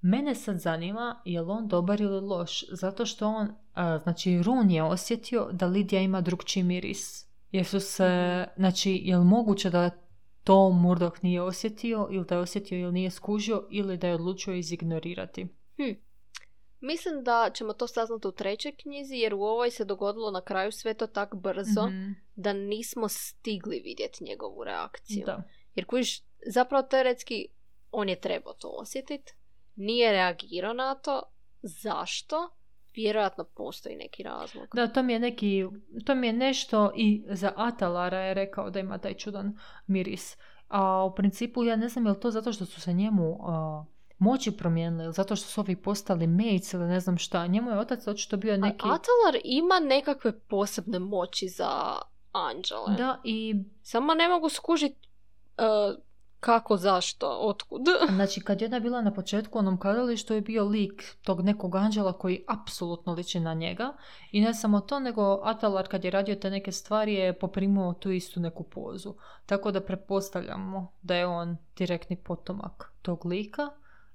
mene 0.00 0.34
sad 0.34 0.56
zanima 0.56 1.22
je 1.24 1.40
li 1.40 1.50
on 1.50 1.68
dobar 1.68 2.00
ili 2.00 2.20
loš, 2.20 2.64
zato 2.70 3.06
što 3.06 3.28
on, 3.28 3.46
uh, 3.48 4.02
znači 4.02 4.42
Run 4.42 4.70
je 4.70 4.82
osjetio 4.82 5.48
da 5.52 5.66
Lidija 5.66 6.02
ima 6.02 6.20
drugčiji 6.20 6.62
miris. 6.62 7.26
Jer 7.50 7.66
su 7.66 7.80
se, 7.80 8.44
znači, 8.56 9.00
je 9.04 9.16
li 9.16 9.24
moguće 9.24 9.70
da 9.70 9.90
to 10.44 10.70
Murdoch 10.70 11.22
nije 11.22 11.42
osjetio 11.42 12.08
ili 12.10 12.24
da 12.24 12.34
je 12.34 12.40
osjetio 12.40 12.78
ili 12.78 12.92
nije 12.92 13.10
skužio 13.10 13.66
ili 13.70 13.96
da 13.96 14.08
je 14.08 14.14
odlučio 14.14 14.54
izignorirati. 14.54 15.46
Mislim 16.80 17.24
da 17.24 17.50
ćemo 17.54 17.72
to 17.72 17.86
saznati 17.86 18.28
u 18.28 18.32
trećoj 18.32 18.72
knjizi, 18.72 19.16
jer 19.16 19.34
u 19.34 19.42
ovoj 19.42 19.70
se 19.70 19.84
dogodilo 19.84 20.30
na 20.30 20.40
kraju 20.40 20.72
sve 20.72 20.94
to 20.94 21.06
tak 21.06 21.34
brzo 21.34 21.86
Mhm, 21.86 22.10
da 22.34 22.52
nismo 22.52 23.08
stigli 23.08 23.80
vidjeti 23.80 24.24
njegovu 24.24 24.64
reakciju. 24.64 25.22
Da. 25.26 25.42
Jer 25.74 25.86
kužiš, 25.86 26.22
zapravo 26.46 26.82
teoretski 26.82 27.48
on 27.90 28.08
je 28.08 28.20
trebao 28.20 28.52
to 28.52 28.68
osjetiti, 28.68 29.32
nije 29.76 30.12
reagirao 30.12 30.72
na 30.72 30.94
to. 30.94 31.22
Zašto? 31.62 32.50
Vjerojatno 32.94 33.44
postoji 33.44 33.96
neki 33.96 34.22
razlog. 34.22 34.68
da, 34.74 34.86
to 34.86 35.02
mi 35.02 35.12
je 35.12 35.18
neki, 35.18 35.64
to 36.06 36.14
mi 36.14 36.26
je 36.26 36.32
nešto 36.32 36.92
i 36.96 37.24
za 37.28 37.52
Atalara 37.56 38.18
je 38.18 38.34
rekao 38.34 38.70
da 38.70 38.80
ima 38.80 38.98
taj 38.98 39.14
čudan 39.14 39.58
miris. 39.86 40.36
A 40.68 41.04
u 41.04 41.14
principu 41.14 41.64
ja 41.64 41.76
ne 41.76 41.88
znam 41.88 42.06
je 42.06 42.12
li 42.12 42.20
to 42.20 42.30
zato 42.30 42.52
što 42.52 42.64
su 42.64 42.80
se 42.80 42.92
njemu 42.92 43.38
a, 43.48 43.84
moći 44.18 44.56
promijenile 44.56 45.04
ili 45.04 45.12
zato 45.12 45.36
što 45.36 45.48
su 45.48 45.60
ovi 45.60 45.76
postali 45.76 46.26
mates 46.26 46.72
ili 46.72 46.86
ne 46.86 47.00
znam 47.00 47.18
šta. 47.18 47.46
Njemu 47.46 47.70
je 47.70 47.78
otac 47.78 48.06
očito 48.06 48.36
bio 48.36 48.54
A 48.54 48.56
neki... 48.56 48.84
Atalar 48.84 49.40
ima 49.44 49.80
nekakve 49.80 50.38
posebne 50.40 50.98
moći 50.98 51.48
za 51.48 51.98
anđele. 52.32 52.96
Da, 52.98 53.20
i 53.24 53.54
Samo 53.82 54.14
ne 54.14 54.28
mogu 54.28 54.48
skužiti 54.48 55.08
Kako, 56.42 56.76
zašto, 56.76 57.38
otkud? 57.40 57.82
Znači, 58.14 58.40
kad 58.40 58.60
je 58.60 58.66
ona 58.66 58.80
bila 58.80 59.02
na 59.02 59.14
početku 59.14 59.58
onom 59.58 59.78
kazalištu 59.78 60.34
je 60.34 60.40
bio 60.40 60.64
lik 60.64 61.16
tog 61.22 61.40
nekog 61.40 61.76
anđela 61.76 62.12
koji 62.12 62.44
apsolutno 62.48 63.12
liči 63.12 63.40
na 63.40 63.54
njega. 63.54 63.92
I 64.32 64.40
ne 64.40 64.54
samo 64.54 64.80
to, 64.80 65.00
nego 65.00 65.40
Atalar 65.42 65.88
kad 65.88 66.04
je 66.04 66.10
radio 66.10 66.34
te 66.34 66.50
neke 66.50 66.72
stvari 66.72 67.14
je 67.14 67.38
poprimao 67.38 67.92
tu 67.92 68.10
istu 68.10 68.40
neku 68.40 68.62
pozu. 68.62 69.14
Tako 69.46 69.70
da 69.70 69.80
pretpostavljamo 69.80 70.92
da 71.02 71.14
je 71.14 71.26
on 71.26 71.56
direktni 71.76 72.16
potomak 72.16 72.92
tog 73.02 73.26
lika. 73.26 73.70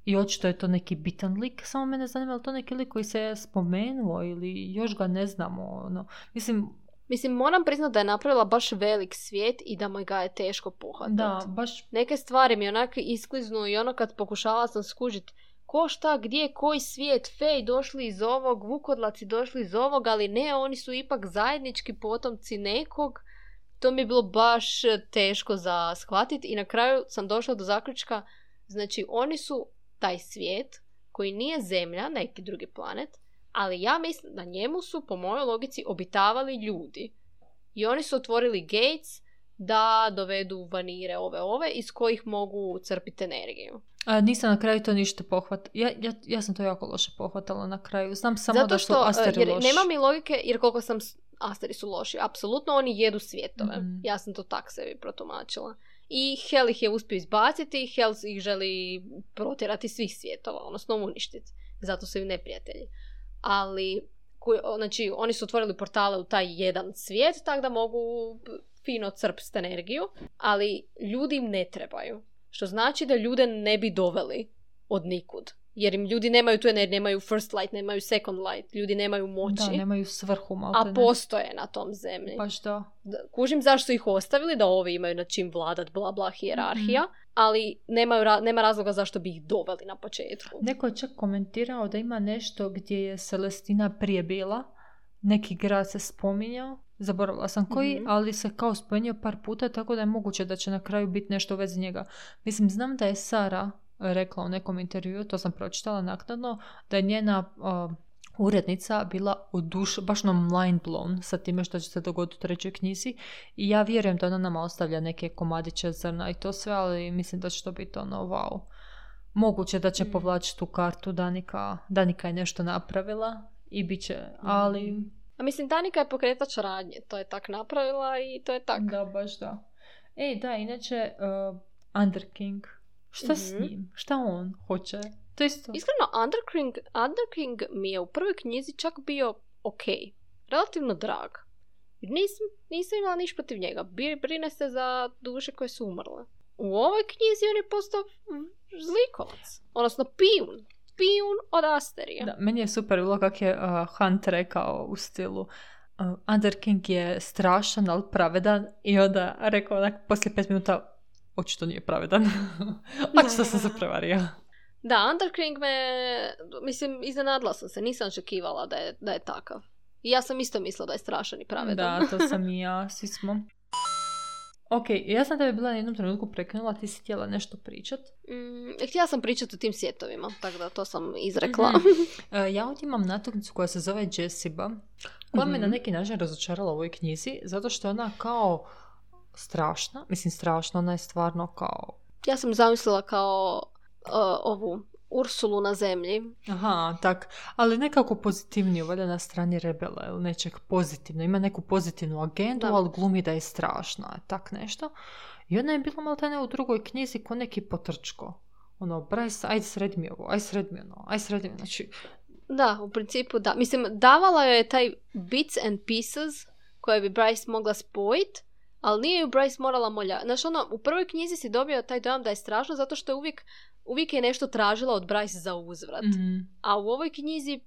I 0.05 0.17
očito 0.17 0.47
je 0.47 0.57
to 0.57 0.67
neki 0.67 0.95
bitan 0.95 1.39
lik, 1.39 1.61
samo 1.65 1.85
mene 1.85 2.07
zanima 2.07 2.31
je 2.31 2.37
li 2.37 2.43
to 2.43 2.51
neki 2.51 2.75
lik 2.75 2.89
koji 2.89 3.03
se 3.03 3.19
je 3.19 3.35
spomenuo 3.35 4.23
ili 4.23 4.73
još 4.73 4.97
ga 4.97 5.07
ne 5.07 5.27
znamo. 5.27 5.63
Ono. 5.63 6.05
Mislim, 6.33 6.69
Mislim, 7.07 7.31
moram 7.31 7.63
priznati 7.65 7.93
da 7.93 7.99
je 7.99 8.05
napravila 8.05 8.45
baš 8.45 8.71
velik 8.71 9.13
svijet 9.15 9.55
i 9.65 9.77
da 9.77 9.87
mu 9.87 10.03
ga 10.05 10.21
je 10.21 10.33
teško 10.33 10.71
pohvatati. 10.71 11.15
da, 11.15 11.43
baš 11.47 11.85
Neke 11.91 12.17
stvari 12.17 12.55
mi 12.55 12.67
onak 12.67 12.93
iskliznu 12.95 13.67
i 13.67 13.77
ono 13.77 13.93
kad 13.93 14.15
pokušavala 14.15 14.67
sam 14.67 14.83
skužit 14.83 15.31
ko 15.65 15.87
šta, 15.87 16.17
gdje, 16.17 16.53
koji 16.53 16.79
svijet, 16.79 17.31
fej 17.37 17.63
došli 17.63 18.07
iz 18.07 18.21
ovog, 18.21 18.63
vukodlaci 18.63 19.25
došli 19.25 19.61
iz 19.61 19.75
ovog, 19.75 20.07
ali 20.07 20.27
ne, 20.27 20.55
oni 20.55 20.75
su 20.75 20.93
ipak 20.93 21.25
zajednički 21.25 21.93
potomci 21.93 22.57
nekog. 22.57 23.19
To 23.79 23.91
mi 23.91 24.01
je 24.01 24.05
bilo 24.05 24.21
baš 24.21 24.81
teško 25.11 25.55
za 25.55 25.95
shvatiti 25.95 26.47
i 26.47 26.55
na 26.55 26.65
kraju 26.65 27.03
sam 27.07 27.27
došla 27.27 27.55
do 27.55 27.63
zaključka, 27.63 28.21
znači 28.67 29.05
oni 29.09 29.37
su 29.37 29.67
taj 29.99 30.19
svijet 30.19 30.81
koji 31.11 31.31
nije 31.31 31.61
zemlja, 31.61 32.09
neki 32.09 32.41
drugi 32.41 32.67
planet, 32.67 33.09
ali 33.51 33.81
ja 33.81 33.99
mislim 33.99 34.35
da 34.35 34.43
njemu 34.43 34.81
su 34.81 35.05
po 35.07 35.15
mojoj 35.15 35.45
logici 35.45 35.83
obitavali 35.87 36.55
ljudi. 36.55 37.13
I 37.73 37.85
oni 37.85 38.03
su 38.03 38.15
otvorili 38.15 38.61
gates 38.61 39.21
da 39.57 40.13
dovedu 40.15 40.67
vanire 40.71 41.17
ove 41.17 41.41
ove 41.41 41.69
iz 41.69 41.91
kojih 41.91 42.27
mogu 42.27 42.79
crpiti 42.83 43.23
energiju. 43.23 43.81
A, 44.05 44.21
nisam 44.21 44.49
na 44.49 44.59
kraju 44.59 44.83
to 44.83 44.93
ništa 44.93 45.23
pohvat. 45.23 45.69
Ja, 45.73 45.89
ja, 46.01 46.13
ja 46.25 46.41
sam 46.41 46.55
to 46.55 46.63
jako 46.63 46.85
loše 46.85 47.11
pohvatala 47.17 47.67
na 47.67 47.83
kraju. 47.83 48.15
Znam 48.15 48.37
samo 48.37 48.59
Zato 48.59 48.67
da 48.67 48.77
su 48.77 48.83
što, 48.83 48.93
e, 48.93 49.09
Asteri 49.09 49.41
jer 49.41 49.49
loši. 49.49 49.67
nema 49.67 49.83
mi 49.87 49.97
logike, 49.97 50.41
jer 50.43 50.59
koliko 50.59 50.81
sam, 50.81 50.97
Asteri 51.39 51.73
su 51.73 51.89
loši, 51.89 52.17
apsolutno 52.21 52.73
oni 52.73 52.99
jedu 52.99 53.19
svjetove. 53.19 53.77
Mhm. 53.77 53.99
Ja 54.03 54.17
sam 54.17 54.33
to 54.33 54.43
tak 54.43 54.71
sebi 54.71 54.97
protumačila. 55.01 55.75
I 56.09 56.37
Hel 56.49 56.69
ih 56.69 56.83
je 56.83 56.89
uspio 56.89 57.15
izbaciti 57.15 57.83
i 57.83 57.87
Hel 57.87 58.13
ih 58.27 58.41
želi 58.41 59.03
protjerati 59.33 59.87
svih 59.87 60.17
svjetova, 60.17 60.59
odnosno 60.59 60.95
uništiti. 60.95 61.51
Zato 61.81 62.05
su 62.05 62.17
im 62.17 62.27
neprijatelji. 62.27 62.87
Ali, 63.41 64.01
znači, 64.77 65.11
oni 65.15 65.33
su 65.33 65.45
otvorili 65.45 65.77
portale 65.77 66.17
u 66.17 66.23
taj 66.23 66.47
jedan 66.49 66.93
svijet, 66.93 67.35
tako 67.45 67.61
da 67.61 67.69
mogu 67.69 67.99
fino 68.77 69.09
crpsti 69.09 69.57
energiju, 69.57 70.03
ali 70.37 70.83
ljudi 71.03 71.35
im 71.35 71.45
ne 71.45 71.65
trebaju. 71.65 72.21
Što 72.49 72.65
znači 72.65 73.05
da 73.05 73.15
ljude 73.15 73.47
ne 73.47 73.77
bi 73.77 73.89
doveli 73.91 74.47
od 74.89 75.05
nikud. 75.05 75.51
Jer 75.75 75.93
im 75.93 76.05
ljudi 76.05 76.29
nemaju 76.29 76.57
tu 76.57 76.67
energiju, 76.67 76.91
nemaju 76.91 77.19
first 77.19 77.53
light, 77.53 77.73
nemaju 77.73 78.01
second 78.01 78.39
light, 78.41 78.75
ljudi 78.75 78.95
nemaju 78.95 79.27
moći, 79.27 79.63
Da, 79.65 79.71
nemaju 79.71 80.05
svrhu 80.05 80.53
a 80.53 80.57
maltene. 80.57 80.95
postoje 80.95 81.53
na 81.55 81.67
tom 81.67 81.93
zemlji. 81.93 82.33
Da. 82.33 82.83
Da- 83.03 83.27
Kužim 83.31 83.61
zašto 83.61 83.91
ih 83.91 84.07
ostavili, 84.07 84.55
da 84.55 84.65
ovi 84.65 84.93
imaju 84.93 85.15
na 85.15 85.23
čim 85.23 85.51
vladat, 85.51 85.91
bla 85.91 86.11
bla, 86.11 86.29
hijerarhija, 86.31 87.01
Mhm. 87.03 87.11
Ali 87.37 87.75
nemaju 87.87 88.23
ra- 88.23 88.41
nema 88.41 88.61
razloga 88.61 88.93
zašto 88.93 89.19
bi 89.19 89.29
ih 89.29 89.43
doveli 89.43 89.85
na 89.85 89.95
početku. 89.95 90.57
Neko 90.61 90.85
je 90.87 90.95
čak 90.95 91.09
komentirao 91.15 91.87
da 91.87 91.97
ima 91.97 92.19
nešto 92.19 92.69
gdje 92.69 92.97
je 92.97 93.17
Celestina 93.17 93.89
prije 93.91 94.23
bila. 94.23 94.63
Neki 95.21 95.55
grad 95.55 95.91
se 95.91 95.99
spominjao. 95.99 96.77
Zaboravila 96.97 97.47
sam 97.47 97.65
koji, 97.65 97.95
Mhm. 97.95 98.03
ali 98.07 98.33
se 98.33 98.49
kao 98.55 98.75
spomenuo 98.75 99.13
par 99.21 99.37
puta, 99.45 99.69
tako 99.69 99.95
da 99.95 100.01
je 100.01 100.05
moguće 100.05 100.45
da 100.45 100.55
će 100.55 100.71
na 100.71 100.79
kraju 100.79 101.07
biti 101.07 101.27
nešto 101.29 101.53
u 101.53 101.57
vezi 101.57 101.79
njega. 101.79 102.05
Mislim, 102.43 102.69
znam 102.69 102.97
da 102.97 103.05
je 103.05 103.15
Sara 103.15 103.71
rekla 103.99 104.43
u 104.43 104.49
nekom 104.49 104.79
intervju, 104.79 105.23
to 105.23 105.37
sam 105.37 105.51
pročitala 105.51 106.01
naknadno, 106.01 106.59
da 106.89 106.97
je 106.97 107.03
njena 107.03 107.53
uh, 107.57 107.91
urednica 108.37 109.03
bila 109.03 109.47
oduš, 109.51 109.99
baš 109.99 110.23
no 110.23 110.33
mind 110.33 110.81
blown 110.81 111.21
sa 111.21 111.37
time 111.37 111.63
što 111.63 111.79
će 111.79 111.89
se 111.89 112.01
dogoditi 112.01 112.37
u 112.37 112.41
trećoj 112.41 112.71
knjizi 112.71 113.15
i 113.55 113.69
ja 113.69 113.81
vjerujem 113.81 114.17
da 114.17 114.27
ona 114.27 114.37
nama 114.37 114.61
ostavlja 114.61 114.99
neke 114.99 115.29
komadiće 115.29 115.91
zrna 115.91 116.29
i 116.29 116.33
to 116.33 116.53
sve, 116.53 116.73
ali 116.73 117.11
mislim 117.11 117.41
da 117.41 117.49
će 117.49 117.63
to 117.63 117.71
biti 117.71 117.99
ono 117.99 118.17
wow. 118.17 118.59
Moguće 119.33 119.79
da 119.79 119.91
će 119.91 120.03
Mm. 120.03 120.11
povlačiti 120.11 120.59
tu 120.59 120.65
kartu 120.65 121.11
Danika, 121.11 121.77
Danika 121.89 122.27
je 122.27 122.33
nešto 122.33 122.63
napravila 122.63 123.41
i 123.67 123.83
bit 123.83 124.01
će, 124.01 124.17
ali 124.41 125.03
A 125.37 125.43
mislim, 125.43 125.67
Danika 125.67 125.99
je 125.99 126.09
pokretač 126.09 126.57
radnje, 126.57 126.97
to 127.07 127.17
je 127.17 127.23
tak 127.23 127.47
napravila 127.49 128.13
i 128.19 128.43
to 128.43 128.53
je 128.53 128.59
tak. 128.59 128.81
da, 128.81 129.05
baš 129.05 129.39
da. 129.39 129.63
Ej, 130.15 130.35
da, 130.35 130.53
inače 130.53 131.11
uh, 131.51 131.57
Underking, 132.01 132.67
šta 133.11 133.35
s 133.35 133.53
Mhm. 133.53 133.63
njim? 133.63 133.91
Šta 133.93 134.15
on 134.17 134.53
hoće? 134.67 135.01
To 135.37 135.43
isto. 135.43 135.71
Iskreno, 135.73 136.05
Underking, 136.23 136.77
Underking 137.05 137.61
mi 137.71 137.91
je 137.91 137.99
u 137.99 138.05
prvoj 138.05 138.33
knjizi 138.35 138.71
čak 138.77 138.93
bio 139.05 139.33
ok, 139.63 139.83
relativno 140.47 140.93
drag. 140.93 141.31
Nisam, 142.01 142.45
nisam 142.69 142.97
imala 142.99 143.15
niš 143.15 143.35
protiv 143.35 143.57
njega. 143.59 143.83
Brine 144.21 144.49
se 144.49 144.69
za 144.69 145.09
duše 145.21 145.51
koje 145.51 145.69
su 145.69 145.85
umrle. 145.85 146.23
U 146.57 146.75
ovoj 146.75 147.03
knjizi 147.03 147.43
on 147.51 147.57
je 147.57 147.69
postao 147.69 148.03
zlikovac. 148.87 149.61
Odnosno 149.73 150.03
pijun. 150.03 150.65
Pijun 150.95 151.37
od 151.51 151.63
Asterija. 151.63 152.25
Da, 152.25 152.35
meni 152.39 152.59
je 152.59 152.67
super 152.67 152.99
bilo 152.99 153.19
kak 153.19 153.41
je 153.41 153.57
uh, 153.57 153.87
Hunt 153.97 154.27
rekao 154.27 154.85
u 154.89 154.95
stilu 154.95 155.41
uh, 155.41 156.05
Underking 156.35 156.89
je 156.89 157.19
strašan, 157.19 157.89
ali 157.89 158.03
pravedan 158.11 158.67
i 158.83 158.99
onda 158.99 159.35
rekao 159.39 159.77
onak 159.77 159.93
poslije 160.07 160.35
pet 160.35 160.49
minuta 160.49 160.97
očito 161.35 161.65
nije 161.65 161.81
pravedan. 161.81 162.25
očito 163.25 163.43
sam 163.43 163.59
se 163.59 163.69
prevario. 163.79 164.19
Da, 164.83 165.09
Underking 165.11 165.57
me, 165.57 165.75
mislim, 166.61 167.03
iznenadila 167.03 167.53
sam 167.53 167.69
se, 167.69 167.81
nisam 167.81 168.07
očekivala 168.07 168.65
da 168.65 168.75
je, 168.75 168.95
da 169.01 169.11
je 169.11 169.19
takav. 169.19 169.61
I 170.03 170.09
ja 170.09 170.21
sam 170.21 170.39
isto 170.39 170.59
mislila 170.59 170.85
da 170.85 170.93
je 170.93 170.99
strašan 170.99 171.41
i 171.41 171.45
pravedan. 171.45 171.99
Da, 172.01 172.07
to 172.09 172.27
sam 172.27 172.49
i 172.49 172.59
ja, 172.59 172.89
svi 172.89 173.07
smo. 173.07 173.41
Ok, 174.69 174.85
ja 175.05 175.25
sam 175.25 175.37
tebe 175.37 175.53
bila 175.53 175.69
na 175.69 175.75
jednom 175.75 175.95
trenutku 175.95 176.27
prekinula, 176.27 176.73
ti 176.73 176.87
si 176.87 177.01
htjela 177.01 177.27
nešto 177.27 177.57
pričat. 177.57 177.99
Mm, 178.29 178.87
htjela 178.87 179.07
sam 179.07 179.21
pričati 179.21 179.55
o 179.55 179.59
tim 179.59 179.73
svjetovima, 179.73 180.31
tako 180.41 180.57
da 180.57 180.69
to 180.69 180.85
sam 180.85 181.13
izrekla. 181.17 181.69
Mhm. 181.69 181.87
E, 182.37 182.53
ja 182.53 182.67
ovdje 182.67 182.85
imam 182.85 183.01
natuknicu 183.03 183.53
koja 183.53 183.67
se 183.67 183.79
zove 183.79 184.07
Jessiba, 184.13 184.69
koja 185.31 185.45
me 185.45 185.51
na 185.51 185.59
Mhm. 185.59 185.71
neki 185.71 185.91
način 185.91 186.19
razočarala 186.19 186.71
u 186.71 186.75
ovoj 186.75 186.91
knjizi, 186.91 187.39
zato 187.43 187.69
što 187.69 187.87
je 187.87 187.91
ona 187.91 188.11
kao 188.17 188.65
strašna, 189.35 190.05
mislim 190.09 190.31
strašna, 190.31 190.79
ona 190.79 190.91
je 190.91 190.97
stvarno 190.97 191.47
kao 191.47 191.89
Ja 192.25 192.37
sam 192.37 192.53
zamislila 192.53 193.01
kao 193.01 193.63
ovu 194.43 194.83
Ursulu 195.09 195.61
na 195.61 195.73
zemlji. 195.73 196.23
Aha, 196.47 196.97
tak, 197.01 197.29
ali 197.55 197.77
nekako 197.77 198.15
pozitivniju, 198.15 198.85
valjda 198.85 199.05
na 199.05 199.19
strani 199.19 199.59
rebela 199.59 200.05
ili 200.07 200.23
nečeg 200.23 200.59
pozitivno. 200.67 201.23
Ima 201.23 201.39
neku 201.39 201.61
pozitivnu 201.61 202.21
agendu, 202.23 202.67
Da. 202.67 202.73
ali 202.73 202.89
glumi 202.95 203.21
da 203.21 203.31
je 203.31 203.41
strašna, 203.41 204.19
tak 204.27 204.51
nešto. 204.51 204.89
I 205.49 205.59
ona 205.59 205.71
je 205.71 205.79
bila 205.79 206.03
malo 206.03 206.17
ne 206.21 206.39
u 206.39 206.47
drugoj 206.47 206.83
knjizi 206.83 207.23
ko 207.23 207.35
neki 207.35 207.61
potrčko. 207.61 208.33
Ono, 208.79 209.07
Bryce, 209.11 209.47
aj 209.49 209.61
sredi 209.61 209.97
mi 209.97 210.09
ovo, 210.09 210.27
aj 210.29 210.39
sredi 210.39 210.69
mi 210.71 210.81
ono, 210.81 211.05
aj 211.07 211.19
sredi 211.19 211.49
mi, 211.49 211.57
znači, 211.57 211.89
Da, 212.49 212.79
u 212.81 212.89
principu 212.89 213.39
da. 213.39 213.53
Mislim, 213.53 213.85
davala 213.91 214.45
joj 214.45 214.57
je 214.57 214.69
taj 214.69 214.93
bits 215.13 215.57
and 215.65 215.79
pieces 215.85 216.33
koje 216.81 217.01
bi 217.01 217.09
Bryce 217.09 217.49
mogla 217.49 217.73
spojit, 217.73 218.43
ali 218.81 219.01
nije 219.01 219.21
ju 219.21 219.27
Bryce 219.27 219.59
morala 219.59 219.89
molja. 219.89 220.19
Znaš, 220.23 220.45
ono, 220.45 220.67
u 220.71 220.77
prvoj 220.77 221.07
knjizi 221.07 221.35
si 221.35 221.49
dobio 221.49 221.81
taj 221.81 221.99
dojam 221.99 222.23
da 222.23 222.29
je 222.29 222.35
strašno 222.35 222.75
zato 222.75 222.95
što 222.95 223.11
je 223.11 223.15
uvijek, 223.15 223.45
uvijek 223.87 224.13
je 224.13 224.21
nešto 224.21 224.47
tražila 224.47 224.93
od 224.93 225.07
Bryce 225.07 225.39
za 225.39 225.55
uzvrat. 225.55 226.03
mhm, 226.03 226.37
A 226.61 226.77
u 226.77 226.89
ovoj 226.89 227.09
knjizi 227.09 227.59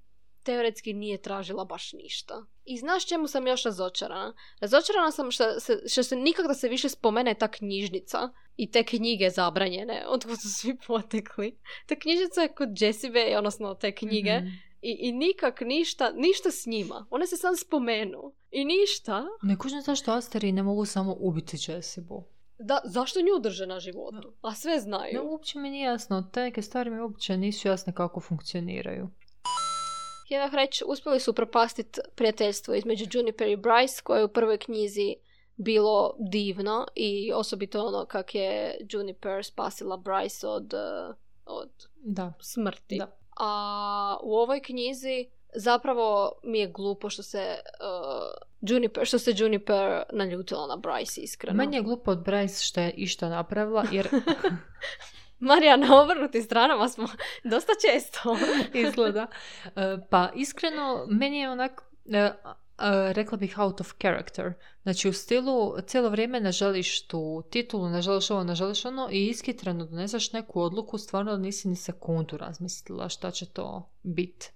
teoretski 0.43 0.93
nije 0.93 1.23
tražila 1.23 1.65
baš 1.65 1.93
ništa. 1.93 2.45
I 2.65 2.79
znaš 2.79 3.07
čemu 3.07 3.27
sam 3.29 3.47
još 3.47 3.63
razočarana? 3.63 4.35
Razočarana 4.61 5.11
sam 5.11 5.31
što 5.31 5.61
se, 5.61 5.83
što 5.89 6.03
se 6.03 6.17
nikak 6.17 6.47
da 6.47 6.55
se 6.55 6.69
više 6.69 6.89
spomene 6.89 7.35
ta 7.35 7.49
knjižnica 7.49 8.29
i 8.57 8.71
te 8.71 8.85
knjige 8.85 9.31
zabranjene, 9.31 10.05
od 10.09 10.23
su 10.23 10.49
svi 10.49 10.77
potekli. 10.87 11.59
Ta 11.87 11.95
knjižnica 11.95 12.43
je 12.43 12.55
kod 12.55 12.83
Jessive, 12.83 13.39
odnosno 13.39 13.75
te 13.75 13.95
knjige, 13.95 14.37
mhm. 14.37 14.49
i, 14.83 14.97
i 15.01 15.13
nikak 15.13 15.61
ništa, 15.61 16.13
ništa 16.17 16.51
s 16.51 16.67
njima. 16.67 17.07
One 17.11 17.27
se 17.27 17.37
sam 17.37 17.57
spomenu. 17.57 18.35
I 18.51 18.65
ništa. 18.65 19.27
Ne 19.43 19.59
kužim 19.59 19.81
zašto 19.81 20.13
Asteri 20.13 20.53
ne 20.53 20.63
mogu 20.63 20.85
samo 20.85 21.17
ubiti 21.21 21.57
Jessibu. 21.69 22.25
Da, 22.63 22.81
zašto 22.85 23.21
nju 23.21 23.41
drže 23.41 23.67
na 23.67 23.81
životu? 23.81 24.33
A 24.43 24.55
sve 24.55 24.81
znaju. 24.81 25.15
Ne, 25.15 25.21
uopće 25.21 25.59
mi 25.59 25.71
nije 25.71 25.85
jasno, 25.85 26.31
te 26.33 26.41
neke 26.41 26.63
stvari 26.63 26.91
mi 26.91 27.01
uopće 27.01 27.37
nisu 27.37 27.69
jasne 27.69 27.95
kako 27.95 28.21
funkcioniraju. 28.21 29.09
Htjela 30.25 30.51
reći, 30.53 30.85
uspjeli 30.87 31.21
su 31.21 31.33
propastiti 31.35 32.01
prijateljstvo 32.15 32.75
između 32.75 33.05
Juniper 33.13 33.49
i 33.49 33.57
Bryce, 33.57 34.03
koje 34.03 34.21
je 34.21 34.25
u 34.25 34.29
prvoj 34.33 34.59
knjizi 34.59 35.17
bilo 35.57 36.17
divno 36.19 36.87
i 36.95 37.33
osobito 37.35 37.87
ono 37.87 38.07
kak 38.07 38.35
je 38.35 38.77
Juniper 38.91 39.45
spasila 39.45 39.99
Bryce 39.99 40.47
od, 40.47 40.75
eh, 40.75 41.15
od 41.47 41.71
Da, 41.97 42.33
smrti. 42.41 42.99
da. 42.99 43.17
A 43.37 44.17
u 44.23 44.35
ovoj 44.37 44.63
knjizi 44.63 45.29
zapravo 45.55 46.33
mi 46.43 46.59
je 46.59 46.67
glupo 46.67 47.11
što 47.11 47.23
se 47.23 47.55
uh, 47.59 48.71
Juniper, 48.71 49.07
što 49.07 49.19
se 49.19 49.35
Juniper 49.37 50.03
naljutila 50.13 50.67
na 50.67 50.77
Bryce, 50.77 51.21
iskreno. 51.21 51.57
Meni 51.57 51.77
je 51.77 51.83
glupo 51.83 52.11
od 52.11 52.19
Bryce 52.19 52.69
što 52.69 52.81
je 52.81 52.91
išta 52.91 53.29
napravila, 53.29 53.85
jer 53.93 54.09
Marija, 55.41 55.77
na 55.77 56.01
obrnutim 56.01 56.43
stranama 56.43 56.89
smo 56.89 57.09
dosta 57.53 57.73
često. 57.87 58.37
izgleda. 58.87 59.27
E, 59.65 59.71
Pa 60.11 60.31
iskreno, 60.35 61.07
meni 61.09 61.39
je 61.39 61.51
onak, 61.51 61.83
e, 62.07 62.19
e, 62.19 62.33
rekla 63.13 63.39
bih 63.39 63.59
out 63.59 63.81
of 63.81 63.93
character. 64.01 64.53
Znači 64.83 65.09
u 65.09 65.13
stilu 65.13 65.75
cijelo 65.87 66.09
vrijeme 66.09 66.41
ne 66.41 66.53
želiš 66.53 67.07
tu 67.07 67.43
titulu, 67.51 67.89
ne 67.89 68.03
želiš 68.03 68.31
ovo, 68.31 68.45
ne 68.45 68.55
želiš 68.55 68.85
ono 68.85 69.09
i 69.13 69.27
iskitreno 69.27 69.85
doneseš 69.85 70.33
neku 70.33 70.61
odluku, 70.61 70.99
stvarno 70.99 71.37
nisi 71.37 71.69
ni 71.69 71.77
sekundu 71.77 72.37
razmislila 72.37 73.09
šta 73.09 73.31
će 73.31 73.47
to 73.47 73.91
biti. 74.03 74.51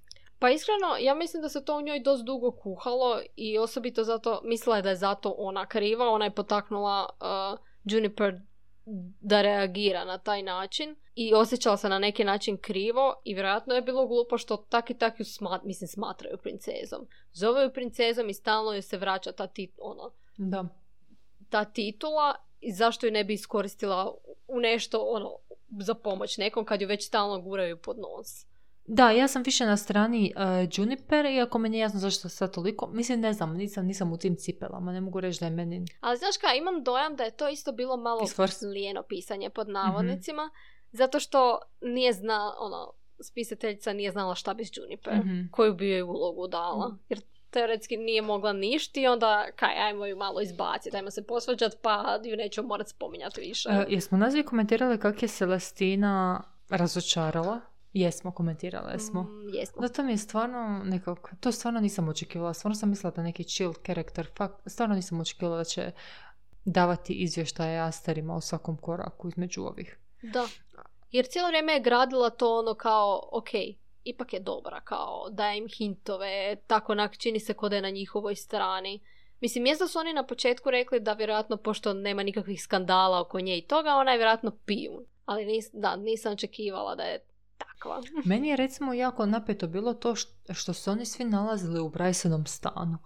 Pa 0.45 0.51
iskreno, 0.51 0.97
ja 1.01 1.15
mislim 1.15 1.43
da 1.43 1.49
se 1.49 1.65
to 1.65 1.77
u 1.77 1.81
njoj 1.81 2.01
dosta 2.01 2.25
dugo 2.25 2.51
kuhalo 2.51 3.21
i 3.37 3.59
osobito 3.59 4.05
zato, 4.05 4.41
mislila 4.45 4.77
je 4.77 4.83
da 4.83 4.89
je 4.89 4.97
zato 4.97 5.35
ona 5.39 5.67
kriva, 5.67 6.09
ona 6.09 6.25
je 6.25 6.35
potaknula 6.35 7.09
uh, 7.21 7.59
Juniper 7.85 8.41
da 9.21 9.43
reagira 9.43 10.05
na 10.05 10.19
taj 10.19 10.43
način 10.43 10.97
i 11.15 11.35
osjećala 11.35 11.77
se 11.77 11.89
na 11.89 11.99
neki 11.99 12.25
način 12.25 12.57
krivo 12.57 13.15
i 13.25 13.35
vjerojatno 13.35 13.75
je 13.75 13.83
bilo 13.83 14.07
glupo 14.07 14.39
što 14.39 14.57
tak 14.57 14.91
i 14.91 14.99
tak 14.99 15.21
ju 15.21 15.25
smat, 15.25 15.63
mislim, 15.65 15.89
smatraju 15.89 16.39
princezom. 16.39 17.07
Zove 17.33 17.63
ju 17.63 17.73
princezom 17.73 18.29
i 18.29 18.35
stalno 18.35 18.73
joj 18.73 18.83
se 18.83 18.99
vraća 18.99 19.33
ta, 19.33 19.47
tit, 19.47 19.75
ono, 19.79 20.11
Da. 20.37 20.65
ta 21.51 21.65
titula 21.65 22.35
i 22.61 22.73
zašto 22.73 23.07
ju 23.07 23.13
ne 23.13 23.25
bi 23.25 23.35
iskoristila 23.35 24.15
u 24.49 24.61
nešto 24.61 24.99
ono, 25.01 25.37
za 25.81 25.95
pomoć 25.95 26.39
nekom 26.39 26.65
kad 26.65 26.81
ju 26.81 26.89
već 26.89 27.07
stalno 27.07 27.41
guraju 27.41 27.77
pod 27.77 27.99
nos. 27.99 28.54
Da, 28.87 29.11
ja 29.11 29.29
sam 29.29 29.43
više 29.43 29.67
na 29.67 29.77
strani 29.77 30.33
uh, 30.37 30.43
Juniper, 30.73 31.27
iako 31.27 31.59
mi 31.59 31.69
nije 31.69 31.81
jasno 31.81 32.01
zašto 32.01 32.29
sad 32.29 32.55
toliko. 32.55 32.87
Mislim, 32.87 33.21
ne 33.21 33.33
znam, 33.33 33.53
nisam, 33.53 33.87
nisam 33.87 34.13
u 34.13 34.19
tim 34.19 34.37
cipelama, 34.37 34.93
ne 34.93 35.01
mogu 35.01 35.21
reći 35.21 35.41
da 35.41 35.47
je 35.47 35.51
meni... 35.53 35.85
Ali 36.01 36.17
znaš 36.19 36.37
kaj, 36.37 36.59
imam 36.59 36.83
dojam 36.83 37.17
da 37.17 37.25
je 37.25 37.31
to 37.31 37.49
isto 37.49 37.73
bilo 37.73 37.97
malo 37.97 38.21
Isfors- 38.21 38.63
lijeno 38.65 39.03
pisanje 39.03 39.51
pod 39.51 39.69
navodnicima, 39.69 40.51
zato 40.93 41.21
što 41.21 41.59
nije 41.81 42.13
zna, 42.13 42.55
ono, 42.59 42.93
spisateljica 43.21 43.93
nije 43.93 44.11
znala 44.11 44.35
šta 44.35 44.55
bi 44.55 44.65
s 44.65 44.71
Juniper, 44.75 45.15
Mhm. 45.15 45.41
koju 45.51 45.75
bi 45.75 45.89
joj 45.89 46.03
ulogu 46.03 46.49
dala. 46.49 46.89
Mhm. 46.89 46.97
Jer 47.09 47.21
teoretski 47.51 47.97
nije 47.97 48.23
mogla 48.23 48.53
ništi 48.53 49.03
i 49.03 49.07
onda 49.07 49.47
kaj, 49.53 49.79
ajmo 49.79 50.07
ju 50.07 50.17
malo 50.17 50.41
izbaciti, 50.41 50.97
ajmo 50.97 51.11
se 51.11 51.27
posvađati 51.27 51.77
pa 51.83 52.19
ju 52.25 52.37
neću 52.37 52.63
morat 52.63 52.89
spominjati 52.89 53.41
više. 53.41 53.69
Uh, 53.69 53.85
jesmo 53.89 54.19
nazvi 54.19 54.43
komentirali 54.43 54.99
kak 54.99 55.23
je 55.23 55.29
Celestina 55.29 56.43
razočarala? 56.71 57.61
Jesmo, 57.95 58.31
komentirali 58.31 58.99
smo. 58.99 59.23
Mm, 59.23 59.55
jesmo. 59.55 59.83
Da, 59.83 59.89
to 59.89 60.03
mi 60.03 60.13
je 60.13 60.19
stvarno 60.19 60.83
nekako, 60.85 61.31
to 61.41 61.53
stvarno 61.53 61.81
nisam 61.81 62.09
očekivala. 62.09 62.55
Stvarno 62.55 62.75
sam 62.75 62.91
mislila 62.91 63.11
da 63.11 63.23
neki 63.23 63.45
chill 63.45 63.75
karakter. 63.83 64.29
Stvarno 64.67 64.95
nisam 64.95 65.21
očekivala 65.21 65.57
da 65.57 65.65
će 65.65 65.93
davati 66.65 67.13
izvještaje 67.13 67.79
Asterima 67.79 68.37
u 68.37 68.41
svakom 68.41 68.77
koraku 68.77 69.29
između 69.29 69.63
ovih. 69.63 69.99
Da. 70.23 70.47
Jer 71.11 71.27
cijelo 71.27 71.49
vrijeme 71.49 71.73
je 71.73 71.81
gradila 71.81 72.31
to 72.31 72.59
ono 72.59 72.75
kao, 72.75 73.29
ok, 73.33 73.49
ipak 74.05 74.33
je 74.33 74.41
dobra, 74.41 74.81
kao 74.81 75.29
daje 75.31 75.59
im 75.59 75.69
hintove, 75.69 76.57
tako 76.67 76.93
onak 76.93 77.19
čini 77.19 77.41
se 77.41 77.55
kod 77.55 77.73
je 77.73 77.83
na 77.83 77.91
njihovoj 77.91 78.35
strani. 78.35 79.01
Mislim, 79.41 79.65
mjesto 79.65 79.89
su 79.89 79.99
oni 79.99 80.13
na 80.13 80.27
početku 80.27 80.71
rekli 80.71 81.01
da 81.01 81.13
vjerojatno, 81.13 81.57
pošto 81.57 81.95
nema 81.95 82.23
nikakvih 82.23 82.63
skandala 82.63 83.21
oko 83.21 83.41
nje 83.41 83.59
i 83.59 83.67
toga, 83.67 83.97
ona 83.97 84.13
je 84.13 84.19
vjerojatno 84.19 84.51
pijun. 84.65 85.05
Ali 85.25 85.47
nis, 85.47 85.71
da, 85.73 85.97
nisam 85.97 86.33
očekivala 86.33 86.95
da 86.95 87.03
je 87.03 87.25
takva. 87.73 88.03
Meni 88.31 88.49
je 88.49 88.57
recimo 88.57 88.93
jako 88.93 89.27
napeto 89.27 89.67
bilo 89.67 89.95
to 89.95 90.15
što 90.53 90.73
su 90.73 90.91
oni 90.91 91.07
svi 91.07 91.25
nalazili 91.25 91.81
u 91.81 91.91
Brysonom 91.91 92.47
stanu. 92.47 92.99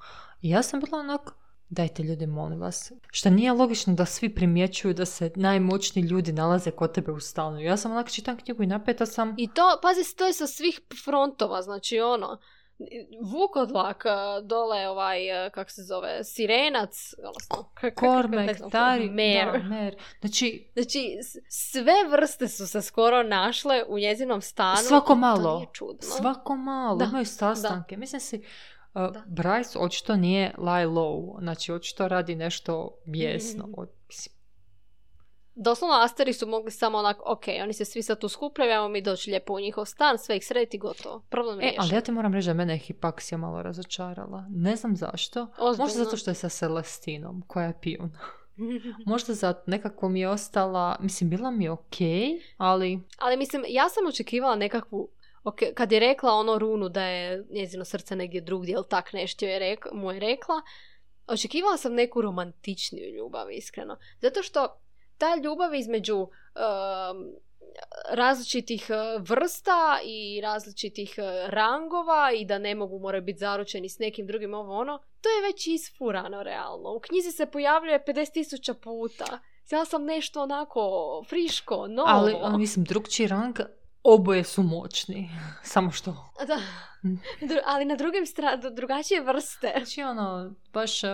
I 0.42 0.50
ja 0.50 0.62
sam 0.62 0.80
bila 0.80 0.98
onako, 0.98 1.32
dajte 1.68 2.02
ljudi 2.02 2.26
molim 2.26 2.60
vas. 2.60 2.92
Što 3.10 3.30
nije 3.30 3.52
logično 3.52 3.94
da 3.94 4.04
svi 4.04 4.34
primjećuju 4.34 4.94
da 4.94 5.04
se 5.04 5.30
najmoćniji 5.36 6.04
ljudi 6.04 6.32
nalaze 6.32 6.70
kod 6.70 6.92
tebe 6.92 7.12
u 7.12 7.20
stanu. 7.20 7.60
Ja 7.60 7.76
sam 7.76 7.92
onako 7.92 8.10
čitam 8.10 8.36
knjigu 8.36 8.62
i 8.62 8.66
napeta 8.66 9.06
sam. 9.06 9.34
I 9.38 9.48
to, 9.48 9.78
pazi, 9.82 10.16
to 10.16 10.26
je 10.26 10.32
sa 10.32 10.46
svih 10.46 10.80
frontova, 11.04 11.62
znači 11.62 12.00
ono, 12.00 12.38
Vukodlak, 13.22 14.04
eh, 14.06 14.10
dole 14.42 14.88
ovaj, 14.88 15.46
eh, 15.46 15.50
kak 15.50 15.70
se 15.70 15.82
zove, 15.82 16.24
Sirenac, 16.24 17.14
odnosno, 17.18 17.70
Kormek, 17.96 18.56
znam, 18.56 18.70
Dari, 18.70 19.10
Mer. 19.10 19.52
da, 19.52 19.58
Mer. 19.58 19.96
Znači, 20.20 20.70
Znači, 20.72 21.18
sve 21.48 21.94
vrste 22.10 22.48
su 22.48 22.66
se 22.66 22.82
skoro 22.82 23.22
našle 23.22 23.84
u 23.88 23.98
njezinom 23.98 24.40
stanu. 24.40 24.76
Svako 24.78 25.12
i 25.12 25.14
To 25.14 25.14
malo. 25.14 25.56
nije 25.56 25.68
čudno. 25.72 26.02
Svako 26.02 26.56
malo, 26.56 26.96
Da, 26.96 27.04
imaju 27.04 27.24
sastanke. 27.24 27.96
Mislim 27.96 28.20
si, 28.20 28.36
uh, 28.36 28.42
Da. 28.92 29.22
Bryce 29.28 29.78
očito 29.78 30.16
nije 30.16 30.54
lie 30.58 30.86
low, 30.86 31.40
znači 31.40 31.72
očito 31.72 32.08
radi 32.08 32.34
nešto 32.34 32.98
bijesno. 33.06 33.66
Mhm. 33.66 33.82
Doslovno 35.60 35.96
Asteri 35.96 36.32
su 36.32 36.46
mogli 36.46 36.70
samo 36.70 36.98
onak, 36.98 37.16
ok, 37.24 37.42
oni 37.62 37.72
se 37.72 37.84
svi 37.84 38.02
sad 38.02 38.18
tu 38.18 38.28
skupljaju, 38.28 38.72
ajmo 38.72 38.88
mi 38.88 39.02
doći 39.02 39.30
lijepo 39.30 39.52
u 39.52 39.60
njihov 39.60 39.84
stan, 39.84 40.18
sve 40.18 40.36
ih 40.36 40.46
srediti, 40.46 40.78
gotovo. 40.78 41.22
Problem 41.28 41.58
E, 41.58 41.60
riješen. 41.60 41.80
ali 41.80 41.94
ja 41.94 42.00
ti 42.00 42.12
moram 42.12 42.34
reći 42.34 42.44
da 42.44 42.50
je 42.50 42.54
mene 42.54 42.78
hipaksija 42.78 43.38
malo 43.38 43.62
razočarala. 43.62 44.44
Ne 44.50 44.76
znam 44.76 44.96
zašto. 44.96 45.46
Ozbiljno. 45.58 45.84
Možda 45.84 46.04
zato 46.04 46.16
što 46.16 46.30
je 46.30 46.34
sa 46.34 46.48
Celestinom, 46.48 47.44
koja 47.46 47.66
je 47.66 47.78
pijun. 47.82 48.10
Možda 49.06 49.34
zato 49.34 49.62
nekako 49.66 50.08
mi 50.08 50.20
je 50.20 50.28
ostala, 50.28 50.96
mislim, 51.00 51.30
bila 51.30 51.50
mi 51.50 51.64
je 51.64 51.70
okej, 51.70 52.40
ali... 52.56 53.00
Ali 53.18 53.36
mislim, 53.36 53.64
ja 53.68 53.88
sam 53.88 54.06
očekivala 54.06 54.56
nekakvu 54.56 55.08
Ok, 55.44 55.58
kad 55.74 55.92
je 55.92 56.00
rekla 56.00 56.32
ono 56.32 56.58
runu 56.58 56.88
da 56.88 57.02
je 57.02 57.44
njezino 57.50 57.84
srce 57.84 58.16
negdje 58.16 58.40
drugdje 58.40 58.72
ili 58.72 58.84
tak 58.88 59.12
nešto 59.12 59.44
je 59.46 59.58
rek, 59.58 59.86
mu 59.92 60.12
je 60.12 60.20
rekla, 60.20 60.62
očekivala 61.26 61.76
sam 61.76 61.94
neku 61.94 62.22
romantičniju 62.22 63.14
ljubav, 63.16 63.50
iskreno. 63.50 63.96
Zato 64.20 64.42
što 64.42 64.80
ta 65.18 65.36
ljubav 65.44 65.74
između 65.74 66.16
um, 66.18 67.34
različitih 68.10 68.86
uh, 68.90 69.28
vrsta 69.28 69.98
i 70.04 70.40
različitih 70.40 71.14
uh, 71.18 71.50
rangova 71.50 72.32
i 72.36 72.44
da 72.44 72.58
ne 72.58 72.74
mogu 72.74 72.98
moraju 72.98 73.22
biti 73.22 73.38
zaručeni 73.38 73.88
s 73.88 73.98
nekim 73.98 74.26
drugim 74.26 74.54
ovo 74.54 74.78
ono, 74.78 74.98
to 75.20 75.28
je 75.28 75.52
već 75.52 75.66
isfurano 75.66 76.42
realno. 76.42 76.94
U 76.94 77.00
knjizi 77.00 77.32
se 77.32 77.46
pojavljuje 77.46 78.04
50.000 78.06 78.74
puta. 78.74 79.38
Htjela 79.64 79.84
sam 79.84 80.04
nešto 80.04 80.42
onako 80.42 80.80
friško, 81.28 81.86
novo. 81.88 82.08
Ali, 82.10 82.36
ali 82.42 82.58
mislim, 82.58 82.84
drugčiji 82.84 83.26
rang, 83.26 83.58
oboje 84.02 84.44
su 84.44 84.62
moćni. 84.62 85.30
Samo 85.62 85.90
što... 85.90 86.10
Da. 86.46 86.60
Ali 87.70 87.84
na 87.84 87.96
drugim 87.96 88.26
stra- 88.26 88.74
drugačije 88.74 89.20
vrste. 89.22 89.72
Znači 89.76 90.02
ono, 90.02 90.54
baš 90.72 91.04
uh, 91.04 91.10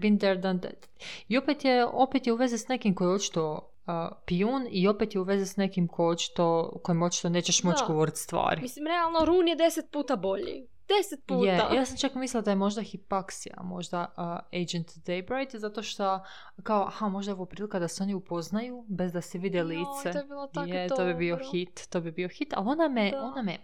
been 0.00 0.18
there, 0.18 0.36
done 0.36 0.60
that. 0.60 0.88
I 1.28 1.38
opet 1.38 1.64
je, 1.64 1.86
opet 1.86 2.26
je 2.26 2.32
u 2.32 2.36
vezi 2.36 2.58
s 2.58 2.68
nekim 2.68 2.94
koji 2.94 3.08
je 3.08 3.14
očito 3.14 3.72
uh, 3.86 4.16
pijun 4.26 4.66
i 4.70 4.88
opet 4.88 5.14
je 5.14 5.20
u 5.20 5.24
vezi 5.24 5.46
s 5.46 5.56
nekim 5.56 5.88
koji 5.88 6.12
očito, 6.12 6.78
kojem 6.84 7.02
očito 7.02 7.28
nećeš 7.28 7.62
moći 7.62 7.84
govoriti 7.86 8.18
stvari. 8.18 8.62
Mislim, 8.62 8.86
realno, 8.86 9.24
Run 9.24 9.48
je 9.48 9.56
deset 9.56 9.90
puta 9.90 10.16
bolji. 10.16 10.68
Deset 10.88 11.26
puta. 11.26 11.40
Je, 11.42 11.76
ja 11.76 11.84
sam 11.86 11.96
čak 11.96 12.14
mislila 12.14 12.42
da 12.42 12.50
je 12.50 12.56
možda 12.56 12.82
hipaksija, 12.82 13.54
možda 13.62 14.06
uh, 14.16 14.22
Agent 14.60 14.86
Daybright, 14.88 15.56
zato 15.56 15.82
što 15.82 16.20
kao, 16.62 16.82
aha, 16.82 17.08
možda 17.08 17.30
je 17.30 17.34
ovo 17.34 17.44
prilika 17.46 17.78
da 17.78 17.88
se 17.88 18.02
oni 18.02 18.14
upoznaju 18.14 18.84
bez 18.88 19.12
da 19.12 19.20
se 19.20 19.38
vide 19.38 19.62
lice. 19.62 20.12
to 20.12 20.18
je 20.18 20.24
bilo 20.24 20.46
tako 20.46 20.66
je, 20.68 20.88
to 20.88 21.04
bi 21.04 21.14
bio 21.14 21.38
hit, 21.52 21.88
to 21.90 22.00
bi 22.00 22.12
bio 22.12 22.28
hit, 22.28 22.52
ali 22.56 22.68
ona 22.68 22.88
me, 22.88 23.10
Da. 23.10 23.22
ona 23.22 23.42
me, 23.42 23.56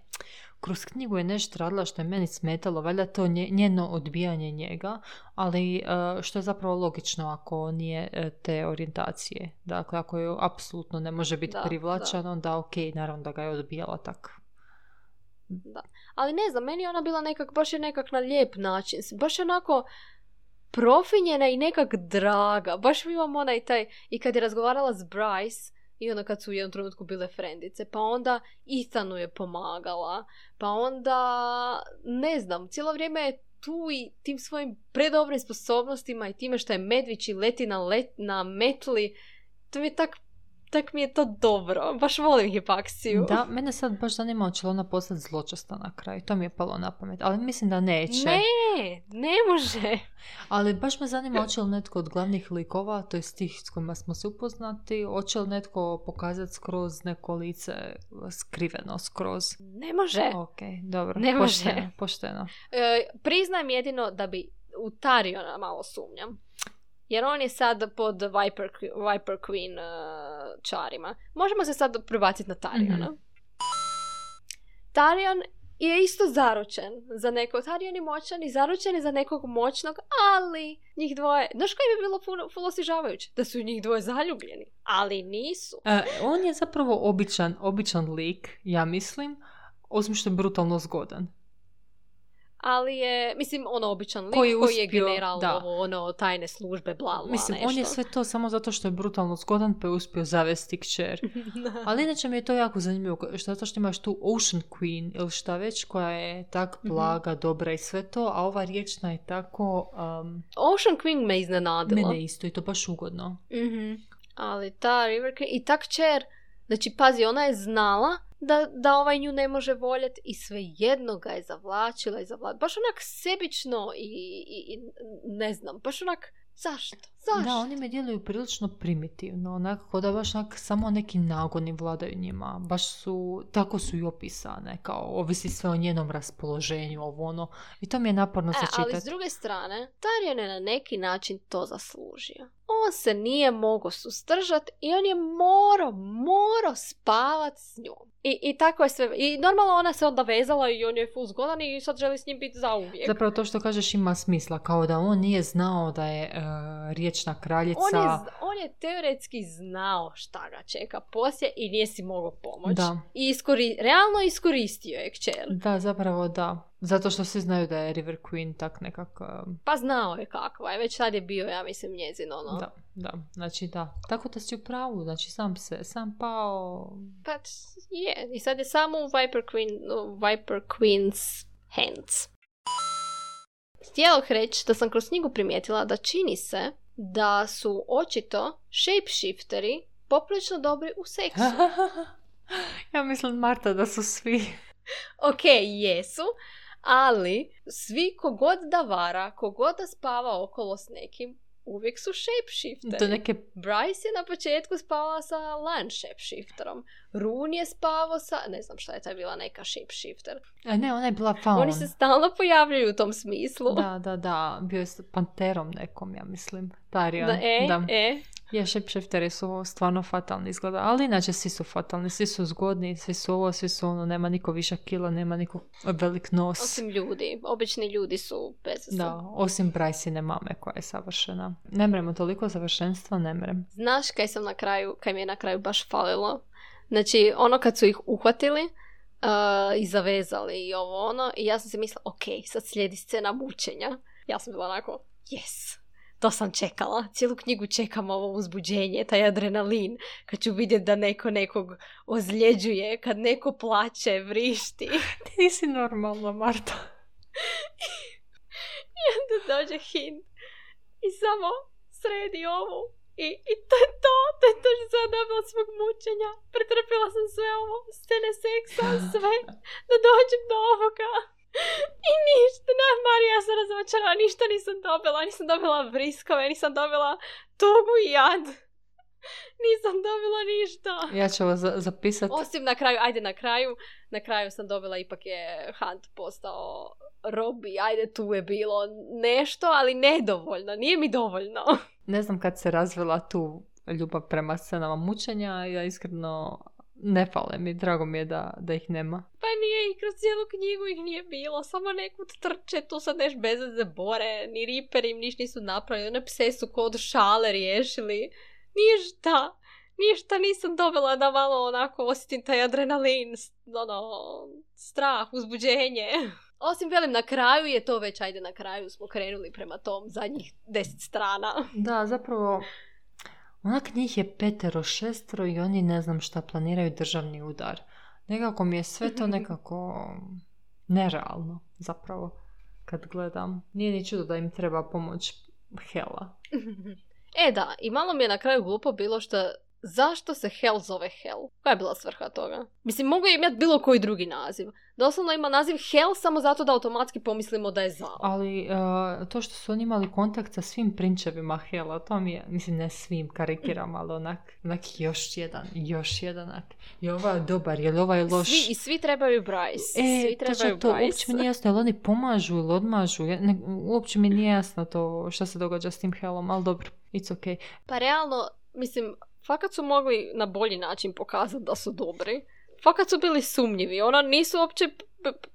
kroz 0.60 0.84
knjigu 0.84 1.18
je 1.18 1.24
nešto 1.24 1.58
radila 1.58 1.84
što 1.84 2.02
je 2.02 2.08
meni 2.08 2.26
smetalo, 2.26 2.80
valjda 2.80 3.06
to 3.06 3.26
nje- 3.26 3.48
njeno 3.50 3.88
odbijanje 3.88 4.50
njega, 4.50 5.00
ali 5.34 5.82
što 6.22 6.38
je 6.38 6.42
zapravo 6.42 6.74
logično 6.74 7.28
ako 7.28 7.70
nije 7.70 8.08
uh, 8.12 8.32
te 8.42 8.66
orijentacije. 8.66 9.50
Dakle, 9.64 9.98
ako 9.98 10.18
je 10.18 10.36
apsolutno 10.40 11.00
ne 11.00 11.10
može 11.10 11.36
biti 11.36 11.52
Da, 11.52 11.62
privlačan, 11.62 12.26
onda 12.26 12.56
ok, 12.56 12.76
naravno 12.94 13.22
da 13.22 13.32
ga 13.32 13.42
je 13.42 13.50
odbijala 13.50 13.96
tak. 13.96 14.40
Ali 16.14 16.32
ne 16.32 16.50
znam, 16.50 16.64
meni 16.64 16.82
je 16.82 16.88
ona 16.88 17.00
bila 17.00 17.20
nekak, 17.20 17.54
baš 17.54 17.72
je 17.72 17.78
nekak 17.78 18.12
na 18.12 18.18
lijep 18.18 18.56
način. 18.56 19.00
Baš 19.20 19.38
onako 19.38 19.84
profinjena 20.70 21.48
i 21.48 21.56
nekak 21.56 21.94
draga. 21.96 22.76
Baš 22.76 23.04
mi 23.04 23.12
imam 23.12 23.36
onaj 23.36 23.64
taj... 23.64 23.86
I 24.10 24.18
kad 24.18 24.34
je 24.34 24.40
razgovarala 24.40 24.92
s 24.92 25.02
Bryce, 25.02 25.74
i 25.98 26.10
onda 26.10 26.24
kad 26.24 26.42
su 26.42 26.50
u 26.50 26.54
jednom 26.54 26.72
trenutku 26.72 27.04
bile 27.04 27.28
frendice, 27.28 27.84
pa 27.84 28.00
onda 28.00 28.40
Ethanu 28.80 29.16
je 29.16 29.28
pomagala, 29.28 30.24
pa 30.58 30.68
onda, 30.68 31.82
ne 32.04 32.40
znam, 32.40 32.68
cijelo 32.68 32.92
vrijeme 32.92 33.20
je 33.20 33.38
tu 33.60 33.88
i 33.92 34.10
tim 34.22 34.38
svojim 34.38 34.76
predobrim 34.92 35.38
sposobnostima 35.38 36.28
i 36.28 36.32
time 36.32 36.58
što 36.58 36.72
je 36.72 36.78
medvić 36.78 37.28
leti 37.28 37.66
na, 37.66 37.84
let, 37.84 38.06
na 38.16 38.42
metli, 38.42 39.16
to 39.70 39.80
mi 39.80 39.86
je 39.86 39.94
tak, 39.94 40.16
tak 40.74 40.92
mi 40.92 41.00
je 41.00 41.14
to 41.14 41.24
dobro. 41.24 41.94
Baš 42.00 42.18
volim 42.18 42.50
hipaksiju. 42.50 43.26
Da, 43.28 43.44
mene 43.44 43.72
sad 43.72 44.00
baš 44.00 44.16
zanima 44.16 44.44
hoće 44.44 44.66
li 44.66 44.70
ona 44.70 44.84
postati 44.84 45.20
zločesta 45.20 45.76
na 45.76 45.92
kraju. 45.96 46.20
To 46.26 46.36
mi 46.36 46.44
je 46.44 46.48
palo 46.48 46.78
na 46.78 46.90
pamet, 46.90 47.20
ali 47.22 47.38
mislim 47.38 47.70
da 47.70 47.80
neće. 47.80 48.24
Ne, 48.24 48.42
ne 49.08 49.34
može. 49.52 49.98
Ali 50.48 50.74
baš 50.74 51.00
me 51.00 51.06
zanima 51.06 51.40
hoće 51.40 51.60
li 51.60 51.70
netko 51.70 51.98
od 51.98 52.08
glavnih 52.08 52.52
likova, 52.52 53.02
to 53.02 53.16
je 53.16 53.22
tih 53.36 53.60
s 53.64 53.70
kojima 53.70 53.94
smo 53.94 54.14
se 54.14 54.28
upoznati, 54.28 55.02
hoće 55.02 55.40
li 55.40 55.48
netko 55.48 56.02
pokazati 56.06 56.52
skroz 56.52 57.04
neko 57.04 57.34
lice 57.34 57.72
skriveno 58.30 58.98
skroz. 58.98 59.44
Ne 59.60 59.92
može. 59.92 60.30
Ok, 60.34 60.58
dobro. 60.82 61.20
Ne 61.20 61.34
može. 61.34 61.64
Pošteno, 61.64 61.90
pošteno. 61.98 62.46
E, 62.70 63.06
priznajem 63.22 63.70
jedino 63.70 64.10
da 64.10 64.26
bi 64.26 64.50
u 64.78 64.90
Tariona 64.90 65.58
malo 65.58 65.82
sumnjam. 65.82 66.44
Jer 67.08 67.24
on 67.24 67.40
je 67.40 67.48
sad 67.48 67.94
pod 67.96 68.22
Viper, 68.22 68.70
Viper 68.80 69.36
Queen 69.38 69.74
uh, 69.78 70.33
čarima. 70.62 71.14
Možemo 71.34 71.64
se 71.64 71.74
sad 71.74 72.06
prebaciti 72.06 72.48
na 72.48 72.54
Tariona. 72.54 73.10
Mhm. 73.10 73.14
Tarion 74.92 75.42
je 75.78 76.04
isto 76.04 76.24
zaručen 76.26 76.92
za 77.16 77.30
nekog. 77.30 77.64
Tarion 77.64 77.94
je 77.94 78.00
moćan 78.00 78.42
i 78.42 78.50
zaručen 78.50 78.94
je 78.94 79.02
za 79.02 79.10
nekog 79.10 79.44
moćnog, 79.46 79.96
ali 80.34 80.80
njih 80.96 81.16
dvoje... 81.16 81.48
Znaš 81.54 81.74
kaj 81.74 81.84
bi 81.90 82.02
bilo 82.02 82.20
puno, 82.24 82.48
puno 82.54 82.66
osježavajuće? 82.66 83.32
Da 83.36 83.44
su 83.44 83.62
njih 83.62 83.82
dvoje 83.82 84.00
zaljubljeni. 84.00 84.64
Ali 84.82 85.22
nisu. 85.22 85.76
E, 85.84 86.02
on 86.22 86.44
je 86.44 86.52
zapravo 86.52 86.98
običan, 87.08 87.54
običan 87.60 88.12
lik, 88.12 88.60
ja 88.64 88.84
mislim, 88.84 89.36
osim 89.88 90.14
što 90.14 90.30
je 90.30 90.34
brutalno 90.34 90.78
zgodan. 90.78 91.28
Ali 92.64 92.96
je, 92.96 93.34
mislim, 93.36 93.64
ono 93.68 93.86
običan 93.86 94.24
lik 94.24 94.34
Koji 94.34 94.54
koji, 94.54 94.74
je 94.74 94.80
je 94.80 94.86
uspio, 94.86 95.04
general 95.04 95.40
da. 95.40 95.56
ovo, 95.56 95.78
ono, 95.78 96.12
tajne 96.12 96.48
službe, 96.48 96.94
bla, 96.94 97.16
bla, 97.16 97.30
Mislim, 97.32 97.58
on 97.62 97.70
je 97.70 97.78
nešto. 97.78 97.94
sve 97.94 98.04
to 98.04 98.24
samo 98.24 98.48
zato 98.48 98.72
što 98.72 98.88
je 98.88 98.92
brutalno 98.92 99.36
zgodan 99.36 99.80
pa 99.80 99.86
je 99.86 99.90
uspio 99.90 100.24
zavesti 100.24 100.76
kćer. 100.76 101.20
Ali 101.86 102.02
inače 102.02 102.28
mi 102.28 102.36
je 102.36 102.44
to 102.44 102.52
jako 102.52 102.80
zanimljivo, 102.80 103.16
što 103.36 103.54
zato 103.54 103.66
što 103.66 103.80
imaš 103.80 103.98
tu 103.98 104.18
Ocean 104.22 104.62
Queen 104.62 105.10
ili 105.14 105.30
šta 105.30 105.56
već, 105.56 105.84
koja 105.84 106.10
je 106.10 106.44
tak 106.44 106.78
Mhm. 106.78 106.88
blaga, 106.88 107.34
dobra 107.34 107.72
i 107.72 107.78
sve 107.78 108.02
to, 108.02 108.30
a 108.34 108.42
ova 108.42 108.64
riječna 108.64 109.12
je 109.12 109.18
tako... 109.26 109.90
Um, 109.92 110.42
Ocean 110.56 110.96
Queen 110.96 111.26
me 111.26 111.40
iznenadila. 111.40 112.08
mene 112.08 112.24
isto 112.24 112.46
i 112.46 112.50
to 112.50 112.60
baš 112.60 112.88
ugodno. 112.88 113.36
Mhm. 113.52 113.94
Ali 114.34 114.70
ta 114.70 115.06
River 115.06 115.34
Queen, 115.34 115.48
i 115.50 115.64
ta 115.64 115.76
kćer, 115.76 116.24
znači 116.66 116.94
pazi, 116.98 117.24
ona 117.24 117.44
je 117.44 117.54
znala 117.54 118.18
da, 118.46 118.70
da 118.72 118.96
ovaj 118.96 119.18
nju 119.18 119.32
ne 119.32 119.48
može 119.48 119.74
voljeti 119.74 120.20
i 120.24 120.34
svejedno 120.34 121.18
ga 121.18 121.30
je 121.30 121.42
zavlačila 121.42 122.20
i 122.20 122.26
zavlačila. 122.26 122.58
Baš 122.60 122.76
onak 122.76 123.00
sebično 123.00 123.92
i, 123.96 124.08
i, 124.48 124.74
i 124.74 124.78
ne 125.24 125.54
znam, 125.54 125.78
baš 125.78 126.02
onak, 126.02 126.32
zašto? 126.54 127.13
Zašto? 127.24 127.50
Da, 127.50 127.56
oni 127.56 127.76
me 127.76 127.88
djeluju 127.88 128.24
prilično 128.24 128.68
primitivno, 128.68 129.54
onako 129.54 130.00
da 130.00 130.12
baš 130.12 130.34
onak 130.34 130.58
samo 130.58 130.90
neki 130.90 131.18
nagoni 131.18 131.72
vladaju 131.72 132.18
njima. 132.18 132.60
Baš 132.60 132.88
su, 132.88 133.44
tako 133.52 133.78
su 133.78 133.96
i 133.96 134.02
opisane, 134.02 134.78
kao 134.82 135.10
ovisi 135.14 135.48
sve 135.48 135.70
o 135.70 135.76
njenom 135.76 136.10
raspoloženju, 136.10 137.02
ovo 137.02 137.24
ono. 137.24 137.46
I 137.80 137.86
to 137.86 137.98
mi 137.98 138.08
je 138.08 138.12
naporno 138.12 138.50
E, 138.50 138.54
se 138.54 138.66
ali 138.76 139.00
s 139.00 139.04
druge 139.04 139.30
strane, 139.30 139.90
Tarion 140.00 140.38
je 140.38 140.48
na 140.48 140.60
neki 140.60 140.96
način 140.96 141.38
to 141.38 141.66
zaslužio. 141.66 142.48
On 142.66 142.92
se 142.92 143.14
nije 143.14 143.50
mogao 143.50 143.90
sustržat 143.90 144.70
i 144.80 144.94
on 144.94 145.06
je 145.06 145.14
morao, 145.14 145.90
morao 145.92 146.74
spavat 146.76 147.58
s 147.58 147.76
njom. 147.76 148.14
I, 148.22 148.38
I 148.42 148.56
tako 148.58 148.82
je 148.82 148.88
sve. 148.88 149.10
I 149.16 149.38
normalno 149.38 149.72
ona 149.72 149.92
se 149.92 150.06
onda 150.06 150.22
vezala 150.22 150.70
i 150.70 150.84
on 150.84 150.96
je 150.96 151.10
full 151.14 151.26
zgodan 151.26 151.60
i 151.60 151.80
sad 151.80 151.96
želi 151.96 152.18
s 152.18 152.26
njim 152.26 152.38
biti 152.38 152.58
zauvijek. 152.58 153.06
Zapravo 153.06 153.30
to 153.30 153.44
što 153.44 153.60
kažeš 153.60 153.94
ima 153.94 154.14
smisla, 154.14 154.58
kao 154.58 154.86
da 154.86 154.98
on 154.98 155.18
nije 155.18 155.42
znao 155.42 155.92
da 155.92 156.06
je 156.06 156.24
e, 156.24 156.40
riječna 157.14 157.40
kraljica... 157.40 157.80
On 157.80 158.02
je, 158.02 158.18
on 158.40 158.58
je 158.62 158.74
teoretski 158.80 159.42
znao 159.42 160.12
šta 160.14 160.50
ga 160.50 160.62
čeka 160.62 161.00
poslije 161.00 161.52
i 161.56 161.70
nije 161.70 161.86
si 161.86 162.02
mogao 162.02 162.30
pomoći. 162.30 162.74
Da. 162.74 162.98
I 163.14 163.28
iskori, 163.28 163.76
realno 163.80 164.20
iskoristio 164.26 164.98
je 164.98 165.10
kćer. 165.10 165.46
Da, 165.50 165.80
zapravo 165.80 166.28
da. 166.28 166.70
Zato 166.80 167.10
što 167.10 167.24
svi 167.24 167.40
znaju 167.40 167.66
da 167.66 167.78
je 167.78 167.92
River 167.92 168.16
Queen 168.22 168.56
tak 168.56 168.80
nekako... 168.80 169.26
Pa 169.64 169.76
znao 169.76 170.14
je 170.14 170.26
kakva 170.26 170.72
je. 170.72 170.78
Već 170.78 170.96
sad 170.96 171.14
je 171.14 171.20
bio, 171.20 171.46
ja 171.46 171.62
mislim, 171.62 171.92
njezin 171.92 172.32
ono. 172.32 172.58
Da, 172.58 172.74
da. 172.94 173.12
Znači 173.32 173.66
da. 173.66 173.94
Tako 174.08 174.28
da 174.28 174.40
si 174.40 174.54
u 174.54 174.64
pravu. 174.64 175.02
Znači 175.02 175.30
sam 175.30 175.56
se, 175.56 175.84
sam 175.84 176.16
pao... 176.18 176.92
Pa 177.24 177.32
je. 177.90 178.28
I 178.34 178.40
sad 178.40 178.58
je 178.58 178.64
samo 178.64 178.98
u 178.98 179.06
Viper, 179.06 179.42
Queen, 179.52 179.78
u 179.92 180.14
Viper 180.14 180.60
Queen's 180.60 181.46
hands. 181.68 182.28
Htjela 183.90 184.22
reći 184.28 184.64
da 184.66 184.74
sam 184.74 184.90
kroz 184.90 185.08
knjigu 185.08 185.30
primijetila 185.30 185.84
da 185.84 185.96
čini 185.96 186.36
se 186.36 186.72
da 186.96 187.46
su 187.46 187.84
očito 187.88 188.58
shapeshifteri 188.70 189.82
poprilično 190.08 190.58
dobri 190.58 190.92
u 190.96 191.04
seksu. 191.04 191.42
ja 192.92 193.02
mislim, 193.02 193.36
Marta, 193.36 193.72
da 193.72 193.86
su 193.86 194.02
svi... 194.02 194.44
ok, 195.30 195.44
jesu, 195.62 196.22
ali 196.80 197.52
svi 197.66 198.16
kogod 198.18 198.58
da 198.70 198.82
vara, 198.82 199.30
kogod 199.30 199.74
da 199.78 199.86
spava 199.86 200.42
okolo 200.42 200.76
s 200.76 200.88
nekim, 200.88 201.38
uvijek 201.64 201.98
su 201.98 202.10
shapeshifteri. 202.12 202.98
Do 202.98 203.08
neke... 203.08 203.34
Bryce 203.54 204.06
je 204.06 204.12
na 204.18 204.24
početku 204.26 204.78
spala 204.78 205.22
sa 205.22 205.38
Lan 205.38 205.90
shapeshifterom. 205.90 206.84
Rune 207.12 207.56
je 207.56 207.66
spavao 207.66 208.18
sa... 208.18 208.36
Ne 208.48 208.62
znam 208.62 208.78
šta 208.78 208.92
je 208.92 209.00
taj 209.00 209.14
bila 209.14 209.36
neka 209.36 209.64
shapeshifter. 209.64 210.38
A 210.64 210.76
ne, 210.76 210.92
ona 210.92 211.06
je 211.06 211.12
bila 211.12 211.34
faun. 211.42 211.62
Oni 211.62 211.72
se 211.72 211.86
stalno 211.86 212.34
pojavljaju 212.36 212.90
u 212.90 212.96
tom 212.96 213.12
smislu. 213.12 213.74
Da, 213.74 214.00
da, 214.04 214.16
da. 214.16 214.58
Bio 214.62 214.80
je 214.80 214.86
s 214.86 215.00
panterom 215.12 215.70
nekom, 215.70 216.14
ja 216.14 216.24
mislim. 216.24 216.70
Tarion. 216.90 217.26
Da, 217.26 217.32
e, 217.32 217.66
da. 217.68 217.82
e. 217.88 218.20
Je, 218.54 218.66
shapeshifteri 218.66 219.30
su 219.30 219.62
stvarno 219.64 220.02
fatalni 220.02 220.50
izgleda, 220.50 220.78
ali 220.82 221.04
inače 221.04 221.32
svi 221.32 221.50
su 221.50 221.64
fatalni, 221.64 222.10
svi 222.10 222.26
su 222.26 222.44
zgodni, 222.44 222.96
svi 222.96 223.14
su 223.14 223.34
ovo, 223.34 223.52
svi 223.52 223.68
su 223.68 223.88
ono, 223.88 224.06
nema 224.06 224.28
niko 224.28 224.52
viša 224.52 224.76
kila, 224.76 225.10
nema 225.10 225.36
niko 225.36 225.60
velik 225.84 226.32
nos. 226.32 226.60
Osim 226.60 226.88
ljudi. 226.88 227.40
Obični 227.44 227.86
ljudi 227.92 228.18
su 228.18 228.54
bez. 228.64 228.88
Da, 228.90 229.14
osim 229.34 229.72
Bryceine 229.72 230.20
mame 230.20 230.54
koja 230.60 230.72
je 230.76 230.82
savršena. 230.82 231.54
Ne 231.70 231.86
mremo 231.86 232.12
toliko 232.12 232.48
savršenstva, 232.48 233.18
ne 233.18 233.34
mrem. 233.34 233.66
Znaš 233.72 234.10
kaj 234.10 234.28
sam 234.28 234.44
na 234.44 234.54
kraju, 234.54 234.96
kaj 235.00 235.12
mi 235.12 235.20
je 235.20 235.26
na 235.26 235.36
kraju 235.36 235.58
baš 235.58 235.88
falilo? 235.88 236.40
Znači, 236.88 237.32
ono 237.36 237.58
kad 237.58 237.78
su 237.78 237.86
ih 237.86 237.98
uhvatili 238.06 238.62
uh, 238.62 239.80
i 239.80 239.86
zavezali 239.86 240.68
i 240.68 240.74
ovo 240.74 241.06
ono, 241.08 241.30
i 241.36 241.44
ja 241.44 241.58
sam 241.58 241.70
se 241.70 241.78
mislila, 241.78 242.02
ok, 242.04 242.24
sad 242.46 242.66
slijedi 242.66 242.96
scena 242.96 243.32
mučenja. 243.32 243.98
Ja 244.26 244.38
sam 244.38 244.52
bila 244.52 244.66
onako, 244.66 244.98
yes, 245.30 245.83
to 246.18 246.30
sam 246.30 246.52
čekala. 246.52 247.04
Cijelu 247.14 247.36
knjigu 247.36 247.66
čekam 247.66 248.10
ovo 248.10 248.32
uzbuđenje, 248.32 249.04
taj 249.04 249.24
adrenalin. 249.24 249.98
Kad 250.26 250.40
ću 250.40 250.52
vidjeti 250.52 250.84
da 250.84 250.96
neko 250.96 251.30
nekog 251.30 251.68
ozljeđuje, 252.06 253.00
kad 253.00 253.18
neko 253.18 253.52
plaće, 253.52 254.20
vrišti. 254.20 254.88
Ti 255.24 255.32
nisi 255.38 255.66
normalna, 255.66 256.32
Marta. 256.32 256.74
I 259.00 259.02
onda 259.18 259.54
dođe 259.54 259.78
Hind 259.78 260.22
i 261.06 261.08
samo 261.22 261.50
sredi 262.00 262.42
ovu. 262.60 262.80
I, 263.26 263.28
I 263.52 263.54
to 263.68 263.76
je 263.84 263.90
to, 264.04 264.16
to 264.38 264.44
je 264.50 264.56
to 264.62 264.68
što 264.76 264.86
sam 264.92 265.14
dobila 265.16 265.42
svog 265.50 265.68
mučenja. 265.80 266.30
Pretrpila 266.54 267.08
sam 267.14 267.26
sve 267.34 267.48
ovo, 267.62 267.76
scene 267.98 268.30
seksa, 268.44 268.86
sve, 269.12 269.34
da 269.88 269.94
dođem 270.08 270.42
do 270.50 270.56
ovoga. 270.72 271.12
I 272.10 272.14
ništa, 272.30 272.70
na 272.82 272.88
Marija 273.06 273.38
sam 273.46 273.54
razočarala, 273.62 274.14
ništa 274.14 274.44
nisam 274.54 274.76
dobila, 274.82 275.18
nisam 275.24 275.46
dobila 275.46 275.78
vriskove, 275.88 276.48
nisam 276.48 276.74
dobila 276.74 277.10
tugu 277.60 277.94
i 278.06 278.10
jad. 278.12 278.44
Nisam 279.66 279.94
dobila 280.02 280.40
ništa. 280.52 280.92
Ja 281.14 281.28
ću 281.28 281.44
ovo 281.44 281.56
za- 281.56 281.74
zapisati. 281.76 282.32
Osim 282.34 282.64
na 282.64 282.74
kraju, 282.74 282.98
ajde 283.00 283.20
na 283.20 283.32
kraju, 283.32 283.76
na 284.10 284.20
kraju 284.20 284.50
sam 284.50 284.66
dobila, 284.68 284.98
ipak 284.98 285.26
je 285.26 285.42
Hunt 285.78 286.06
postao 286.14 286.92
Robi, 287.24 287.78
ajde 287.80 288.12
tu 288.12 288.34
je 288.34 288.42
bilo 288.42 288.80
nešto, 289.12 289.66
ali 289.68 289.94
nedovoljno, 289.94 290.76
nije 290.76 290.96
mi 290.96 291.08
dovoljno. 291.10 291.64
Ne 292.06 292.22
znam 292.22 292.40
kad 292.40 292.58
se 292.58 292.70
razvila 292.70 293.28
tu 293.28 293.62
ljubav 293.88 294.20
prema 294.22 294.58
scenama 294.58 294.96
mučenja, 294.96 295.64
ja 295.64 295.84
iskreno 295.84 296.64
ne 297.04 297.26
fale 297.26 297.58
mi, 297.58 297.74
drago 297.74 298.04
mi 298.04 298.18
je 298.18 298.24
da, 298.24 298.54
da 298.60 298.74
ih 298.74 298.90
nema. 298.90 299.24
Pa 299.40 299.46
nije 299.46 299.90
i 299.90 299.98
kroz 299.98 300.14
cijelu 300.14 300.44
knjigu 300.50 300.86
ih 300.86 301.04
nije 301.04 301.22
bilo, 301.22 301.62
samo 301.62 301.92
nekud 301.92 302.28
trče, 302.40 302.80
tu 302.88 303.00
sad 303.00 303.16
neš 303.16 303.36
bez 303.36 303.60
veze 303.60 303.84
bore, 303.84 304.46
ni 304.46 304.66
Reaper 304.66 305.04
im 305.04 305.18
niš 305.18 305.38
nisu 305.38 305.60
napravili, 305.60 306.08
one 306.08 306.24
pse 306.24 306.52
su 306.52 306.66
kod 306.72 306.98
šale 306.98 307.52
riješili, 307.52 308.30
ništa. 308.80 309.56
Ništa 309.98 310.38
nisam 310.38 310.76
dobila 310.76 311.16
da 311.16 311.30
malo 311.30 311.68
onako 311.68 312.04
osjetim 312.04 312.42
taj 312.42 312.62
adrenalin, 312.62 313.34
ono, 313.66 314.00
strah, 314.74 315.32
uzbuđenje. 315.32 316.08
Osim 316.70 316.90
velim, 316.90 317.12
na 317.12 317.22
kraju 317.22 317.66
je 317.66 317.84
to 317.84 317.98
već, 317.98 318.20
ajde 318.20 318.40
na 318.40 318.52
kraju 318.52 318.90
smo 318.90 319.06
krenuli 319.06 319.52
prema 319.52 319.78
tom 319.78 320.10
zadnjih 320.10 320.52
deset 320.66 321.00
strana. 321.00 321.68
Da, 321.74 322.06
zapravo, 322.06 322.62
onak 323.64 323.94
njih 323.94 324.18
je 324.18 324.36
petero, 324.36 324.82
šestero 324.82 325.46
i 325.46 325.60
oni 325.60 325.82
ne 325.82 326.02
znam 326.02 326.20
šta 326.20 326.42
planiraju 326.42 326.94
državni 326.98 327.42
udar. 327.42 327.80
Nekako 328.26 328.64
mi 328.64 328.76
je 328.76 328.82
sve 328.82 329.14
to 329.14 329.26
nekako 329.36 330.08
nerealno, 330.86 331.60
zapravo, 331.78 332.40
kad 332.84 333.06
gledam. 333.06 333.62
Nije 333.72 333.92
ni 333.92 334.04
čudo 334.04 334.24
da 334.24 334.36
im 334.36 334.50
treba 334.50 334.90
pomoć 334.90 335.34
Hela. 335.92 336.36
E 337.48 337.52
da, 337.52 337.74
i 337.80 337.90
malo 337.90 338.12
mi 338.12 338.24
je 338.24 338.28
na 338.28 338.38
kraju 338.38 338.62
glupo 338.62 338.92
bilo 338.92 339.20
što 339.20 339.36
zašto 339.84 340.34
se 340.34 340.48
Hell 340.48 340.78
zove 340.78 341.08
Hell? 341.22 341.48
Koja 341.62 341.70
je 341.70 341.76
bila 341.76 341.94
svrha 341.94 342.28
toga? 342.28 342.66
Mislim, 342.84 343.06
mogu 343.06 343.26
je 343.26 343.34
imati 343.34 343.56
bilo 343.56 343.78
koji 343.78 343.98
drugi 343.98 344.26
naziv. 344.26 344.68
Doslovno 344.96 345.32
ima 345.32 345.48
naziv 345.48 345.76
Hell 345.90 346.14
samo 346.14 346.40
zato 346.40 346.64
da 346.64 346.72
automatski 346.72 347.20
pomislimo 347.20 347.70
da 347.70 347.82
je 347.82 347.90
zao. 347.90 348.18
Ali 348.20 348.68
uh, 348.70 349.28
to 349.28 349.42
što 349.42 349.54
su 349.54 349.72
oni 349.72 349.82
imali 349.82 350.12
kontakt 350.12 350.52
sa 350.52 350.62
svim 350.62 350.96
prinčevima 350.96 351.56
Hela, 351.56 351.98
to 351.98 352.20
mi 352.20 352.32
je, 352.32 352.44
mislim 352.48 352.76
ne 352.76 352.90
svim 352.90 353.28
karikiram, 353.28 353.94
ali 353.94 354.12
onak, 354.12 354.38
onak 354.64 355.00
još 355.00 355.36
jedan, 355.36 355.66
još 355.74 356.22
jedan, 356.22 356.48
onak. 356.48 356.64
Je 357.00 357.14
ovaj 357.14 357.40
dobar, 357.40 357.80
je 357.80 357.92
li 357.92 358.00
ovaj 358.00 358.22
loš? 358.22 358.48
Svi, 358.48 358.72
I 358.72 358.74
svi 358.74 358.98
trebaju 358.98 359.42
Bryce. 359.42 359.98
E, 359.98 360.28
svi 360.28 360.36
trebaju 360.38 360.78
to, 360.78 360.88
Bryce. 360.88 361.04
uopće 361.04 361.24
mi 361.28 361.34
nije 361.34 361.46
jasno, 361.46 361.70
jel 361.70 361.78
oni 361.78 361.92
pomažu 361.92 362.56
ili 362.56 362.72
odmažu, 362.72 363.26
ja, 363.26 363.40
ne, 363.40 363.56
uopće 363.66 364.18
mi 364.18 364.28
nije 364.28 364.52
jasno 364.52 364.84
to 364.84 365.30
šta 365.30 365.46
se 365.46 365.58
događa 365.58 365.90
s 365.90 365.98
tim 365.98 366.12
Helom, 366.12 366.50
ali 366.50 366.64
dobro, 366.64 366.90
it's 367.12 367.34
okay. 367.34 367.56
Pa 367.86 367.98
realno, 367.98 368.48
mislim, 368.74 369.14
fakat 369.46 369.74
su 369.74 369.82
mogli 369.82 370.30
na 370.34 370.46
bolji 370.46 370.78
način 370.78 371.12
pokazati 371.12 371.64
da 371.64 371.74
su 371.74 371.92
dobri. 371.92 372.44
Fakat 372.82 373.10
su 373.10 373.18
bili 373.18 373.42
sumnjivi. 373.42 374.00
Ona 374.00 374.22
nisu 374.22 374.58
uopće 374.58 374.88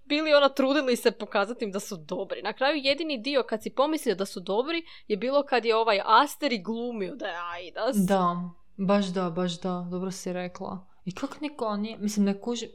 bili 0.05 0.33
ona 0.33 0.49
trudili 0.49 0.95
se 0.95 1.11
pokazati 1.11 1.65
im 1.65 1.71
da 1.71 1.79
su 1.79 1.97
dobri. 1.97 2.41
Na 2.41 2.53
kraju 2.53 2.75
jedini 2.83 3.17
dio 3.17 3.43
kad 3.43 3.63
si 3.63 3.69
pomislio 3.69 4.15
da 4.15 4.25
su 4.25 4.39
dobri 4.39 4.83
je 5.07 5.17
bilo 5.17 5.43
kad 5.43 5.65
je 5.65 5.75
ovaj 5.75 6.01
Asteri 6.05 6.63
glumio 6.63 7.15
da 7.15 7.25
je 7.25 7.37
Aidas. 7.53 7.95
Da, 7.95 8.49
baš 8.77 9.05
da, 9.05 9.29
baš 9.29 9.59
da, 9.61 9.87
dobro 9.91 10.11
si 10.11 10.33
rekla. 10.33 10.88
I 11.09 11.11
kako 11.11 11.35
niko 11.41 11.77
nije, 11.77 11.97
mislim 11.97 12.25
ne 12.25 12.41
kuži, 12.41 12.67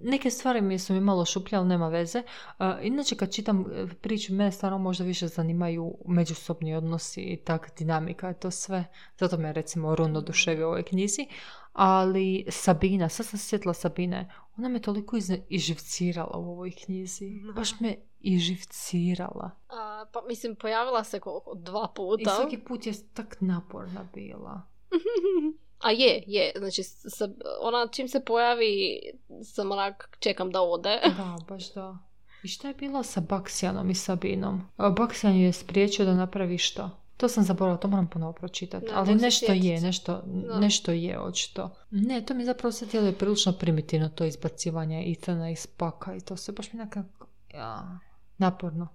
neke 0.00 0.30
stvari 0.30 0.60
mi 0.60 0.78
su 0.78 0.92
mi 0.92 1.00
malo 1.00 1.24
šuplje, 1.24 1.58
ali 1.58 1.68
nema 1.68 1.88
veze. 1.88 2.22
A, 2.58 2.80
inače 2.80 3.16
kad 3.16 3.32
čitam 3.32 3.60
e, 3.60 3.86
priču, 4.00 4.34
mene 4.34 4.52
stvarno 4.52 4.78
možda 4.78 5.04
više 5.04 5.28
zanimaju 5.28 5.94
međusobni 6.06 6.74
odnosi 6.74 7.20
i 7.20 7.36
tak 7.36 7.78
dinamika 7.78 8.30
i 8.30 8.34
to 8.34 8.50
sve. 8.50 8.84
Zato 9.18 9.36
me 9.36 9.52
recimo 9.52 9.94
Run 9.94 10.16
oduševio 10.16 10.66
u 10.66 10.70
ovoj 10.70 10.82
knjizi. 10.82 11.26
Ali 11.72 12.46
Sabina, 12.48 13.08
sad 13.08 13.26
sam 13.26 13.38
sjetila 13.38 13.74
Sabine, 13.74 14.30
ona 14.56 14.68
me 14.68 14.82
toliko 14.82 15.16
iz, 15.16 15.32
iživcirala 15.48 16.38
u 16.38 16.50
ovoj 16.50 16.70
knjizi. 16.84 17.40
Baš 17.54 17.80
me 17.80 17.96
iživcirala. 18.20 19.50
A, 19.68 20.04
pa 20.12 20.22
mislim, 20.28 20.56
pojavila 20.56 21.04
se 21.04 21.20
koliko? 21.20 21.54
Dva 21.54 21.92
puta. 21.96 22.22
I 22.22 22.24
svaki 22.24 22.58
put 22.58 22.86
je 22.86 22.92
tak 23.14 23.36
naporna 23.40 24.08
bila. 24.14 24.62
A 25.84 25.90
je, 25.90 26.24
je. 26.26 26.52
Znači, 26.58 26.82
sa, 26.82 27.28
ona 27.60 27.88
čim 27.92 28.08
se 28.08 28.20
pojavi, 28.20 29.00
sam 29.44 29.72
onak 29.72 30.16
čekam 30.20 30.50
da 30.50 30.62
ode. 30.62 31.00
Da, 31.16 31.36
baš 31.48 31.72
da. 31.74 31.98
I 32.42 32.48
šta 32.48 32.68
je 32.68 32.74
bilo 32.74 33.02
sa 33.02 33.20
Baksijanom 33.20 33.90
i 33.90 33.94
Sabinom? 33.94 34.62
Baksijan 34.96 35.36
je 35.36 35.52
spriječio 35.52 36.04
da 36.04 36.14
napravi 36.14 36.58
što? 36.58 36.90
To 37.16 37.28
sam 37.28 37.44
zaboravila, 37.44 37.80
to 37.80 37.88
moram 37.88 38.06
ponovo 38.10 38.32
pročitati. 38.32 38.86
Ali 38.94 39.06
se 39.06 39.14
nešto 39.14 39.46
sjetiti. 39.46 39.66
je, 39.66 39.80
nešto, 39.80 40.22
Da. 40.26 40.60
nešto 40.60 40.92
je 40.92 41.20
očito. 41.20 41.70
Ne, 41.90 42.24
to 42.26 42.34
mi 42.34 42.44
zapravo 42.44 42.72
sve 42.72 42.86
tijelo 42.88 43.06
je 43.06 43.18
prilično 43.18 43.52
primitivno, 43.52 44.08
to 44.08 44.24
izbacivanje 44.24 45.12
Ethana 45.12 45.50
iz 45.50 45.66
paka 45.66 46.16
i 46.16 46.20
to 46.20 46.36
se 46.36 46.52
baš 46.52 46.72
mi 46.72 46.78
nekako... 46.78 47.26
Ja, 47.54 47.98
naporno. 48.38 48.88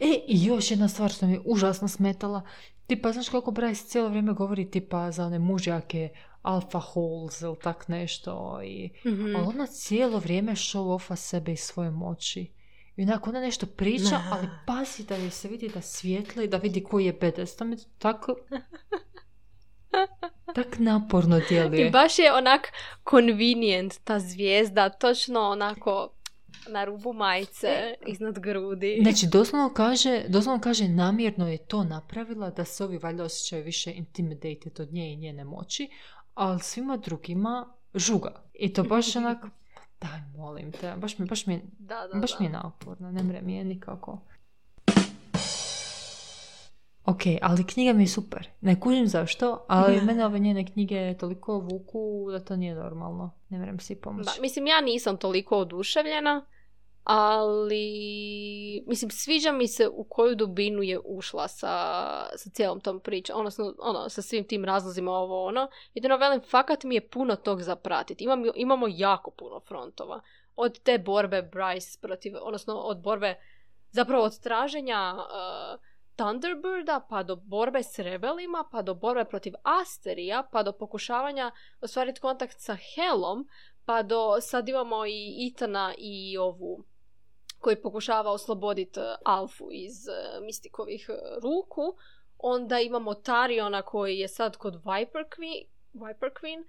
E, 0.00 0.20
i 0.28 0.44
još 0.44 0.70
jedna 0.70 0.88
stvar 0.88 1.10
što 1.10 1.26
mi 1.26 1.32
je 1.32 1.40
užasno 1.44 1.88
smetala. 1.88 2.42
Tipa, 2.86 3.12
znaš 3.12 3.28
koliko 3.28 3.50
Bryce 3.50 3.86
cijelo 3.86 4.08
vrijeme 4.08 4.32
govori 4.32 4.70
tipa 4.70 5.10
za 5.10 5.26
one 5.26 5.38
mužjake, 5.38 6.08
alpha 6.42 6.78
holes 6.78 7.40
ili 7.40 7.56
tak 7.62 7.88
nešto 7.88 8.60
i... 8.64 8.90
Mhm. 9.06 9.36
Ali 9.36 9.46
ona 9.46 9.66
cijelo 9.66 10.18
vrijeme 10.18 10.52
show 10.52 10.94
offa 10.94 11.16
sebe 11.16 11.52
i 11.52 11.56
svoje 11.56 11.90
moći. 11.90 12.52
I 12.96 13.02
onako 13.02 13.30
ona 13.30 13.40
nešto 13.40 13.66
priča, 13.66 14.20
ali 14.32 14.48
pazi 14.66 15.04
da 15.04 15.16
joj 15.16 15.30
se 15.30 15.48
vidi 15.48 15.68
da 15.68 15.80
svijetli, 15.80 16.48
da 16.48 16.56
vidi 16.56 16.84
koji 16.84 17.04
je 17.04 17.12
bedes. 17.12 17.56
To 17.56 17.64
mi 17.64 17.76
tako... 17.98 18.36
tak 20.54 20.78
naporno 20.78 21.40
djeluje. 21.48 21.86
I 21.86 21.90
baš 21.90 22.18
je 22.18 22.34
onak 22.34 22.72
convenient 23.10 24.00
ta 24.04 24.20
zvijezda, 24.20 24.88
točno 24.88 25.40
onako 25.40 26.15
na 26.68 26.84
rubu 26.84 27.12
majice, 27.12 27.68
iznad 28.12 28.38
grudi. 28.38 28.98
Znači, 29.02 29.26
doslovno 29.26 29.74
kaže, 29.74 30.24
doslovno 30.28 30.60
kaže 30.60 30.88
namjerno 30.88 31.48
je 31.48 31.58
to 31.58 31.84
napravila 31.84 32.50
da 32.50 32.64
se 32.64 32.84
ovi 32.84 32.98
valjda 32.98 33.24
osjećaju 33.24 33.64
više 33.64 33.92
intimidated 33.92 34.80
od 34.80 34.92
nje 34.92 35.12
i 35.12 35.16
njene 35.16 35.44
moći, 35.44 35.88
ali 36.34 36.60
svima 36.60 36.96
drugima 36.96 37.74
žuga. 37.94 38.42
I 38.54 38.72
to 38.72 38.82
baš 38.82 39.16
onak, 39.16 39.38
daj 40.00 40.20
molim 40.36 40.72
te, 40.72 40.94
baš 40.96 41.18
mi, 41.18 41.26
baš 41.26 41.46
mi, 41.46 41.62
Da, 41.78 42.08
da, 42.12 42.20
baš 42.20 42.30
da. 42.32 42.36
mi 42.40 42.46
je 42.46 42.52
naporno, 42.52 43.10
ne 43.10 43.22
mre 43.22 43.42
mi 43.42 43.54
je 43.54 43.64
nikako. 43.64 44.20
Ok, 47.06 47.20
ali 47.42 47.66
knjiga 47.66 47.92
mi 47.92 48.02
je 48.02 48.08
super. 48.08 48.48
Ne 48.60 48.80
kužim 48.80 49.06
zašto, 49.06 49.64
ali 49.68 50.00
mene 50.00 50.26
ove 50.26 50.38
njene 50.38 50.66
knjige 50.66 51.16
toliko 51.18 51.58
vuku 51.58 52.26
da 52.30 52.44
to 52.44 52.56
nije 52.56 52.74
normalno. 52.74 53.30
Ne 53.48 53.58
mrem 53.58 53.80
si 53.80 53.94
pomoći. 53.94 54.24
Da, 54.24 54.42
mislim, 54.42 54.66
ja 54.66 54.80
nisam 54.80 55.16
toliko 55.16 55.58
oduševljena, 55.58 56.46
ali 57.06 58.84
mislim, 58.86 59.10
sviđa 59.10 59.52
mi 59.52 59.68
se 59.68 59.88
u 59.88 60.04
koju 60.04 60.34
dubinu 60.34 60.82
je 60.82 61.00
ušla 61.04 61.48
sa, 61.48 61.68
sa 62.36 62.50
cijelom 62.50 62.80
tom 62.80 63.00
pričom, 63.00 63.38
odnosno 63.38 63.74
ono, 63.78 64.08
sa 64.08 64.22
svim 64.22 64.44
tim 64.44 64.64
razlozima 64.64 65.12
ovo 65.12 65.44
ono. 65.44 65.68
Jedino 65.94 66.16
velim, 66.16 66.40
fakat 66.40 66.84
mi 66.84 66.94
je 66.94 67.08
puno 67.08 67.36
tog 67.36 67.62
za 67.62 67.76
pratiti. 67.76 68.24
Imam, 68.24 68.42
imamo 68.54 68.86
jako 68.90 69.30
puno 69.30 69.60
frontova. 69.60 70.20
Od 70.56 70.78
te 70.78 70.98
borbe 70.98 71.50
Bryce 71.52 72.00
protiv, 72.00 72.34
odnosno 72.40 72.74
od 72.74 73.02
borbe, 73.02 73.34
zapravo 73.90 74.24
od 74.24 74.40
traženja 74.40 75.14
uh, 75.16 75.80
Thunderbirda, 76.16 77.06
pa 77.10 77.22
do 77.22 77.36
borbe 77.36 77.82
s 77.82 77.98
rebelima, 77.98 78.64
pa 78.72 78.82
do 78.82 78.94
borbe 78.94 79.24
protiv 79.24 79.52
Asterija, 79.62 80.48
pa 80.52 80.62
do 80.62 80.72
pokušavanja 80.72 81.50
ostvariti 81.80 82.20
kontakt 82.20 82.56
sa 82.58 82.76
Helom, 82.94 83.48
pa 83.84 84.02
do 84.02 84.40
sad 84.40 84.68
imamo 84.68 85.06
i 85.06 85.34
Itana 85.38 85.94
i 85.98 86.38
ovu 86.38 86.84
koji 87.66 87.82
pokušava 87.82 88.30
osloboditi 88.30 89.00
Alfu 89.24 89.68
iz 89.72 90.08
uh, 90.08 90.44
Mistikovih 90.44 91.06
uh, 91.08 91.42
ruku. 91.42 91.96
Onda 92.38 92.80
imamo 92.80 93.14
Tariona 93.14 93.82
koji 93.82 94.18
je 94.18 94.28
sad 94.28 94.56
kod 94.56 94.74
Viper 94.74 95.24
Queen, 95.36 95.64
Viper 95.92 96.30
Queen. 96.30 96.64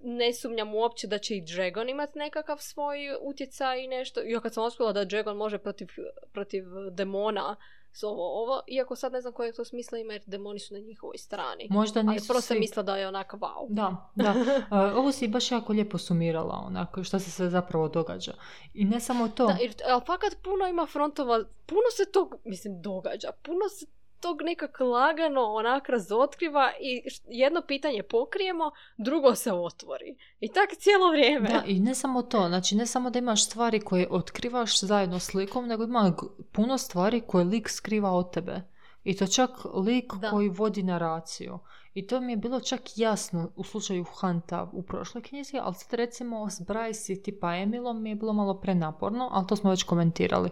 Ne 0.00 0.32
sumnjam 0.32 0.74
uopće 0.74 1.06
da 1.06 1.18
će 1.18 1.36
i 1.36 1.44
Dragon 1.54 1.88
imati 1.88 2.18
nekakav 2.18 2.56
svoj 2.60 2.98
utjecaj 3.20 3.84
i 3.84 3.88
nešto. 3.88 4.20
Ja 4.20 4.40
kad 4.40 4.54
sam 4.54 4.64
otkrile 4.64 4.92
da 4.92 5.04
Dragon 5.04 5.36
može 5.36 5.58
protiv, 5.58 5.88
protiv 6.32 6.64
demona 6.90 7.56
s 7.96 8.02
ovo, 8.02 8.42
ovo, 8.42 8.60
iako 8.66 8.96
sad 8.96 9.12
ne 9.12 9.20
znam 9.20 9.32
kojeg 9.32 9.54
to 9.54 9.64
smisla 9.64 9.98
ima 9.98 10.12
jer 10.12 10.22
demoni 10.26 10.58
su 10.58 10.74
na 10.74 10.80
njihovoj 10.80 11.18
strani. 11.18 11.66
Možda 11.70 12.00
Ali 12.00 12.08
nisu 12.08 12.28
prvo 12.28 12.40
sam 12.40 12.54
svi- 12.54 12.60
mislila 12.60 12.82
da 12.82 12.96
je 12.96 13.08
onak 13.08 13.32
wow. 13.32 13.66
Da, 13.68 14.10
da. 14.14 14.30
Uh, 14.30 14.96
ovo 14.98 15.12
si 15.12 15.28
baš 15.28 15.50
jako 15.52 15.72
lijepo 15.72 15.98
sumirala, 15.98 16.62
onako, 16.66 17.04
šta 17.04 17.18
se 17.18 17.30
sve 17.30 17.50
zapravo 17.50 17.88
događa. 17.88 18.32
I 18.74 18.84
ne 18.84 19.00
samo 19.00 19.28
to. 19.28 19.46
Da, 19.46 19.56
jer, 19.60 19.74
ali 19.90 20.02
fakat 20.06 20.36
puno 20.44 20.66
ima 20.66 20.86
frontova, 20.86 21.44
puno 21.66 21.88
se 21.96 22.10
tog, 22.12 22.34
mislim, 22.44 22.82
događa, 22.82 23.28
puno 23.42 23.68
se 23.68 23.86
tog 24.20 24.42
nekak 24.42 24.80
lagano 24.80 25.40
onak 25.42 25.88
razotkriva 25.88 26.72
i 26.80 27.02
jedno 27.28 27.62
pitanje 27.66 28.02
pokrijemo, 28.02 28.70
drugo 28.98 29.34
se 29.34 29.52
otvori. 29.52 30.16
I 30.40 30.48
tak 30.48 30.70
cijelo 30.78 31.10
vrijeme. 31.10 31.48
Da, 31.48 31.62
i 31.66 31.80
ne 31.80 31.94
samo 31.94 32.22
to, 32.22 32.48
znači 32.48 32.76
ne 32.76 32.86
samo 32.86 33.10
da 33.10 33.18
imaš 33.18 33.46
stvari 33.46 33.80
koje 33.80 34.08
otkrivaš 34.10 34.80
zajedno 34.80 35.18
s 35.18 35.34
likom, 35.34 35.66
nego 35.66 35.84
ima 35.84 36.12
puno 36.52 36.78
stvari 36.78 37.20
koje 37.26 37.44
lik 37.44 37.68
skriva 37.68 38.10
od 38.12 38.32
tebe. 38.32 38.62
I 39.04 39.16
to 39.16 39.26
čak 39.26 39.50
lik 39.74 40.12
Da. 40.14 40.30
koji 40.30 40.48
vodi 40.48 40.82
naraciju. 40.82 41.58
I 41.96 42.06
to 42.06 42.20
mi 42.20 42.32
je 42.32 42.36
bilo 42.36 42.60
čak 42.60 42.80
jasno 42.96 43.50
u 43.56 43.64
slučaju 43.64 44.04
Hunta 44.04 44.70
u 44.72 44.82
prošloj 44.82 45.22
knjizi, 45.22 45.58
ali 45.62 45.74
sad 45.74 45.94
recimo 45.94 46.50
s 46.50 46.60
Bryce 46.60 47.12
i 47.12 47.22
tipa 47.22 47.54
Emilom 47.56 48.02
mi 48.02 48.10
je 48.10 48.16
bilo 48.16 48.32
malo 48.32 48.60
prenaporno, 48.60 49.28
ali 49.32 49.46
to 49.46 49.56
smo 49.56 49.70
već 49.70 49.82
komentirali. 49.82 50.50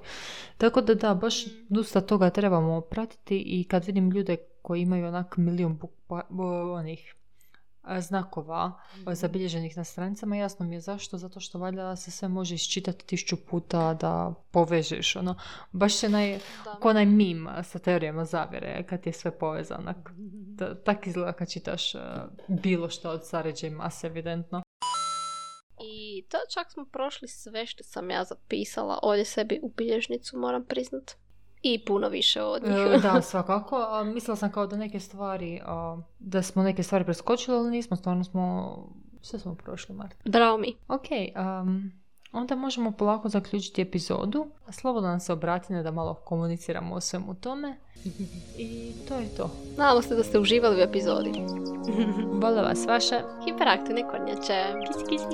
Tako 0.59 0.81
da 0.81 0.95
da, 0.95 1.15
baš 1.15 1.45
dosta 1.69 2.01
toga 2.01 2.31
trebamo 2.31 2.81
pratiti 2.81 3.43
i 3.47 3.65
kad 3.65 3.85
vidim 3.85 4.11
ljude 4.11 4.37
koji 4.63 4.81
imaju 4.81 5.07
onak 5.07 5.37
milijun 5.37 5.79
bo- 6.09 6.73
onih 6.75 7.15
znakova 8.01 8.73
a, 9.07 9.15
zabilježenih 9.15 9.77
na 9.77 9.85
stranicama, 9.85 10.37
jasno 10.37 10.67
mi 10.67 10.75
je 10.75 10.81
zašto, 10.81 11.19
zato 11.19 11.41
što 11.41 11.59
valjda 11.59 11.97
se 11.97 12.11
sve 12.11 12.29
može 12.29 12.55
iščitati 12.55 13.07
tisuću 13.07 13.37
puta 13.37 13.95
da 13.95 14.35
povežeš, 14.51 15.17
ono, 15.17 15.35
baš 15.73 16.03
je 16.03 16.09
naj, 16.09 16.39
ko 16.81 16.89
onaj 16.89 17.07
mim 17.07 17.49
sa 17.63 17.79
teorijama 17.79 18.25
zavjere, 18.25 18.87
kad 18.89 19.07
je 19.07 19.13
sve 19.13 19.39
povezano. 19.39 19.95
Da, 20.57 20.75
tak 20.75 21.07
izgleda 21.07 21.33
kad 21.33 21.51
čitaš 21.51 21.95
a, 21.95 22.29
bilo 22.49 22.91
što 22.91 23.11
od 23.11 23.27
Sare 23.27 23.53
J. 23.63 23.71
Maas, 23.71 24.05
evidentno. 24.05 24.63
I 25.81 26.27
to 26.29 26.39
čak 26.55 26.73
smo 26.73 26.85
prošli 26.85 27.29
sve 27.29 27.67
što 27.67 27.85
sam 27.85 28.11
ja 28.11 28.25
zapisala 28.25 28.99
ovdje 29.03 29.25
sebi 29.25 29.61
u 29.63 29.69
bilježnicu, 29.69 30.39
moram 30.39 30.65
priznat. 30.65 31.24
I 31.67 31.85
puno 31.85 32.09
više 32.09 32.43
od 32.43 32.63
njih. 32.63 32.77
E, 32.95 32.99
da, 32.99 33.23
svakako. 33.31 33.77
A, 33.77 34.05
mislila 34.05 34.37
sam 34.37 34.53
kao 34.53 34.67
da 34.67 34.77
neke 34.77 35.01
stvari, 35.01 35.61
a, 35.65 35.99
da 36.19 36.43
smo 36.43 36.63
neke 36.63 36.83
stvari 36.83 37.05
preskočili, 37.05 37.57
ali 37.57 37.71
nismo, 37.71 37.97
stvarno 37.97 38.25
smo, 38.25 38.77
sve 39.23 39.39
smo 39.39 39.55
prošli, 39.55 39.95
Marta. 39.95 40.17
Bravo 40.25 40.59
mi. 40.59 40.77
Ok, 40.89 41.07
um, 41.63 41.93
onda 42.33 42.55
možemo 42.57 42.93
polako 42.93 43.29
zaključiti 43.29 43.83
epizodu. 43.83 44.47
Slobodno 44.71 45.09
nam 45.09 45.21
se 45.21 45.33
obratite 45.33 45.83
da 45.83 45.91
malo 45.91 46.15
komuniciramo 46.15 46.95
o 46.95 47.01
svemu 47.01 47.35
tome. 47.35 47.77
I 48.59 48.93
to 49.09 49.15
je 49.15 49.29
to. 49.37 49.51
Nadamo 49.79 50.03
se 50.03 50.15
da 50.15 50.23
ste 50.23 50.39
uživali 50.39 50.77
u 50.77 50.83
epizodi. 50.83 51.33
Vole 52.43 52.63
vas 52.63 52.87
vaše 52.87 53.21
Hiperaktivne 53.45 54.03
kornjače. 54.11 54.65
Kisi, 54.87 55.05
kisi. 55.09 55.27